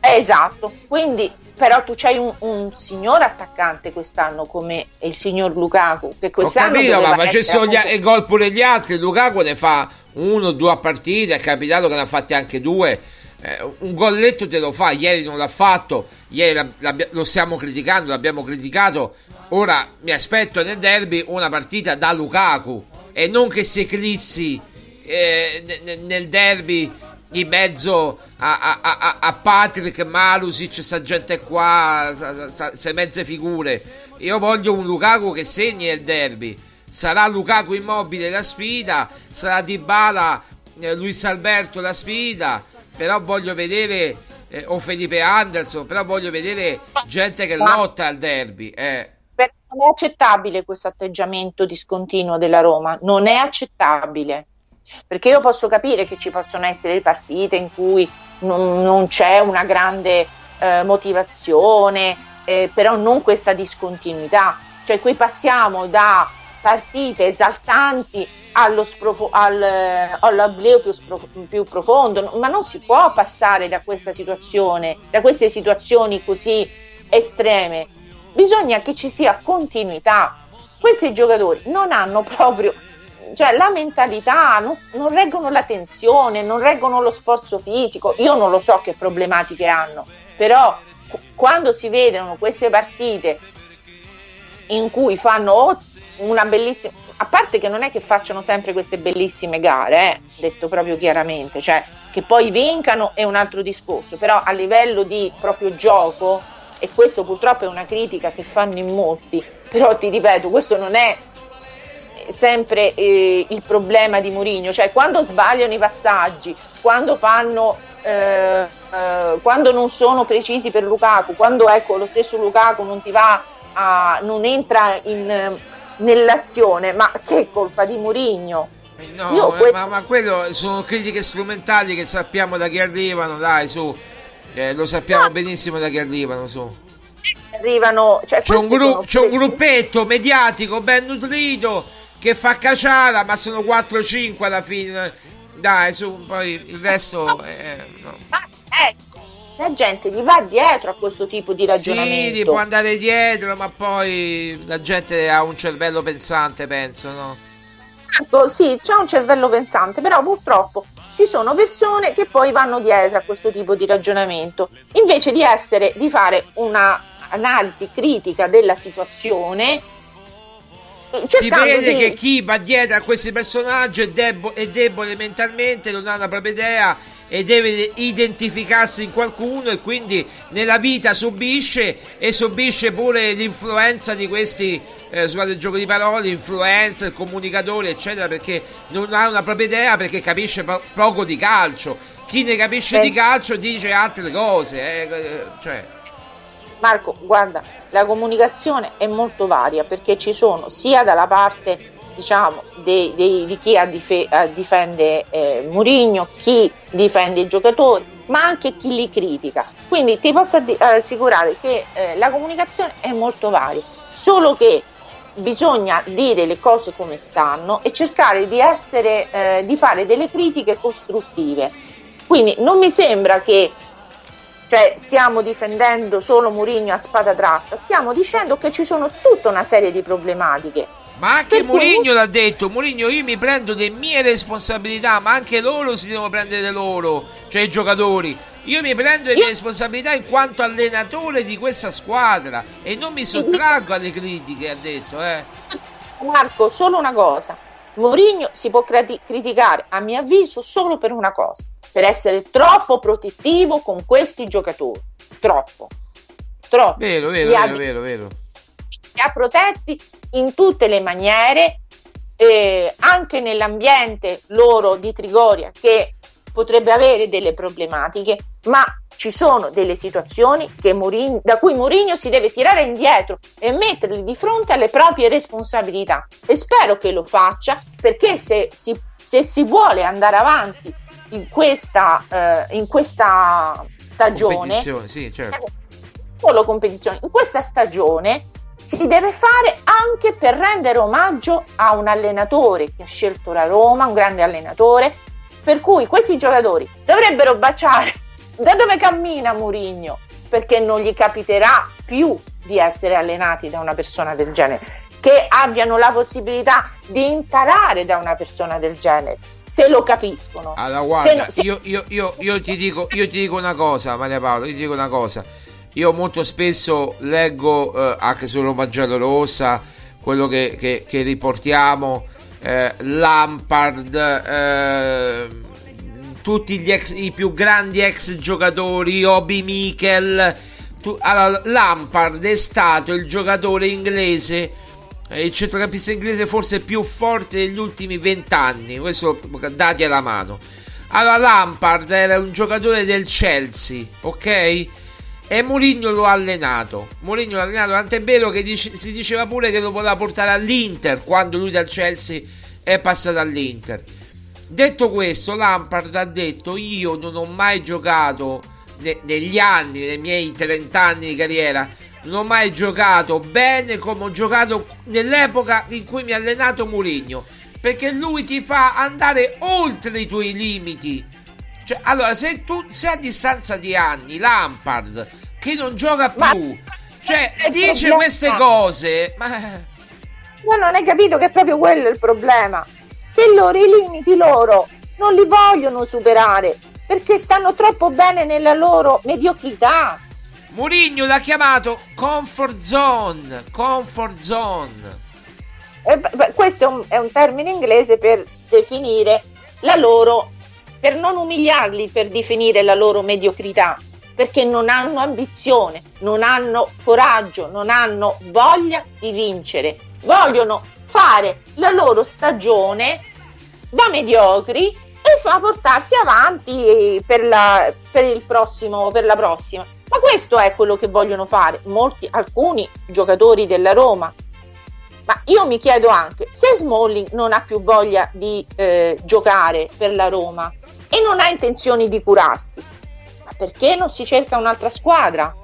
Eh, 0.00 0.14
esatto, 0.16 0.72
quindi 0.88 1.30
però 1.54 1.84
tu 1.84 1.92
c'hai 1.94 2.16
un, 2.16 2.32
un 2.38 2.72
signor 2.74 3.20
attaccante 3.20 3.92
quest'anno 3.92 4.46
come 4.46 4.86
il 5.00 5.14
signor 5.14 5.52
Lukaku, 5.54 6.14
che 6.18 6.26
Ho 6.26 6.30
quest'anno 6.30 6.72
capito, 6.72 6.92
doveva 6.92 7.10
ma 7.16 7.24
facessero 7.24 7.66
gli, 7.66 7.74
essere 7.74 7.94
i 7.94 8.00
gol 8.00 8.24
pure 8.24 8.50
gli 8.50 8.62
altri. 8.62 8.98
Lukaku 8.98 9.40
ne 9.40 9.56
fa 9.56 9.86
uno 10.14 10.46
o 10.46 10.52
due 10.52 10.70
a 10.70 10.78
partita. 10.78 11.34
È 11.34 11.38
capitato 11.38 11.88
che 11.88 11.94
ne 11.96 12.00
ha 12.00 12.06
fatti 12.06 12.32
anche 12.32 12.62
due. 12.62 12.98
Eh, 13.42 13.58
un 13.80 13.94
golletto 13.94 14.48
te 14.48 14.58
lo 14.58 14.72
fa. 14.72 14.92
Ieri 14.92 15.22
non 15.22 15.36
l'ha 15.36 15.48
fatto. 15.48 16.08
Ieri 16.28 16.54
la- 16.54 16.66
l'abbia- 16.78 17.08
lo 17.10 17.24
stiamo 17.24 17.56
criticando, 17.56 18.08
l'abbiamo 18.08 18.42
criticato. 18.42 19.16
Ora 19.53 19.88
mi 20.03 20.12
aspetto 20.12 20.62
nel 20.62 20.78
derby 20.78 21.24
una 21.26 21.48
partita 21.48 21.96
da 21.96 22.12
Lukaku 22.12 22.84
e 23.12 23.26
non 23.26 23.48
che 23.48 23.64
si 23.64 23.80
eclissi 23.80 24.61
eh, 25.05 25.64
ne- 25.66 25.80
ne- 25.82 25.96
nel 25.96 26.28
derby 26.28 26.90
in 27.32 27.48
mezzo 27.48 28.18
a, 28.38 28.59
a, 28.80 28.80
a, 28.80 29.16
a 29.20 29.32
Patrick, 29.34 30.05
Malusic, 30.05 30.82
sta 30.82 31.03
gente 31.03 31.40
qua, 31.40 32.12
queste 32.57 32.92
mezze 32.92 33.24
figure. 33.24 33.82
Io 34.18 34.38
voglio 34.38 34.72
un 34.72 34.84
Lukaku 34.84 35.32
che 35.32 35.44
segni 35.44 35.88
il 35.88 36.03
derby. 36.03 36.57
Sarà 36.88 37.26
Lukaku 37.26 37.74
immobile 37.74 38.30
la 38.30 38.42
sfida, 38.42 39.09
sarà 39.30 39.62
Dybala, 39.62 40.42
eh, 40.80 40.94
Luis 40.96 41.24
Alberto 41.24 41.80
la 41.80 41.92
sfida, 41.92 42.62
però 42.96 43.20
voglio 43.20 43.55
vedere 43.55 44.16
eh, 44.48 44.64
o 44.66 44.78
Felipe 44.80 45.20
Anderson, 45.20 45.86
però 45.86 46.05
voglio 46.05 46.30
vedere 46.30 46.80
gente 47.07 47.46
che 47.46 47.57
lotta 47.57 48.07
al 48.07 48.18
derby. 48.18 48.70
Eh. 48.70 49.11
Non 49.72 49.86
è 49.86 49.90
accettabile 49.90 50.64
questo 50.64 50.88
atteggiamento 50.88 51.64
discontinuo 51.64 52.38
della 52.38 52.60
Roma, 52.60 52.98
non 53.02 53.26
è 53.26 53.34
accettabile. 53.34 54.48
Perché 55.06 55.28
io 55.28 55.40
posso 55.40 55.68
capire 55.68 56.04
che 56.06 56.16
ci 56.16 56.30
possono 56.30 56.66
essere 56.66 57.00
partite 57.00 57.54
in 57.56 57.70
cui 57.72 58.08
non, 58.38 58.82
non 58.82 59.06
c'è 59.06 59.38
una 59.38 59.64
grande 59.64 60.26
eh, 60.58 60.82
motivazione, 60.84 62.16
eh, 62.44 62.70
però 62.74 62.96
non 62.96 63.22
questa 63.22 63.52
discontinuità. 63.52 64.58
Cioè 64.82 64.98
qui 64.98 65.14
passiamo 65.14 65.86
da 65.86 66.28
partite 66.60 67.26
esaltanti 67.26 68.26
allo 68.52 68.82
sprofo- 68.82 69.28
al, 69.30 69.62
eh, 69.62 70.16
all'oblio 70.18 70.80
più, 70.80 70.90
spro- 70.92 71.28
più 71.48 71.62
profondo, 71.62 72.32
ma 72.40 72.48
non 72.48 72.64
si 72.64 72.82
può 72.84 73.12
passare 73.12 73.68
da 73.68 73.80
questa 73.82 74.12
situazione, 74.12 74.98
da 75.08 75.20
queste 75.20 75.48
situazioni 75.48 76.24
così 76.24 76.68
estreme. 77.08 77.86
Bisogna 78.32 78.80
che 78.80 78.94
ci 78.94 79.10
sia 79.10 79.40
continuità. 79.42 80.36
Questi 80.80 81.12
giocatori 81.12 81.62
non 81.66 81.92
hanno 81.92 82.22
proprio 82.22 82.72
cioè, 83.34 83.56
la 83.56 83.70
mentalità, 83.70 84.58
non, 84.58 84.74
non 84.94 85.12
reggono 85.12 85.50
la 85.50 85.62
tensione, 85.62 86.42
non 86.42 86.58
reggono 86.58 87.00
lo 87.00 87.10
sforzo 87.10 87.58
fisico. 87.58 88.14
Io 88.18 88.34
non 88.34 88.50
lo 88.50 88.60
so 88.60 88.80
che 88.82 88.94
problematiche 88.94 89.66
hanno, 89.66 90.06
però 90.36 90.76
quando 91.34 91.72
si 91.72 91.88
vedono 91.88 92.36
queste 92.38 92.70
partite 92.70 93.38
in 94.68 94.90
cui 94.90 95.16
fanno 95.16 95.78
una 96.18 96.44
bellissima 96.44 97.08
a 97.22 97.26
parte 97.26 97.58
che 97.58 97.68
non 97.68 97.82
è 97.82 97.90
che 97.90 98.00
facciano 98.00 98.40
sempre 98.40 98.72
queste 98.72 98.96
bellissime 98.96 99.60
gare, 99.60 100.14
eh, 100.14 100.20
detto 100.38 100.68
proprio 100.68 100.96
chiaramente, 100.96 101.60
cioè 101.60 101.84
che 102.10 102.22
poi 102.22 102.50
vincano 102.50 103.12
è 103.14 103.24
un 103.24 103.34
altro 103.34 103.60
discorso, 103.60 104.16
però 104.16 104.40
a 104.42 104.52
livello 104.52 105.02
di 105.02 105.30
proprio 105.38 105.74
gioco, 105.74 106.42
e 106.80 106.88
questo 106.92 107.24
purtroppo 107.24 107.64
è 107.64 107.68
una 107.68 107.86
critica 107.86 108.32
che 108.32 108.42
fanno 108.42 108.78
in 108.78 108.92
molti, 108.92 109.44
però 109.70 109.96
ti 109.96 110.08
ripeto, 110.08 110.50
questo 110.50 110.76
non 110.76 110.96
è 110.96 111.16
sempre 112.32 112.94
eh, 112.94 113.46
il 113.48 113.62
problema 113.64 114.20
di 114.20 114.30
Mourinho, 114.30 114.72
cioè 114.72 114.90
quando 114.90 115.24
sbagliano 115.24 115.72
i 115.72 115.78
passaggi, 115.78 116.56
quando 116.80 117.16
fanno 117.16 117.76
eh, 118.02 118.62
eh, 118.62 119.38
quando 119.42 119.72
non 119.72 119.90
sono 119.90 120.24
precisi 120.24 120.70
per 120.70 120.82
Lukaku, 120.82 121.34
quando 121.36 121.68
ecco 121.68 121.96
lo 121.96 122.06
stesso 122.06 122.36
Lukaku 122.38 122.82
non 122.82 123.02
ti 123.02 123.10
va 123.10 123.44
a, 123.72 124.20
non 124.22 124.44
entra 124.44 124.98
in, 125.04 125.58
nell'azione, 125.96 126.92
ma 126.92 127.12
che 127.24 127.48
colpa 127.52 127.84
di 127.84 127.98
Mourinho? 127.98 128.68
No, 129.14 129.30
Io 129.32 129.48
questo... 129.52 129.78
ma, 129.78 129.86
ma, 129.86 130.02
quello 130.02 130.52
sono 130.52 130.82
critiche 130.82 131.22
strumentali 131.22 131.94
che 131.94 132.04
sappiamo 132.04 132.56
da 132.56 132.68
chi 132.68 132.80
arrivano, 132.80 133.38
dai, 133.38 133.66
su. 133.68 133.96
Eh, 134.55 134.74
lo 134.74 134.86
sappiamo 134.86 135.24
no. 135.24 135.30
benissimo 135.30 135.78
da 135.78 135.88
chi 135.88 135.98
arrivano, 135.98 136.46
su. 136.46 136.76
Arrivano, 137.53 138.22
cioè, 138.26 138.42
c'è, 138.42 138.57
un 138.57 138.68
gru- 138.68 139.05
c'è 139.05 139.20
un 139.20 139.30
gruppetto 139.30 140.05
mediatico 140.05 140.80
ben 140.80 141.07
nutrito 141.07 141.84
che 142.18 142.34
fa 142.34 142.59
caciara, 142.59 143.24
ma 143.24 143.36
sono 143.36 143.61
4-5 143.61 144.42
alla 144.44 144.62
fine. 144.62 145.12
Dai, 145.57 145.92
su, 145.92 146.24
poi 146.26 146.62
il 146.66 146.78
resto. 146.78 147.24
No. 147.24 147.44
Eh, 147.44 147.84
no. 148.03 148.16
Ma 148.28 148.38
ecco, 148.88 149.20
la 149.59 149.72
gente 149.72 150.11
gli 150.11 150.22
va 150.22 150.42
dietro 150.42 150.90
a 150.90 150.94
questo 150.94 151.26
tipo 151.26 151.53
di 151.53 151.66
ragionamento. 151.66 152.36
Sì, 152.36 152.44
può 152.44 152.57
andare 152.57 152.96
dietro, 152.96 153.55
ma 153.57 153.68
poi 153.68 154.62
la 154.66 154.80
gente 154.80 155.28
ha 155.28 155.42
un 155.42 155.57
cervello 155.57 156.03
pensante, 156.03 156.66
penso, 156.66 157.11
no? 157.11 157.36
Ecco, 158.20 158.48
sì, 158.48 158.78
c'è 158.82 158.94
un 158.94 159.07
cervello 159.07 159.48
pensante, 159.48 160.01
però 160.01 160.22
purtroppo 160.22 160.84
ci 161.20 161.26
sono 161.26 161.54
persone 161.54 162.14
che 162.14 162.24
poi 162.24 162.50
vanno 162.50 162.80
dietro 162.80 163.18
a 163.18 163.20
questo 163.20 163.50
tipo 163.50 163.74
di 163.74 163.84
ragionamento, 163.84 164.70
invece 164.94 165.32
di 165.32 165.42
essere, 165.42 165.92
di 165.96 166.08
fare 166.08 166.46
un'analisi 166.54 167.90
critica 167.92 168.46
della 168.46 168.74
situazione 168.74 169.82
si 171.26 171.48
vede 171.50 171.92
di... 171.92 171.98
che 171.98 172.14
chi 172.14 172.40
va 172.40 172.56
dietro 172.56 172.96
a 172.96 173.00
questi 173.00 173.32
personaggi 173.32 174.00
è, 174.00 174.08
debo- 174.08 174.54
è 174.54 174.68
debole 174.68 175.14
mentalmente, 175.14 175.90
non 175.90 176.06
ha 176.06 176.16
la 176.16 176.28
propria 176.28 176.52
idea 176.52 176.96
e 177.32 177.44
deve 177.44 177.92
identificarsi 177.94 179.04
in 179.04 179.12
qualcuno 179.12 179.70
e 179.70 179.78
quindi 179.78 180.26
nella 180.48 180.78
vita 180.78 181.14
subisce 181.14 182.18
e 182.18 182.32
subisce 182.32 182.90
pure 182.90 183.34
l'influenza 183.34 184.14
di 184.14 184.26
questi 184.26 184.82
eh, 185.10 185.28
scusate 185.28 185.52
il 185.52 185.58
gioco 185.58 185.76
di 185.76 185.86
parole, 185.86 186.28
influencer, 186.28 187.12
comunicatori 187.12 187.88
eccetera 187.88 188.26
perché 188.26 188.60
non 188.88 189.12
ha 189.14 189.28
una 189.28 189.44
propria 189.44 189.66
idea 189.66 189.96
perché 189.96 190.20
capisce 190.20 190.64
po- 190.64 190.82
poco 190.92 191.24
di 191.24 191.36
calcio 191.36 191.96
chi 192.26 192.42
ne 192.42 192.56
capisce 192.56 192.98
eh. 192.98 193.02
di 193.02 193.12
calcio 193.12 193.54
dice 193.54 193.92
altre 193.92 194.28
cose 194.32 194.80
eh, 194.80 195.14
eh 195.14 195.44
cioè. 195.62 195.86
Marco 196.80 197.16
guarda 197.20 197.62
la 197.90 198.04
comunicazione 198.06 198.92
è 198.96 199.06
molto 199.06 199.46
varia 199.46 199.84
perché 199.84 200.18
ci 200.18 200.32
sono 200.32 200.68
sia 200.68 201.04
dalla 201.04 201.28
parte 201.28 201.89
diciamo, 202.20 202.62
dei, 202.84 203.14
dei, 203.16 203.46
di 203.46 203.58
chi 203.58 203.78
dif- 203.88 204.46
difende 204.52 205.24
eh, 205.30 205.66
Murigno, 205.70 206.28
chi 206.36 206.70
difende 206.92 207.40
i 207.40 207.48
giocatori, 207.48 208.04
ma 208.26 208.44
anche 208.44 208.76
chi 208.76 208.94
li 208.94 209.08
critica. 209.08 209.64
Quindi 209.88 210.20
ti 210.20 210.32
posso 210.32 210.62
assicurare 210.78 211.56
che 211.60 211.84
eh, 211.94 212.16
la 212.18 212.30
comunicazione 212.30 212.92
è 213.00 213.12
molto 213.12 213.48
varia, 213.48 213.80
solo 214.12 214.54
che 214.54 214.82
bisogna 215.34 216.02
dire 216.06 216.44
le 216.44 216.58
cose 216.58 216.92
come 216.94 217.16
stanno 217.16 217.80
e 217.82 217.90
cercare 217.90 218.46
di, 218.46 218.60
essere, 218.60 219.28
eh, 219.30 219.64
di 219.64 219.76
fare 219.76 220.04
delle 220.04 220.28
critiche 220.28 220.78
costruttive. 220.78 221.72
Quindi 222.26 222.54
non 222.58 222.78
mi 222.78 222.90
sembra 222.90 223.40
che 223.40 223.72
cioè, 224.68 224.94
stiamo 224.96 225.40
difendendo 225.40 226.20
solo 226.20 226.50
Murigno 226.50 226.94
a 226.94 226.98
spada 226.98 227.34
tratta, 227.34 227.76
stiamo 227.76 228.12
dicendo 228.12 228.56
che 228.56 228.70
ci 228.70 228.84
sono 228.84 229.10
tutta 229.20 229.48
una 229.48 229.64
serie 229.64 229.90
di 229.90 230.02
problematiche 230.02 230.86
ma 231.20 231.36
anche 231.36 231.62
Mourinho 231.62 232.14
l'ha 232.14 232.24
detto, 232.24 232.70
Mourinho 232.70 233.10
io 233.10 233.22
mi 233.22 233.36
prendo 233.36 233.74
le 233.74 233.90
mie 233.90 234.22
responsabilità, 234.22 235.20
ma 235.20 235.32
anche 235.32 235.60
loro 235.60 235.94
si 235.94 236.08
devono 236.08 236.30
prendere 236.30 236.70
loro, 236.70 237.28
cioè 237.48 237.60
i 237.60 237.70
giocatori. 237.70 238.36
Io 238.64 238.80
mi 238.80 238.94
prendo 238.94 239.28
le 239.28 239.34
mie 239.34 239.48
responsabilità 239.48 240.14
in 240.14 240.26
quanto 240.26 240.62
allenatore 240.62 241.44
di 241.44 241.58
questa 241.58 241.90
squadra 241.90 242.64
e 242.82 242.94
non 242.94 243.12
mi 243.12 243.26
sottraggo 243.26 243.92
alle 243.92 244.10
critiche, 244.10 244.70
ha 244.70 244.76
detto. 244.80 245.22
Eh. 245.22 245.44
Marco, 246.20 246.70
solo 246.70 246.98
una 246.98 247.12
cosa. 247.12 247.54
Mourinho 247.94 248.48
si 248.52 248.70
può 248.70 248.82
crati- 248.82 249.20
criticare, 249.22 249.84
a 249.90 250.00
mio 250.00 250.20
avviso, 250.20 250.62
solo 250.62 250.96
per 250.96 251.12
una 251.12 251.32
cosa, 251.32 251.62
per 251.92 252.04
essere 252.04 252.44
troppo 252.50 252.98
protettivo 252.98 253.80
con 253.80 254.06
questi 254.06 254.48
giocatori. 254.48 255.00
Troppo. 255.38 255.88
Troppo. 256.66 256.98
Vero, 256.98 257.28
vero, 257.28 257.50
vero, 257.50 257.76
vero, 257.76 258.00
vero 258.00 258.28
ha 259.20 259.30
protetti 259.32 260.00
in 260.32 260.54
tutte 260.54 260.88
le 260.88 261.00
maniere, 261.00 261.80
eh, 262.36 262.92
anche 263.00 263.40
nell'ambiente 263.40 264.40
loro 264.48 264.96
di 264.96 265.12
Trigoria 265.12 265.70
che 265.78 266.14
potrebbe 266.52 266.92
avere 266.92 267.28
delle 267.28 267.54
problematiche, 267.54 268.36
ma 268.64 268.84
ci 269.20 269.30
sono 269.30 269.68
delle 269.68 269.96
situazioni 269.96 270.66
Mourinho, 270.94 271.40
da 271.42 271.58
cui 271.58 271.74
Mourinho 271.74 272.16
si 272.16 272.30
deve 272.30 272.50
tirare 272.50 272.84
indietro 272.84 273.38
e 273.58 273.70
metterli 273.72 274.24
di 274.24 274.34
fronte 274.34 274.72
alle 274.72 274.88
proprie 274.88 275.28
responsabilità 275.28 276.26
e 276.46 276.56
spero 276.56 276.96
che 276.96 277.12
lo 277.12 277.24
faccia 277.24 277.80
perché 278.00 278.38
se 278.38 278.70
si, 278.74 278.98
se 279.16 279.44
si 279.44 279.62
vuole 279.64 280.04
andare 280.04 280.36
avanti 280.36 280.94
in 281.30 281.50
questa, 281.50 282.24
eh, 282.30 282.76
in 282.76 282.86
questa 282.86 283.84
stagione, 284.08 284.82
sì, 285.04 285.30
certo. 285.32 285.66
solo 286.38 286.64
competizione, 286.64 287.18
in 287.22 287.30
questa 287.30 287.60
stagione 287.60 288.46
si 288.82 289.06
deve 289.06 289.32
fare 289.32 289.78
anche 289.84 290.32
per 290.32 290.56
rendere 290.56 290.98
omaggio 290.98 291.64
a 291.76 291.94
un 291.96 292.08
allenatore 292.08 292.86
che 292.96 293.02
ha 293.02 293.06
scelto 293.06 293.52
la 293.52 293.66
Roma, 293.66 294.06
un 294.06 294.14
grande 294.14 294.42
allenatore, 294.42 295.14
per 295.62 295.80
cui 295.80 296.06
questi 296.06 296.36
giocatori 296.36 296.88
dovrebbero 297.04 297.56
baciare 297.56 298.12
da 298.56 298.74
dove 298.74 298.96
cammina 298.96 299.52
Mourinho, 299.52 300.18
perché 300.48 300.80
non 300.80 301.00
gli 301.00 301.14
capiterà 301.14 301.88
più 302.04 302.38
di 302.64 302.78
essere 302.78 303.14
allenati 303.14 303.70
da 303.70 303.80
una 303.80 303.94
persona 303.94 304.34
del 304.34 304.52
genere, 304.52 304.80
che 305.20 305.46
abbiano 305.48 305.96
la 305.96 306.10
possibilità 306.12 306.90
di 307.06 307.30
imparare 307.30 308.04
da 308.04 308.16
una 308.16 308.34
persona 308.34 308.78
del 308.78 308.98
genere, 308.98 309.38
se 309.66 309.88
lo 309.88 310.02
capiscono. 310.02 310.74
Allora, 310.76 311.00
guarda, 311.02 311.44
se, 311.44 311.50
se... 311.50 311.60
Io, 311.62 311.78
io, 311.82 312.04
io, 312.08 312.34
io, 312.38 312.60
ti 312.60 312.76
dico, 312.76 313.06
io 313.12 313.28
ti 313.28 313.40
dico 313.40 313.56
una 313.56 313.74
cosa, 313.74 314.16
Maria 314.16 314.40
Paola, 314.40 314.66
io 314.66 314.72
ti 314.72 314.78
dico 314.78 314.92
una 314.92 315.08
cosa 315.08 315.44
io 315.95 316.12
molto 316.12 316.45
spesso 316.45 317.16
leggo 317.20 317.93
eh, 317.93 318.16
anche 318.18 318.47
su 318.47 318.61
Roma 318.61 318.88
Rossa 318.91 319.82
quello 320.20 320.47
che, 320.47 320.76
che, 320.78 321.05
che 321.09 321.22
riportiamo, 321.22 322.26
eh, 322.61 322.95
Lampard, 322.99 324.14
eh, 324.14 325.49
tutti 326.43 326.82
ex, 326.84 327.12
i 327.14 327.32
più 327.32 327.55
grandi 327.55 328.01
ex 328.01 328.36
giocatori, 328.36 329.24
Obi 329.24 329.62
Mikel. 329.62 330.57
Tu, 331.01 331.16
allora, 331.20 331.62
Lampard 331.64 332.45
è 332.45 332.57
stato 332.57 333.14
il 333.14 333.26
giocatore 333.26 333.86
inglese, 333.86 334.72
eh, 335.30 335.45
il 335.47 335.53
centrocampista 335.53 336.12
inglese 336.12 336.47
forse 336.47 336.80
più 336.80 337.03
forte 337.03 337.57
degli 337.57 337.78
ultimi 337.78 338.18
vent'anni, 338.18 338.99
questo 338.99 339.41
dati 339.70 340.05
alla 340.05 340.20
mano. 340.20 340.59
Allora, 341.12 341.38
Lampard 341.38 342.11
era 342.11 342.38
un 342.38 342.53
giocatore 342.53 343.05
del 343.05 343.24
Chelsea, 343.24 344.05
ok? 344.20 344.86
E 345.53 345.62
Mourinho 345.62 346.12
lo 346.12 346.26
ha 346.26 346.30
allenato. 346.30 347.09
Mourinho 347.22 347.57
l'ha 347.57 347.64
allenato, 347.64 347.90
tant'è 347.90 348.22
vero 348.22 348.51
che 348.51 348.62
dice, 348.62 348.96
si 348.96 349.11
diceva 349.11 349.48
pure 349.48 349.72
che 349.72 349.80
lo 349.80 349.90
voleva 349.90 350.14
portare 350.14 350.53
all'Inter 350.53 351.24
quando 351.24 351.59
lui 351.59 351.72
dal 351.72 351.88
Chelsea 351.88 352.40
è 352.84 353.01
passato 353.01 353.40
all'Inter. 353.40 354.01
Detto 354.68 355.11
questo, 355.11 355.57
Lampard 355.57 356.14
ha 356.14 356.24
detto: 356.24 356.76
Io 356.76 357.16
non 357.16 357.34
ho 357.34 357.46
mai 357.46 357.82
giocato 357.82 358.62
ne, 358.98 359.18
negli 359.24 359.59
anni, 359.59 360.07
nei 360.07 360.18
miei 360.18 360.53
30 360.53 361.01
anni 361.01 361.26
di 361.26 361.34
carriera, 361.34 361.88
non 362.26 362.34
ho 362.34 362.44
mai 362.44 362.70
giocato 362.70 363.40
bene 363.40 363.98
come 363.98 364.22
ho 364.22 364.30
giocato 364.30 364.86
nell'epoca 365.07 365.86
in 365.88 366.05
cui 366.05 366.22
mi 366.22 366.30
ha 366.30 366.36
allenato 366.36 366.86
Mourinho. 366.86 367.44
Perché 367.80 368.12
lui 368.12 368.44
ti 368.44 368.61
fa 368.61 368.94
andare 368.94 369.57
oltre 369.59 370.20
i 370.20 370.28
tuoi 370.28 370.53
limiti. 370.53 371.24
Cioè, 371.91 371.99
allora, 372.05 372.36
se 372.36 372.62
tu 372.62 372.84
sei 372.88 373.14
a 373.14 373.16
distanza 373.16 373.76
di 373.76 373.97
anni, 373.97 374.38
Lampard 374.38 375.28
che 375.59 375.74
non 375.74 375.97
gioca 375.97 376.30
più. 376.30 376.41
Ma 376.41 376.97
cioè, 377.24 377.53
dice 377.72 378.07
problema. 378.07 378.14
queste 378.14 378.49
cose, 378.57 379.34
ma... 379.36 379.49
Ma 379.49 380.76
non 380.76 380.95
hai 380.95 381.03
capito 381.03 381.36
che 381.36 381.47
è 381.47 381.51
proprio 381.51 381.78
quello 381.78 382.09
il 382.09 382.16
problema. 382.16 382.86
perché 383.34 383.53
loro 383.57 383.76
i 383.76 383.88
limiti 383.88 384.36
loro 384.36 384.86
non 385.16 385.34
li 385.34 385.45
vogliono 385.45 386.05
superare 386.05 386.78
perché 387.09 387.38
stanno 387.38 387.74
troppo 387.74 388.11
bene 388.11 388.45
nella 388.45 388.74
loro 388.74 389.20
mediocrità. 389.24 390.16
Murigno 390.68 391.26
l'ha 391.26 391.41
chiamato 391.41 391.99
comfort 392.14 392.80
zone, 392.80 393.64
comfort 393.72 394.41
zone. 394.41 395.18
Eh, 396.05 396.20
questo 396.55 396.84
è 396.84 396.86
un, 396.86 397.03
è 397.09 397.16
un 397.16 397.32
termine 397.32 397.70
inglese 397.70 398.16
per 398.16 398.47
definire 398.68 399.43
la 399.80 399.97
loro, 399.97 400.53
per 401.01 401.16
non 401.16 401.36
umiliarli, 401.36 402.09
per 402.09 402.28
definire 402.28 402.82
la 402.82 402.94
loro 402.94 403.22
mediocrità, 403.22 403.96
perché 404.34 404.64
non 404.64 404.88
hanno 404.88 405.18
ambizione, 405.18 406.03
non 406.18 406.42
hanno 406.42 406.88
coraggio, 407.03 407.68
non 407.70 407.88
hanno 407.88 408.36
voglia 408.51 409.03
di 409.18 409.32
vincere, 409.32 409.98
vogliono 410.22 410.82
fare 411.07 411.62
la 411.74 411.90
loro 411.90 412.24
stagione 412.24 413.24
da 413.90 414.09
mediocri 414.11 414.88
e 414.88 415.40
fa 415.42 415.59
portarsi 415.59 416.14
avanti 416.14 417.22
per 417.26 417.44
la, 417.44 417.92
per 418.11 418.40
prossimo, 418.46 419.11
per 419.11 419.24
la 419.24 419.36
prossima. 419.36 419.84
Ma 420.09 420.18
questo 420.18 420.59
è 420.59 420.74
quello 420.74 420.96
che 420.96 421.07
vogliono 421.07 421.46
fare 421.46 421.80
molti, 421.84 422.28
alcuni 422.30 422.88
giocatori 423.07 423.66
della 423.66 423.92
Roma. 423.92 424.32
Ma 425.24 425.42
io 425.46 425.66
mi 425.66 425.78
chiedo 425.78 426.08
anche 426.08 426.48
se 426.52 426.76
Smalling 426.78 427.30
non 427.32 427.52
ha 427.52 427.60
più 427.60 427.82
voglia 427.82 428.28
di 428.32 428.66
eh, 428.76 429.18
giocare 429.24 429.88
per 429.96 430.14
la 430.14 430.28
Roma 430.28 430.72
e 431.08 431.20
non 431.22 431.40
ha 431.40 431.48
intenzioni 431.48 432.08
di 432.08 432.22
curarsi, 432.22 432.82
ma 433.44 433.52
perché 433.56 433.96
non 433.96 434.10
si 434.10 434.24
cerca 434.24 434.56
un'altra 434.56 434.90
squadra? 434.90 435.54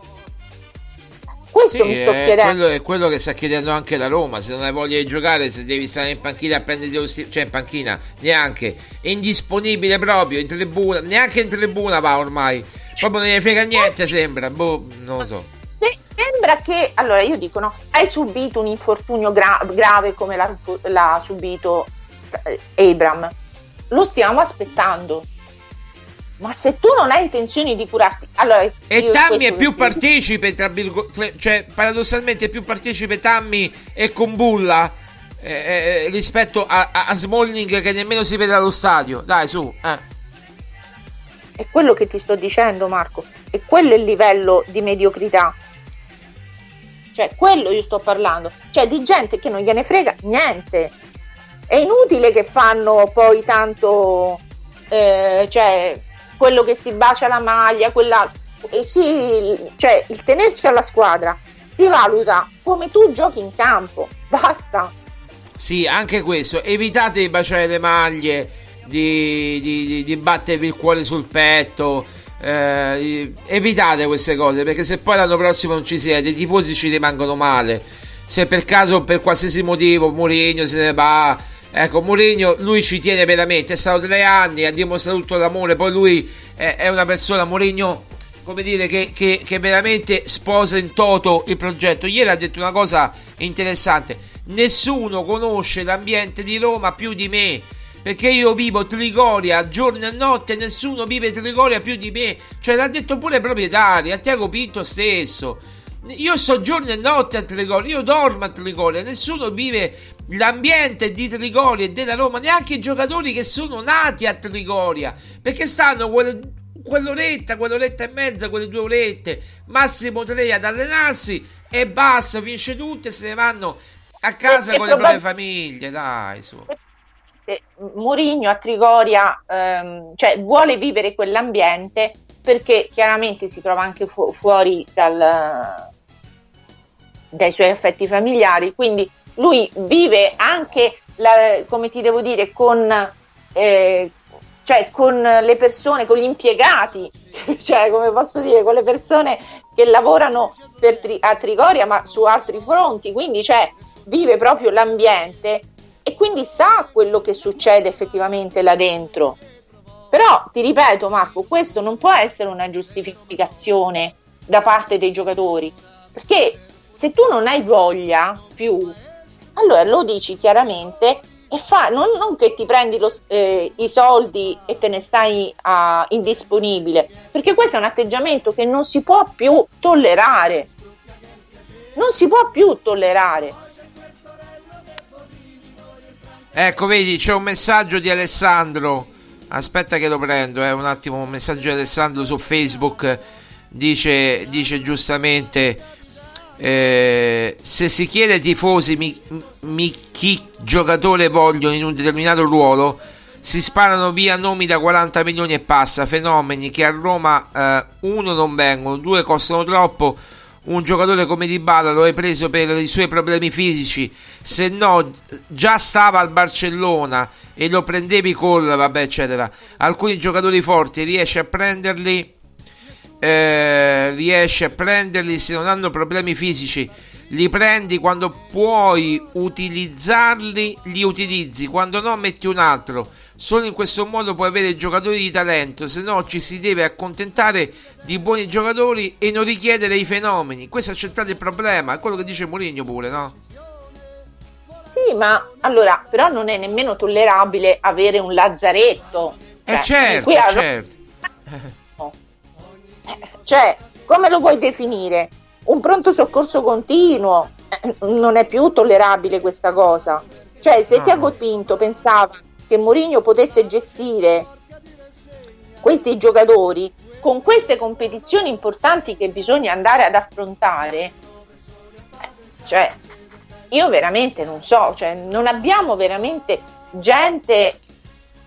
Questo 1.51 1.85
sì, 1.85 1.89
mi 1.89 1.95
sto 1.95 2.11
è 2.11 2.25
chiedendo. 2.27 2.53
Quello 2.53 2.67
è 2.67 2.83
quello 2.83 3.09
che 3.09 3.19
sta 3.19 3.33
chiedendo 3.33 3.71
anche 3.71 3.97
la 3.97 4.09
Roma. 4.09 4.43
Se 4.43 4.53
non 4.53 4.63
hai 4.63 4.73
voglia 4.73 4.99
di 4.99 5.07
giocare, 5.07 5.51
se 5.51 5.65
devi 5.65 5.87
stare 5.87 6.11
in 6.11 6.21
panchina 6.21 6.57
a 6.57 6.61
prendere 6.61 6.91
lo 6.93 7.07
sti- 7.07 7.31
cioè 7.31 7.45
in 7.45 7.51
panchina, 7.51 7.99
neanche 8.21 8.77
indisponibile 9.01 9.99
proprio 9.99 10.39
in 10.39 10.47
tribuna, 10.47 11.01
neanche 11.01 11.41
in 11.41 11.49
tribuna 11.49 11.99
va 12.01 12.19
ormai. 12.19 12.63
Proprio 12.99 13.21
non 13.21 13.31
ne 13.31 13.41
frega 13.41 13.63
niente, 13.63 14.07
sembra. 14.07 14.51
Boh, 14.51 14.87
non 15.05 15.17
lo 15.17 15.25
so. 15.25 15.45
Se- 15.79 15.99
Sembra 16.17 16.57
che, 16.57 16.93
allora 16.95 17.21
io 17.23 17.37
dico, 17.37 17.61
no, 17.61 17.75
hai 17.91 18.07
subito 18.07 18.61
un 18.61 18.67
infortunio 18.67 19.33
gra- 19.33 19.61
grave 19.71 20.15
come 20.15 20.37
l'ha, 20.37 20.57
l'ha 20.83 21.21
subito 21.23 21.87
eh, 22.45 22.91
Abram. 22.91 23.29
Lo 23.89 24.05
stiamo 24.05 24.41
aspettando. 24.41 25.23
Ma 26.39 26.53
se 26.53 26.79
tu 26.79 26.89
non 26.97 27.11
hai 27.11 27.23
intenzioni 27.25 27.77
di 27.77 27.89
curarti, 27.89 28.29
allora 28.35 28.63
E 28.89 29.11
Tammy 29.11 29.45
è 29.45 29.53
più 29.53 29.71
vi- 29.71 29.77
partecipe, 29.77 30.55
tra 30.55 30.69
virgo- 30.69 31.11
cioè 31.39 31.65
paradossalmente 31.75 32.47
è 32.47 32.49
più 32.49 32.63
partecipe 32.65 33.21
Tammy 33.21 33.73
e 33.95 34.13
Combulla 34.13 34.93
eh, 35.41 36.05
eh, 36.05 36.09
rispetto 36.11 36.67
a, 36.67 36.91
a, 36.93 37.07
a 37.09 37.15
Smalling 37.15 37.81
che 37.81 37.93
nemmeno 37.93 38.23
si 38.23 38.37
vede 38.37 38.53
allo 38.53 38.71
stadio. 38.71 39.21
Dai, 39.21 39.49
su. 39.49 39.73
Eh. 39.83 39.99
È 41.57 41.67
quello 41.71 41.95
che 41.95 42.07
ti 42.07 42.19
sto 42.19 42.37
dicendo, 42.37 42.87
Marco. 42.87 43.25
E 43.51 43.63
quello 43.65 43.93
è 43.93 43.97
il 43.97 44.05
livello 44.05 44.63
di 44.67 44.83
mediocrità. 44.83 45.55
Cioè, 47.13 47.31
quello 47.35 47.71
io 47.71 47.81
sto 47.81 47.99
parlando. 47.99 48.53
Cioè, 48.71 48.87
di 48.87 49.03
gente 49.03 49.39
che 49.39 49.49
non 49.49 49.63
gliene 49.63 49.83
frega 49.83 50.15
niente. 50.23 50.91
È 51.67 51.77
inutile 51.77 52.31
che 52.31 52.45
fanno 52.45 53.11
poi 53.13 53.43
tanto. 53.43 54.39
eh, 54.91 55.47
cioè, 55.49 55.99
quello 56.37 56.63
che 56.63 56.77
si 56.77 56.93
bacia 56.93 57.27
la 57.27 57.41
maglia, 57.41 57.91
quella. 57.91 58.31
eh, 58.71 58.85
sì, 58.85 59.59
cioè, 59.77 60.05
il 60.09 60.23
tenerci 60.23 60.67
alla 60.67 60.83
squadra 60.83 61.37
si 61.75 61.89
valuta 61.89 62.49
come 62.63 62.91
tu 62.91 63.11
giochi 63.13 63.41
in 63.41 63.55
campo. 63.55 64.09
Basta. 64.29 64.93
Sì, 65.57 65.87
anche 65.87 66.21
questo. 66.21 66.63
Evitate 66.63 67.21
di 67.21 67.31
baciare 67.31 67.67
le 67.67 67.79
maglie, 67.79 68.51
di, 68.87 69.61
di, 69.61 70.05
di- 70.05 70.17
battervi 70.17 70.67
il 70.67 70.75
cuore 70.75 71.05
sul 71.05 71.25
petto. 71.25 72.05
eh, 72.41 73.33
evitate 73.47 74.05
queste 74.07 74.37
cose 74.37 74.63
perché 74.63 74.85
se 74.85 74.99
poi 74.99 75.17
l'anno 75.17 75.37
prossimo 75.37 75.73
non 75.73 75.85
ci 75.85 75.99
siete, 75.99 76.29
i 76.29 76.35
tifosi 76.35 76.75
ci 76.75 76.89
rimangono 76.89 77.35
male. 77.35 77.83
Se 78.25 78.47
per 78.47 78.65
caso, 78.65 79.05
per 79.05 79.21
qualsiasi 79.21 79.63
motivo, 79.63 80.11
Mourinho 80.11 80.67
se 80.67 80.77
ne 80.79 80.93
va. 80.93 81.39
Ecco, 81.71 82.01
Mourinho 82.01 82.57
lui 82.59 82.83
ci 82.83 82.99
tiene 82.99 83.25
veramente. 83.25 83.75
È 83.75 83.77
stato 83.77 84.01
tre 84.07 84.23
anni, 84.25 84.65
ha 84.65 84.73
dimostrato 84.73 85.19
tutto 85.21 85.37
l'amore. 85.37 85.77
Poi 85.77 85.93
lui 85.93 86.29
è, 86.57 86.75
è 86.77 86.89
una 86.89 87.05
persona, 87.07 87.45
Mourinho, 87.45 88.05
come 88.43 88.63
dire, 88.65 88.87
che, 88.89 89.13
che- 89.15 89.43
che 89.45 89.59
veramente 89.61 90.25
sposa 90.27 90.77
in 90.77 90.93
toto 90.93 91.45
il 91.47 91.57
progetto. 91.57 92.07
Ieri 92.07 92.29
ha 92.29 92.35
detto 92.37 92.59
una 92.59 92.73
cosa 92.73 93.13
interessante: 93.39 94.19
nessuno 94.47 95.25
conosce 95.25 95.85
l'ambiente 95.85 96.43
di 96.43 96.59
Roma 96.59 96.95
più 96.95 97.15
di 97.15 97.29
me. 97.29 97.63
Perché 98.07 98.29
io 98.29 98.55
vivo 98.55 98.87
Trigoria 98.87 99.67
giorno 99.67 100.07
e 100.07 100.13
notte 100.13 100.53
e 100.53 100.57
nessuno 100.57 101.07
vive 101.07 101.33
Trigoria 101.33 101.81
più 101.81 101.97
di 101.97 102.13
me. 102.13 102.37
Cioè, 102.61 102.77
l'ha 102.77 102.87
detto 102.87 103.19
pure 103.19 103.35
il 103.35 103.43
proprietario, 103.43 104.15
a 104.15 104.19
Tiago 104.19 104.49
Pinto 104.49 104.85
stesso. 104.85 105.59
Io 106.11 106.37
sto 106.37 106.61
giorno 106.61 106.91
e 106.91 106.95
notte 106.95 107.37
a 107.37 107.43
Trigoria, 107.43 107.97
io 107.97 108.03
dormo 108.03 108.45
a 108.45 108.51
Trigoria, 108.51 109.03
nessuno 109.03 109.51
vive 109.51 109.93
l'ambiente 110.29 111.11
di 111.11 111.27
Trigoria 111.27 111.87
e 111.87 111.91
della 111.91 112.15
Roma, 112.15 112.39
neanche 112.39 112.75
i 112.75 112.79
giocatori 112.79 113.33
che 113.33 113.43
sono 113.43 113.83
nati 113.83 114.25
a 114.25 114.35
Trigoria, 114.35 115.13
perché 115.43 115.67
stanno 115.67 116.09
quelle, 116.09 116.39
quell'oretta, 116.85 117.57
quell'oretta 117.57 118.05
e 118.05 118.11
mezza, 118.15 118.51
quelle 118.51 118.69
due 118.69 118.83
orette, 118.83 119.43
massimo 119.67 120.23
tre 120.23 120.53
ad 120.53 120.63
allenarsi 120.63 121.45
e 121.69 121.89
basta, 121.89 122.41
finisce 122.41 122.77
tutto 122.77 123.09
e 123.09 123.11
se 123.11 123.27
ne 123.27 123.35
vanno 123.35 123.77
a 124.21 124.33
casa 124.35 124.71
E- 124.71 124.75
e 124.77 124.79
con 124.79 124.87
le 124.87 124.95
proprie 124.95 125.19
probab- 125.19 125.21
famiglie, 125.21 125.91
dai, 125.91 126.41
su. 126.41 126.65
Eh, 127.47 127.63
Mourinho 127.95 128.49
a 128.51 128.57
Trigoria 128.57 129.43
ehm, 129.49 130.17
cioè, 130.17 130.41
vuole 130.43 130.77
vivere 130.77 131.15
quell'ambiente 131.15 132.13
perché 132.43 132.89
chiaramente 132.93 133.49
si 133.49 133.63
trova 133.63 133.83
anche 133.83 134.07
fu- 134.07 134.33
fuori 134.33 134.85
dal- 134.93 135.91
dai 137.29 137.53
suoi 137.53 137.71
affetti 137.71 138.07
familiari, 138.07 138.75
quindi 138.75 139.09
lui 139.35 139.71
vive 139.75 140.33
anche, 140.37 140.99
la- 141.17 141.65
come 141.69 141.89
ti 141.89 142.01
devo 142.03 142.21
dire, 142.23 142.53
con, 142.53 142.91
eh, 143.53 144.11
cioè, 144.63 144.89
con 144.91 145.21
le 145.21 145.57
persone, 145.57 146.07
con 146.07 146.19
gli 146.19 146.25
impiegati, 146.25 147.11
cioè 147.63 147.91
come 147.91 148.11
posso 148.13 148.41
dire, 148.41 148.63
con 148.63 148.75
le 148.75 148.83
persone 148.83 149.39
che 149.75 149.85
lavorano 149.85 150.55
Tri- 150.81 151.19
a 151.21 151.37
Trigoria 151.37 151.87
ma 151.87 152.05
su 152.07 152.23
altri 152.25 152.61
fronti, 152.61 153.13
quindi 153.13 153.43
cioè, 153.45 153.71
vive 154.07 154.37
proprio 154.37 154.71
l'ambiente 154.71 155.61
e 156.09 156.15
quindi 156.15 156.45
sa 156.45 156.89
quello 156.93 157.21
che 157.21 157.35
succede 157.35 157.89
effettivamente 157.89 158.63
là 158.63 158.77
dentro. 158.77 159.37
Però 160.09 160.45
ti 160.53 160.61
ripeto 160.61 161.09
Marco, 161.09 161.43
questo 161.43 161.81
non 161.81 161.99
può 161.99 162.13
essere 162.13 162.49
una 162.49 162.71
giustificazione 162.71 164.15
da 164.39 164.63
parte 164.63 164.99
dei 164.99 165.11
giocatori, 165.11 165.73
perché 166.13 166.61
se 166.93 167.11
tu 167.11 167.23
non 167.29 167.49
hai 167.49 167.63
voglia 167.63 168.41
più, 168.55 168.89
allora 169.55 169.83
lo 169.83 170.05
dici 170.05 170.39
chiaramente 170.39 171.19
e 171.49 171.59
fa, 171.59 171.89
non, 171.89 172.07
non 172.19 172.37
che 172.37 172.55
ti 172.55 172.67
prendi 172.67 172.99
lo- 172.99 173.13
eh, 173.27 173.73
i 173.75 173.89
soldi 173.89 174.57
e 174.65 174.79
te 174.79 174.87
ne 174.87 175.01
stai 175.01 175.53
ah, 175.63 176.07
indisponibile, 176.11 177.11
perché 177.33 177.55
questo 177.55 177.75
è 177.75 177.79
un 177.81 177.85
atteggiamento 177.85 178.53
che 178.53 178.65
non 178.65 178.85
si 178.85 179.03
può 179.03 179.27
più 179.35 179.67
tollerare. 179.81 180.69
Non 181.95 182.13
si 182.13 182.29
può 182.29 182.49
più 182.53 182.79
tollerare. 182.81 183.66
Ecco, 186.59 186.87
vedi, 186.87 187.19
c'è 187.19 187.35
un 187.35 187.43
messaggio 187.43 187.99
di 187.99 188.09
Alessandro. 188.09 189.09
Aspetta 189.49 189.99
che 189.99 190.09
lo 190.09 190.19
prendo, 190.19 190.65
eh, 190.65 190.73
un 190.73 190.87
attimo, 190.87 191.19
un 191.19 191.29
messaggio 191.29 191.69
di 191.69 191.73
Alessandro 191.73 192.25
su 192.25 192.39
Facebook. 192.39 193.19
Dice, 193.69 194.49
dice 194.49 194.81
giustamente, 194.81 195.79
eh, 196.57 197.59
se 197.61 197.91
si 197.91 198.07
chiede 198.07 198.33
ai 198.33 198.41
tifosi 198.41 198.97
mi, 198.97 199.21
mi- 199.65 199.93
chi 200.11 200.43
giocatore 200.61 201.29
vogliono 201.29 201.75
in 201.75 201.85
un 201.85 201.93
determinato 201.93 202.43
ruolo, 202.45 202.99
si 203.39 203.61
sparano 203.61 204.13
via 204.13 204.37
nomi 204.37 204.65
da 204.65 204.79
40 204.79 205.25
milioni 205.25 205.53
e 205.53 205.59
passa, 205.59 206.07
fenomeni 206.07 206.71
che 206.71 206.87
a 206.87 206.91
Roma, 206.91 207.49
eh, 207.55 207.85
uno, 208.09 208.33
non 208.33 208.55
vengono, 208.55 208.97
due, 208.97 209.23
costano 209.25 209.63
troppo, 209.63 210.17
un 210.67 210.83
giocatore 210.83 211.27
come 211.27 211.47
Dybala 211.47 211.93
lo 211.93 212.05
hai 212.05 212.15
preso 212.15 212.49
per 212.49 212.71
i 212.71 212.87
suoi 212.87 213.09
problemi 213.09 213.51
fisici. 213.51 214.13
Se 214.43 214.69
no 214.69 215.13
già 215.47 215.79
stava 215.79 216.21
al 216.21 216.31
Barcellona 216.31 217.29
e 217.55 217.69
lo 217.69 217.83
prendevi 217.83 218.33
col 218.33 218.65
vabbè 218.65 219.01
eccetera. 219.01 219.51
Alcuni 219.79 220.19
giocatori 220.19 220.61
forti 220.63 221.03
riesci 221.03 221.39
a 221.39 221.45
prenderli 221.45 222.35
eh, 223.19 224.11
riesci 224.11 224.65
a 224.65 224.71
prenderli 224.71 225.39
se 225.39 225.55
non 225.55 225.67
hanno 225.67 225.91
problemi 225.91 226.35
fisici. 226.35 226.89
Li 227.31 227.49
prendi 227.49 227.99
quando 227.99 228.31
puoi 228.51 229.21
utilizzarli 229.33 230.79
li 230.85 231.03
utilizzi. 231.03 231.67
Quando 231.67 232.01
no 232.01 232.17
metti 232.17 232.47
un 232.47 232.59
altro 232.59 233.11
solo 233.37 233.67
in 233.67 233.73
questo 233.75 234.07
modo 234.07 234.35
puoi 234.35 234.49
avere 234.49 234.77
giocatori 234.77 235.19
di 235.19 235.31
talento 235.31 235.89
se 235.89 236.01
no 236.01 236.25
ci 236.25 236.41
si 236.41 236.59
deve 236.59 236.85
accontentare 236.85 237.73
di 238.03 238.19
buoni 238.19 238.49
giocatori 238.49 239.17
e 239.19 239.31
non 239.31 239.45
richiedere 239.45 239.97
i 239.97 240.05
fenomeni 240.05 240.69
questo 240.69 240.93
è 240.93 240.95
centrale 240.95 241.31
il 241.31 241.37
problema 241.37 241.95
è 241.95 242.01
quello 242.01 242.17
che 242.17 242.25
dice 242.25 242.47
Mourinho 242.47 242.85
pure 242.85 243.11
no? 243.11 243.35
Sì, 244.89 245.15
ma 245.15 245.47
allora, 245.61 246.03
però 246.09 246.29
non 246.29 246.49
è 246.49 246.57
nemmeno 246.57 246.97
tollerabile 246.97 247.77
avere 247.83 248.19
un 248.19 248.33
lazzaretto. 248.33 249.35
Eh 249.65 249.73
Cioè, 249.75 249.83
certo, 249.83 250.23
qui 250.23 250.35
certo. 250.49 250.95
Cioè, 253.45 253.77
come 254.07 254.31
lo 254.31 254.39
vuoi 254.39 254.57
definire? 254.57 255.29
Un 255.65 255.81
pronto 255.81 256.13
soccorso 256.13 256.63
continuo? 256.63 257.51
Eh, 257.69 257.95
Non 258.07 258.37
è 258.37 258.47
più 258.47 258.73
tollerabile 258.73 259.41
questa 259.41 259.75
cosa. 259.75 260.25
Cioè, 260.61 260.83
se 260.83 260.97
No. 260.97 261.03
Tiago 261.03 261.31
Pinto 261.33 261.77
pensava 261.77 262.31
che 262.67 262.79
Mourinho 262.79 263.21
potesse 263.21 263.67
gestire 263.67 264.47
questi 265.81 266.17
giocatori 266.19 266.93
con 267.21 267.43
queste 267.43 267.77
competizioni 267.77 268.49
importanti 268.49 269.17
che 269.17 269.29
bisogna 269.31 269.73
andare 269.73 270.05
ad 270.05 270.15
affrontare, 270.15 271.13
cioè, 272.65 272.93
io 273.71 273.89
veramente 273.89 274.45
non 274.45 274.63
so, 274.63 274.95
cioè, 274.95 275.15
non 275.15 275.47
abbiamo 275.47 275.97
veramente 275.97 276.61
gente 276.91 277.81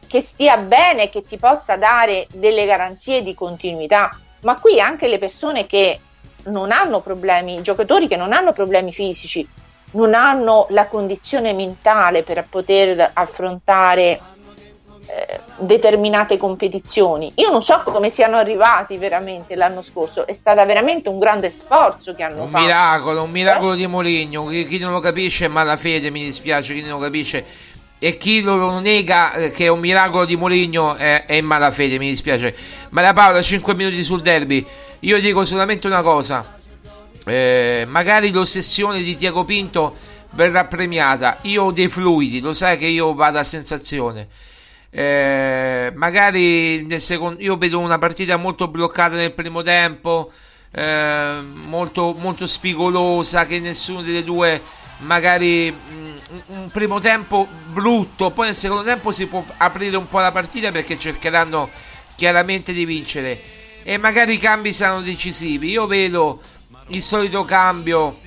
che 0.07 0.21
stia 0.21 0.57
bene, 0.57 1.09
che 1.09 1.23
ti 1.23 1.37
possa 1.37 1.77
dare 1.77 2.27
delle 2.33 2.65
garanzie 2.65 3.21
di 3.21 3.33
continuità, 3.35 4.17
ma 4.41 4.59
qui 4.59 4.79
anche 4.79 5.07
le 5.07 5.19
persone 5.19 5.65
che 5.65 5.99
non 6.45 6.71
hanno 6.71 7.01
problemi, 7.01 7.57
i 7.57 7.61
giocatori 7.61 8.07
che 8.07 8.15
non 8.15 8.33
hanno 8.33 8.53
problemi 8.53 8.91
fisici, 8.91 9.47
non 9.91 10.13
hanno 10.13 10.67
la 10.69 10.87
condizione 10.87 11.53
mentale 11.53 12.23
per 12.23 12.45
poter 12.49 13.09
affrontare 13.13 14.19
eh, 15.07 15.39
determinate 15.57 16.37
competizioni. 16.37 17.31
Io 17.35 17.49
non 17.49 17.63
so 17.63 17.81
come 17.83 18.09
siano 18.11 18.37
arrivati 18.37 18.97
veramente 18.97 19.55
l'anno 19.55 19.81
scorso, 19.81 20.27
è 20.27 20.33
stato 20.33 20.63
veramente 20.65 21.09
un 21.09 21.17
grande 21.17 21.49
sforzo 21.49 22.13
che 22.13 22.21
hanno 22.23 22.43
Un 22.43 22.49
fatto. 22.49 22.63
miracolo, 22.63 23.23
un 23.23 23.31
miracolo 23.31 23.73
di 23.73 23.87
Moligno. 23.87 24.45
Chi, 24.45 24.67
chi 24.67 24.77
non 24.77 24.91
lo 24.91 24.99
capisce 24.99 25.45
è 25.45 25.47
malafede, 25.47 26.11
mi 26.11 26.23
dispiace, 26.23 26.73
chi 26.73 26.81
non 26.81 26.99
lo 26.99 27.05
capisce. 27.05 27.43
E 28.01 28.15
chi 28.17 28.41
lo, 28.41 28.55
lo 28.55 28.79
nega 28.79 29.33
eh, 29.33 29.51
che 29.51 29.65
è 29.65 29.67
un 29.69 29.79
miracolo 29.79 30.25
di 30.25 30.37
Moligno 30.37 30.95
è, 30.95 31.25
è 31.25 31.33
in 31.33 31.45
malafede, 31.45 31.97
mi 31.97 32.09
dispiace. 32.09 32.55
Maria 32.89 33.11
Paola, 33.13 33.41
5 33.41 33.73
minuti 33.73 34.03
sul 34.03 34.21
derby. 34.21 34.65
Io 34.99 35.19
dico 35.19 35.43
solamente 35.43 35.87
una 35.87 36.01
cosa. 36.01 36.58
Eh, 37.29 37.85
magari 37.87 38.31
l'ossessione 38.31 39.01
di 39.03 39.15
Tiago 39.15 39.43
Pinto 39.43 39.95
verrà 40.31 40.65
premiata. 40.65 41.37
Io 41.43 41.63
ho 41.65 41.71
dei 41.71 41.87
fluidi, 41.87 42.39
lo 42.41 42.53
sai 42.53 42.77
che 42.77 42.87
io 42.87 43.13
vado 43.13 43.37
a 43.37 43.43
sensazione. 43.43 44.27
Eh, 44.91 45.91
magari 45.95 46.83
nel 46.85 47.01
secondo, 47.01 47.41
io 47.41 47.57
vedo 47.57 47.79
una 47.79 47.99
partita 47.99 48.37
molto 48.37 48.67
bloccata 48.67 49.15
nel 49.15 49.33
primo 49.33 49.61
tempo, 49.61 50.31
eh, 50.71 51.39
molto, 51.65 52.15
molto 52.17 52.47
spigolosa, 52.47 53.45
che 53.45 53.59
nessuno 53.59 54.01
delle 54.01 54.23
due 54.23 54.61
magari 55.01 55.71
mm, 55.71 56.05
un- 56.29 56.41
un 56.47 56.69
primo 56.71 56.99
tempo 56.99 57.47
brutto, 57.67 58.31
poi 58.31 58.47
nel 58.47 58.55
secondo 58.55 58.83
tempo 58.83 59.11
si 59.11 59.27
può 59.27 59.45
aprire 59.57 59.95
un 59.95 60.09
po' 60.09 60.19
la 60.19 60.31
partita 60.31 60.71
perché 60.71 60.97
cercheranno 60.99 61.69
chiaramente 62.15 62.73
di 62.73 62.83
vincere 62.83 63.39
e 63.83 63.97
magari 63.97 64.33
i 64.33 64.37
cambi 64.39 64.73
saranno 64.73 65.01
decisivi. 65.01 65.69
Io 65.69 65.87
vedo 65.87 66.41
il 66.89 67.01
solito 67.01 67.43
cambio 67.43 68.17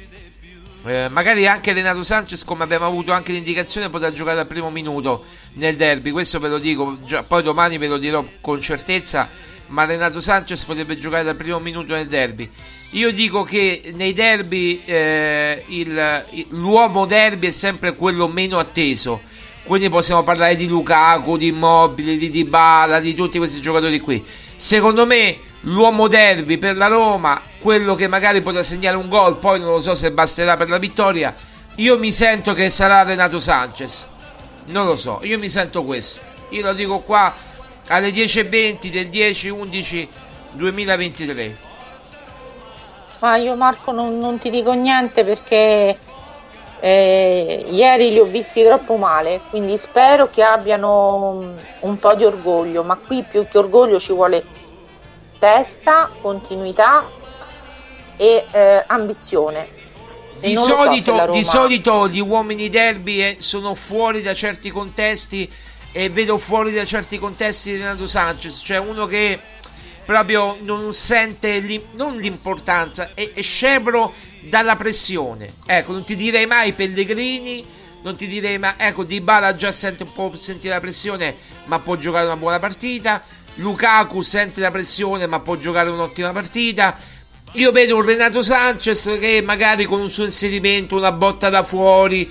eh, 0.84 1.08
magari 1.10 1.46
anche 1.46 1.72
Renato 1.72 2.02
Sanchez, 2.02 2.44
come 2.44 2.64
abbiamo 2.64 2.86
avuto 2.86 3.12
anche 3.12 3.32
l'indicazione, 3.32 3.88
potrà 3.88 4.12
giocare 4.12 4.40
al 4.40 4.46
primo 4.48 4.68
minuto 4.70 5.24
nel 5.54 5.76
derby. 5.76 6.10
Questo 6.10 6.40
ve 6.40 6.48
lo 6.48 6.58
dico, 6.58 6.98
già- 7.04 7.22
poi 7.22 7.42
domani 7.42 7.78
ve 7.78 7.86
lo 7.86 7.98
dirò 7.98 8.24
con 8.40 8.60
certezza. 8.60 9.28
Ma 9.68 9.84
Renato 9.84 10.20
Sanchez 10.20 10.64
potrebbe 10.64 10.98
giocare 10.98 11.22
dal 11.22 11.36
primo 11.36 11.58
minuto 11.60 11.94
nel 11.94 12.06
derby. 12.08 12.50
Io 12.90 13.10
dico 13.12 13.42
che 13.42 13.92
nei 13.94 14.12
derby 14.12 14.82
eh, 14.84 15.62
il- 15.68 16.24
il- 16.32 16.46
l'uomo 16.50 17.06
derby 17.06 17.46
è 17.46 17.50
sempre 17.52 17.94
quello 17.94 18.26
meno 18.28 18.58
atteso. 18.58 19.22
Quindi 19.62 19.88
possiamo 19.88 20.24
parlare 20.24 20.56
di 20.56 20.66
Lukaku, 20.66 21.36
di 21.38 21.46
Immobile, 21.46 22.16
di 22.16 22.28
Dybala, 22.28 22.98
di 22.98 23.14
tutti 23.14 23.38
questi 23.38 23.60
giocatori 23.60 24.00
qui. 24.00 24.22
Secondo 24.62 25.06
me 25.06 25.40
l'uomo 25.62 26.06
derby 26.06 26.56
per 26.56 26.76
la 26.76 26.86
Roma, 26.86 27.42
quello 27.58 27.96
che 27.96 28.06
magari 28.06 28.42
potrà 28.42 28.62
segnare 28.62 28.96
un 28.96 29.08
gol, 29.08 29.38
poi 29.38 29.58
non 29.58 29.70
lo 29.70 29.80
so 29.80 29.96
se 29.96 30.12
basterà 30.12 30.56
per 30.56 30.68
la 30.68 30.78
vittoria. 30.78 31.34
Io 31.76 31.98
mi 31.98 32.12
sento 32.12 32.54
che 32.54 32.70
sarà 32.70 33.02
Renato 33.02 33.40
Sanchez. 33.40 34.06
Non 34.66 34.86
lo 34.86 34.94
so, 34.94 35.18
io 35.24 35.36
mi 35.36 35.48
sento 35.48 35.82
questo. 35.82 36.20
Io 36.50 36.62
lo 36.62 36.74
dico 36.74 37.00
qua 37.00 37.34
alle 37.88 38.10
10.20 38.10 38.88
del 38.88 39.08
10-11 39.08 40.08
2023. 40.52 41.56
Ma 43.18 43.36
io 43.38 43.56
Marco 43.56 43.90
non, 43.90 44.16
non 44.16 44.38
ti 44.38 44.48
dico 44.48 44.74
niente 44.74 45.24
perché 45.24 45.98
eh, 46.84 47.64
ieri 47.68 48.10
li 48.10 48.18
ho 48.18 48.24
visti 48.24 48.64
troppo 48.64 48.96
male, 48.96 49.42
quindi 49.50 49.78
spero 49.78 50.28
che 50.28 50.42
abbiano 50.42 51.34
mm, 51.40 51.56
un 51.82 51.96
po' 51.96 52.14
di 52.16 52.24
orgoglio, 52.24 52.82
ma 52.82 52.96
qui 52.96 53.22
più 53.22 53.46
che 53.46 53.56
orgoglio 53.56 54.00
ci 54.00 54.12
vuole 54.12 54.44
testa, 55.38 56.10
continuità 56.20 57.08
e 58.16 58.44
eh, 58.50 58.84
ambizione. 58.88 59.68
Di 60.40 60.56
so 60.56 60.76
solito, 60.76 61.14
la 61.14 61.26
di 61.28 61.44
solito 61.44 62.08
gli 62.08 62.20
uomini 62.20 62.68
derby 62.68 63.22
eh, 63.22 63.36
sono 63.38 63.76
fuori 63.76 64.20
da 64.20 64.34
certi 64.34 64.70
contesti 64.70 65.48
e 65.92 66.10
vedo 66.10 66.36
fuori 66.36 66.72
da 66.72 66.84
certi 66.84 67.16
contesti 67.16 67.76
Renato 67.76 68.08
Sanchez, 68.08 68.60
cioè 68.60 68.78
uno 68.78 69.06
che 69.06 69.38
proprio 70.04 70.56
non 70.60 70.92
sente 70.94 71.58
l'im- 71.58 71.94
non 71.94 72.16
l'importanza, 72.16 73.12
è, 73.14 73.32
è 73.32 73.42
scebro 73.42 74.14
dalla 74.42 74.76
pressione. 74.76 75.54
Ecco, 75.66 75.92
non 75.92 76.04
ti 76.04 76.16
direi 76.16 76.46
mai 76.46 76.72
Pellegrini, 76.72 77.64
non 78.02 78.16
ti 78.16 78.26
direi 78.26 78.58
mai, 78.58 78.74
ecco, 78.76 79.04
Di 79.04 79.20
Bala 79.20 79.54
già 79.54 79.72
sente 79.72 80.02
un 80.02 80.12
po' 80.12 80.32
sentire 80.38 80.74
la 80.74 80.80
pressione, 80.80 81.36
ma 81.66 81.78
può 81.78 81.96
giocare 81.96 82.26
una 82.26 82.36
buona 82.36 82.58
partita. 82.58 83.22
Lukaku 83.56 84.22
sente 84.22 84.60
la 84.60 84.70
pressione, 84.70 85.26
ma 85.26 85.40
può 85.40 85.56
giocare 85.56 85.90
un'ottima 85.90 86.32
partita. 86.32 86.96
Io 87.52 87.70
vedo 87.70 87.96
un 87.96 88.02
Renato 88.02 88.42
Sanchez 88.42 89.18
che 89.20 89.42
magari 89.44 89.84
con 89.84 90.00
un 90.00 90.10
suo 90.10 90.24
inserimento, 90.24 90.96
una 90.96 91.12
botta 91.12 91.50
da 91.50 91.62
fuori, 91.62 92.30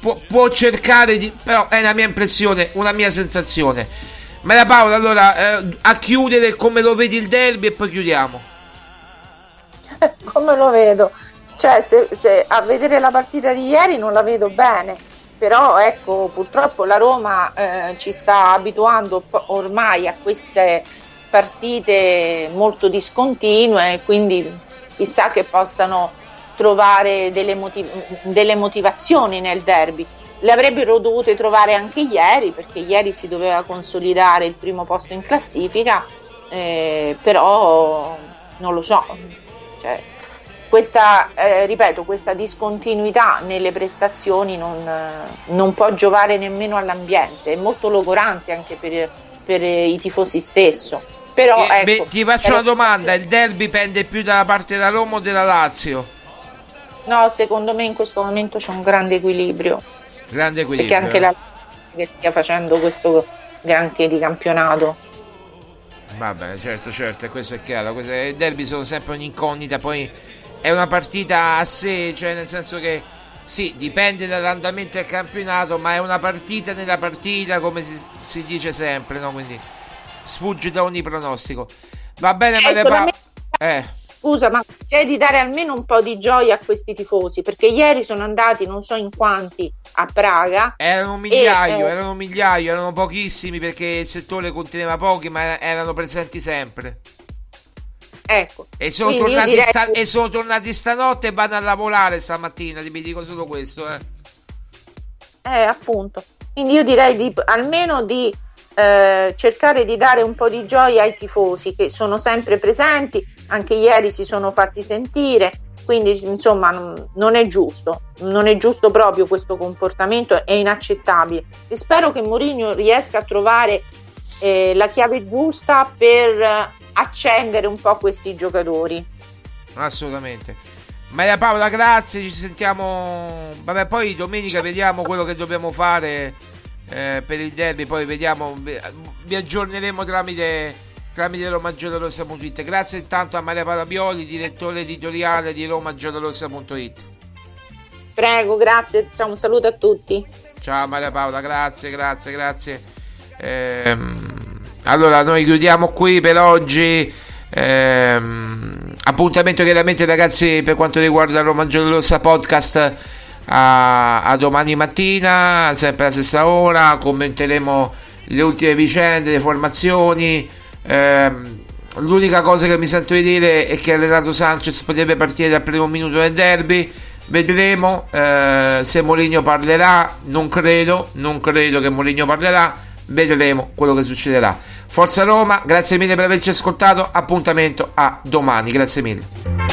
può, 0.00 0.20
può 0.28 0.48
cercare 0.50 1.16
di... 1.16 1.32
però 1.42 1.68
è 1.68 1.80
una 1.80 1.94
mia 1.94 2.04
impressione, 2.04 2.68
una 2.72 2.92
mia 2.92 3.10
sensazione. 3.10 4.18
Maria 4.42 4.64
Paola, 4.64 4.94
allora, 4.94 5.58
eh, 5.58 5.76
a 5.82 5.98
chiudere 5.98 6.54
come 6.54 6.80
lo 6.80 6.94
vedi 6.94 7.16
il 7.16 7.28
derby 7.28 7.66
e 7.66 7.72
poi 7.72 7.90
chiudiamo. 7.90 8.40
come 10.24 10.56
lo 10.56 10.70
vedo? 10.70 11.10
Cioè, 11.54 11.82
se, 11.82 12.08
se 12.12 12.44
a 12.48 12.62
vedere 12.62 12.98
la 13.00 13.10
partita 13.10 13.52
di 13.52 13.68
ieri 13.68 13.98
non 13.98 14.14
la 14.14 14.22
vedo 14.22 14.48
bene, 14.48 14.96
però 15.36 15.78
ecco, 15.78 16.30
purtroppo 16.32 16.86
la 16.86 16.96
Roma 16.96 17.52
eh, 17.52 17.98
ci 17.98 18.12
sta 18.12 18.52
abituando 18.52 19.22
ormai 19.46 20.08
a 20.08 20.14
queste 20.20 20.84
partite 21.28 22.48
molto 22.52 22.88
discontinue, 22.88 24.00
quindi 24.04 24.58
chissà 24.96 25.30
che 25.30 25.44
possano 25.44 26.12
trovare 26.56 27.30
delle, 27.32 27.54
motiv- 27.54 28.22
delle 28.22 28.54
motivazioni 28.54 29.40
nel 29.40 29.60
derby. 29.60 30.06
Le 30.40 30.52
avrebbero 30.52 30.98
dovute 30.98 31.36
trovare 31.36 31.74
anche 31.74 32.00
ieri, 32.00 32.50
perché 32.50 32.78
ieri 32.78 33.12
si 33.12 33.28
doveva 33.28 33.62
consolidare 33.62 34.46
il 34.46 34.54
primo 34.54 34.84
posto 34.84 35.12
in 35.12 35.22
classifica, 35.22 36.06
eh, 36.48 37.16
però 37.22 38.16
non 38.58 38.74
lo 38.74 38.82
so. 38.82 39.04
Cioè, 39.80 40.02
questa, 40.68 41.30
eh, 41.34 41.66
ripeto, 41.66 42.04
questa 42.04 42.32
discontinuità 42.32 43.40
nelle 43.44 43.72
prestazioni 43.72 44.56
non, 44.56 44.86
eh, 44.86 45.52
non 45.52 45.74
può 45.74 45.92
giovare 45.94 46.38
nemmeno 46.38 46.76
all'ambiente, 46.76 47.52
è 47.52 47.56
molto 47.56 47.88
logorante 47.88 48.52
anche 48.52 48.76
per, 48.76 49.10
per 49.44 49.62
i 49.62 49.98
tifosi 49.98 50.40
stesso. 50.40 51.02
Però, 51.34 51.56
Eh, 51.56 51.80
ecco, 51.82 52.04
beh, 52.04 52.08
ti 52.08 52.24
faccio 52.24 52.52
una 52.52 52.62
domanda, 52.62 53.12
il 53.14 53.26
derby 53.26 53.68
pende 53.68 54.04
più 54.04 54.22
dalla 54.22 54.44
parte 54.44 54.74
della 54.74 54.90
Roma 54.90 55.16
o 55.16 55.20
della 55.20 55.42
Lazio? 55.42 56.06
No, 57.04 57.28
secondo 57.28 57.74
me 57.74 57.84
in 57.84 57.94
questo 57.94 58.22
momento 58.22 58.58
c'è 58.58 58.70
un 58.70 58.82
grande 58.82 59.16
equilibrio, 59.16 59.82
Grande 60.30 60.60
equilibrio. 60.62 60.98
perché 61.00 61.04
anche 61.04 61.20
la 61.20 61.34
che 61.96 62.06
stia 62.06 62.30
facendo 62.32 62.78
questo 62.78 63.26
granché 63.62 64.08
di 64.08 64.18
campionato. 64.18 64.96
Vabbè, 66.16 66.56
certo, 66.58 66.90
certo, 66.90 67.28
questo 67.30 67.54
è 67.54 67.60
chiaro. 67.60 67.92
Questo- 67.92 68.12
I 68.12 68.36
derby 68.36 68.66
sono 68.66 68.84
sempre 68.84 69.14
un'incognita, 69.14 69.78
poi 69.78 70.10
è 70.60 70.70
una 70.70 70.86
partita 70.86 71.56
a 71.56 71.64
sé, 71.64 72.14
cioè 72.16 72.34
nel 72.34 72.46
senso 72.48 72.78
che 72.78 73.02
sì, 73.44 73.74
dipende 73.76 74.26
dall'andamento 74.26 74.98
del 74.98 75.06
campionato, 75.06 75.78
ma 75.78 75.94
è 75.94 75.98
una 75.98 76.18
partita 76.18 76.72
nella 76.72 76.98
partita, 76.98 77.58
come 77.60 77.82
si, 77.82 78.00
si 78.26 78.44
dice 78.44 78.72
sempre, 78.72 79.18
no? 79.18 79.32
Quindi 79.32 79.58
sfugge 80.22 80.70
da 80.70 80.82
ogni 80.84 81.02
pronostico. 81.02 81.66
Va 82.18 82.34
bene, 82.34 82.58
Eh, 82.58 82.62
Maria 82.62 82.82
Paola. 82.82 83.12
solamente- 83.12 83.18
Eh, 83.58 83.84
Scusa, 84.20 84.50
ma 84.50 84.62
direi 84.86 85.06
di 85.06 85.16
dare 85.16 85.38
almeno 85.38 85.72
un 85.72 85.86
po' 85.86 86.02
di 86.02 86.18
gioia 86.18 86.56
a 86.56 86.58
questi 86.58 86.92
tifosi, 86.92 87.40
perché 87.40 87.66
ieri 87.68 88.04
sono 88.04 88.22
andati 88.22 88.66
non 88.66 88.82
so 88.82 88.94
in 88.94 89.08
quanti 89.16 89.72
a 89.92 90.06
Praga. 90.12 90.74
erano 90.76 91.14
un 91.14 91.20
migliaio, 91.20 91.86
E, 91.86 91.88
eh, 91.88 91.90
erano 91.90 92.10
un 92.10 92.16
migliaio, 92.18 92.70
erano 92.72 92.92
pochissimi 92.92 93.58
perché 93.58 93.86
il 93.86 94.06
settore 94.06 94.52
conteneva 94.52 94.98
pochi, 94.98 95.30
ma 95.30 95.58
erano 95.58 95.94
presenti 95.94 96.38
sempre. 96.38 97.00
Ecco, 98.26 98.66
E 98.76 98.90
sono, 98.90 99.16
tornati 99.16 99.58
sta- 99.60 99.86
che- 99.86 100.00
e 100.02 100.06
sono 100.06 100.28
tornati 100.28 100.74
stanotte 100.74 101.28
e 101.28 101.32
vanno 101.32 101.56
a 101.56 101.60
lavorare 101.60 102.20
stamattina, 102.20 102.80
vi 102.82 103.00
dico 103.02 103.24
solo 103.24 103.46
questo. 103.46 103.88
Eh. 103.88 103.98
Eh, 105.42 105.62
appunto. 105.62 106.22
Quindi 106.52 106.74
io 106.74 106.84
direi 106.84 107.16
di, 107.16 107.32
almeno 107.46 108.02
di 108.02 108.32
eh, 108.74 109.34
cercare 109.36 109.84
di 109.84 109.96
dare 109.96 110.22
un 110.22 110.34
po' 110.34 110.48
di 110.48 110.64
gioia 110.66 111.02
ai 111.02 111.14
tifosi 111.16 111.74
che 111.74 111.88
sono 111.90 112.18
sempre 112.18 112.58
presenti, 112.58 113.24
anche 113.50 113.74
ieri 113.74 114.10
si 114.10 114.24
sono 114.24 114.50
fatti 114.50 114.82
sentire, 114.82 115.52
quindi 115.84 116.24
insomma 116.24 116.70
non 117.14 117.34
è 117.34 117.46
giusto, 117.46 118.02
non 118.20 118.46
è 118.46 118.56
giusto 118.56 118.90
proprio 118.90 119.26
questo 119.26 119.56
comportamento, 119.56 120.44
è 120.44 120.52
inaccettabile. 120.52 121.44
E 121.68 121.76
spero 121.76 122.12
che 122.12 122.22
Mourinho 122.22 122.72
riesca 122.74 123.18
a 123.18 123.22
trovare 123.22 123.82
eh, 124.40 124.72
la 124.74 124.88
chiave 124.88 125.28
giusta 125.28 125.90
per 125.96 126.72
accendere 126.92 127.66
un 127.66 127.80
po' 127.80 127.96
questi 127.96 128.34
giocatori. 128.34 129.04
Assolutamente. 129.74 130.56
Maria 131.10 131.38
Paola, 131.38 131.68
grazie, 131.68 132.22
ci 132.22 132.30
sentiamo. 132.30 133.52
Vabbè, 133.62 133.86
poi 133.86 134.14
domenica 134.14 134.60
vediamo 134.60 135.02
quello 135.02 135.24
che 135.24 135.34
dobbiamo 135.34 135.72
fare 135.72 136.34
eh, 136.88 137.22
per 137.26 137.40
il 137.40 137.52
derby, 137.52 137.86
poi 137.86 138.04
vediamo, 138.04 138.56
vi 139.24 139.34
aggiorneremo 139.34 140.04
tramite, 140.04 140.74
tramite 141.14 141.48
romagiallorossa.it. 141.48 142.62
Grazie 142.62 142.98
intanto 142.98 143.36
a 143.36 143.40
Maria 143.40 143.64
Paola 143.64 143.86
Bioli, 143.86 144.24
direttore 144.24 144.80
editoriale 144.80 145.52
di 145.52 145.66
romagiallorossa.it. 145.66 147.00
Prego, 148.14 148.56
grazie, 148.56 149.08
un 149.18 149.38
saluto 149.38 149.66
a 149.66 149.72
tutti. 149.72 150.24
Ciao 150.60 150.86
Maria 150.86 151.10
Paola, 151.10 151.40
grazie, 151.40 151.90
grazie, 151.90 152.32
grazie. 152.32 152.82
Ehm, 153.38 154.60
allora, 154.84 155.22
noi 155.22 155.44
chiudiamo 155.44 155.88
qui 155.88 156.20
per 156.20 156.36
oggi. 156.36 157.12
Ehm, 157.52 158.94
appuntamento 159.02 159.64
chiaramente 159.64 160.04
ragazzi 160.04 160.62
per 160.62 160.76
quanto 160.76 161.00
riguarda 161.00 161.40
Roma 161.40 161.66
Giallorossa 161.66 162.20
podcast 162.20 162.94
a, 163.46 164.22
a, 164.22 164.36
domani 164.36 164.76
mattina 164.76 165.72
sempre 165.74 166.04
alla 166.04 166.12
stessa 166.12 166.46
ora 166.46 166.96
commenteremo 167.00 167.94
le 168.26 168.42
ultime 168.42 168.76
vicende 168.76 169.32
le 169.32 169.40
formazioni 169.40 170.48
ehm, 170.82 171.58
l'unica 171.96 172.40
cosa 172.40 172.66
che 172.66 172.78
mi 172.78 172.86
sento 172.86 173.14
di 173.14 173.22
dire 173.22 173.66
è 173.66 173.78
che 173.78 173.96
Renato 173.96 174.32
Sanchez 174.32 174.82
potrebbe 174.82 175.16
partire 175.16 175.48
dal 175.48 175.62
primo 175.62 175.86
minuto 175.86 176.18
del 176.18 176.32
derby. 176.32 176.92
Vedremo 177.26 178.06
eh, 178.10 178.80
se 178.82 179.02
Mourinho 179.02 179.42
parlerà. 179.42 180.16
Non 180.24 180.48
credo 180.48 181.10
non 181.12 181.40
credo 181.40 181.80
che 181.80 181.88
Mourinho 181.88 182.26
parlerà. 182.26 182.76
Vedremo 183.06 183.70
quello 183.74 183.94
che 183.94 184.02
succederà. 184.02 184.58
Forza 184.86 185.22
Roma, 185.22 185.62
grazie 185.64 185.98
mille 185.98 186.16
per 186.16 186.24
averci 186.24 186.50
ascoltato, 186.50 187.08
appuntamento 187.12 187.92
a 187.94 188.20
domani, 188.24 188.72
grazie 188.72 189.02
mille. 189.02 189.69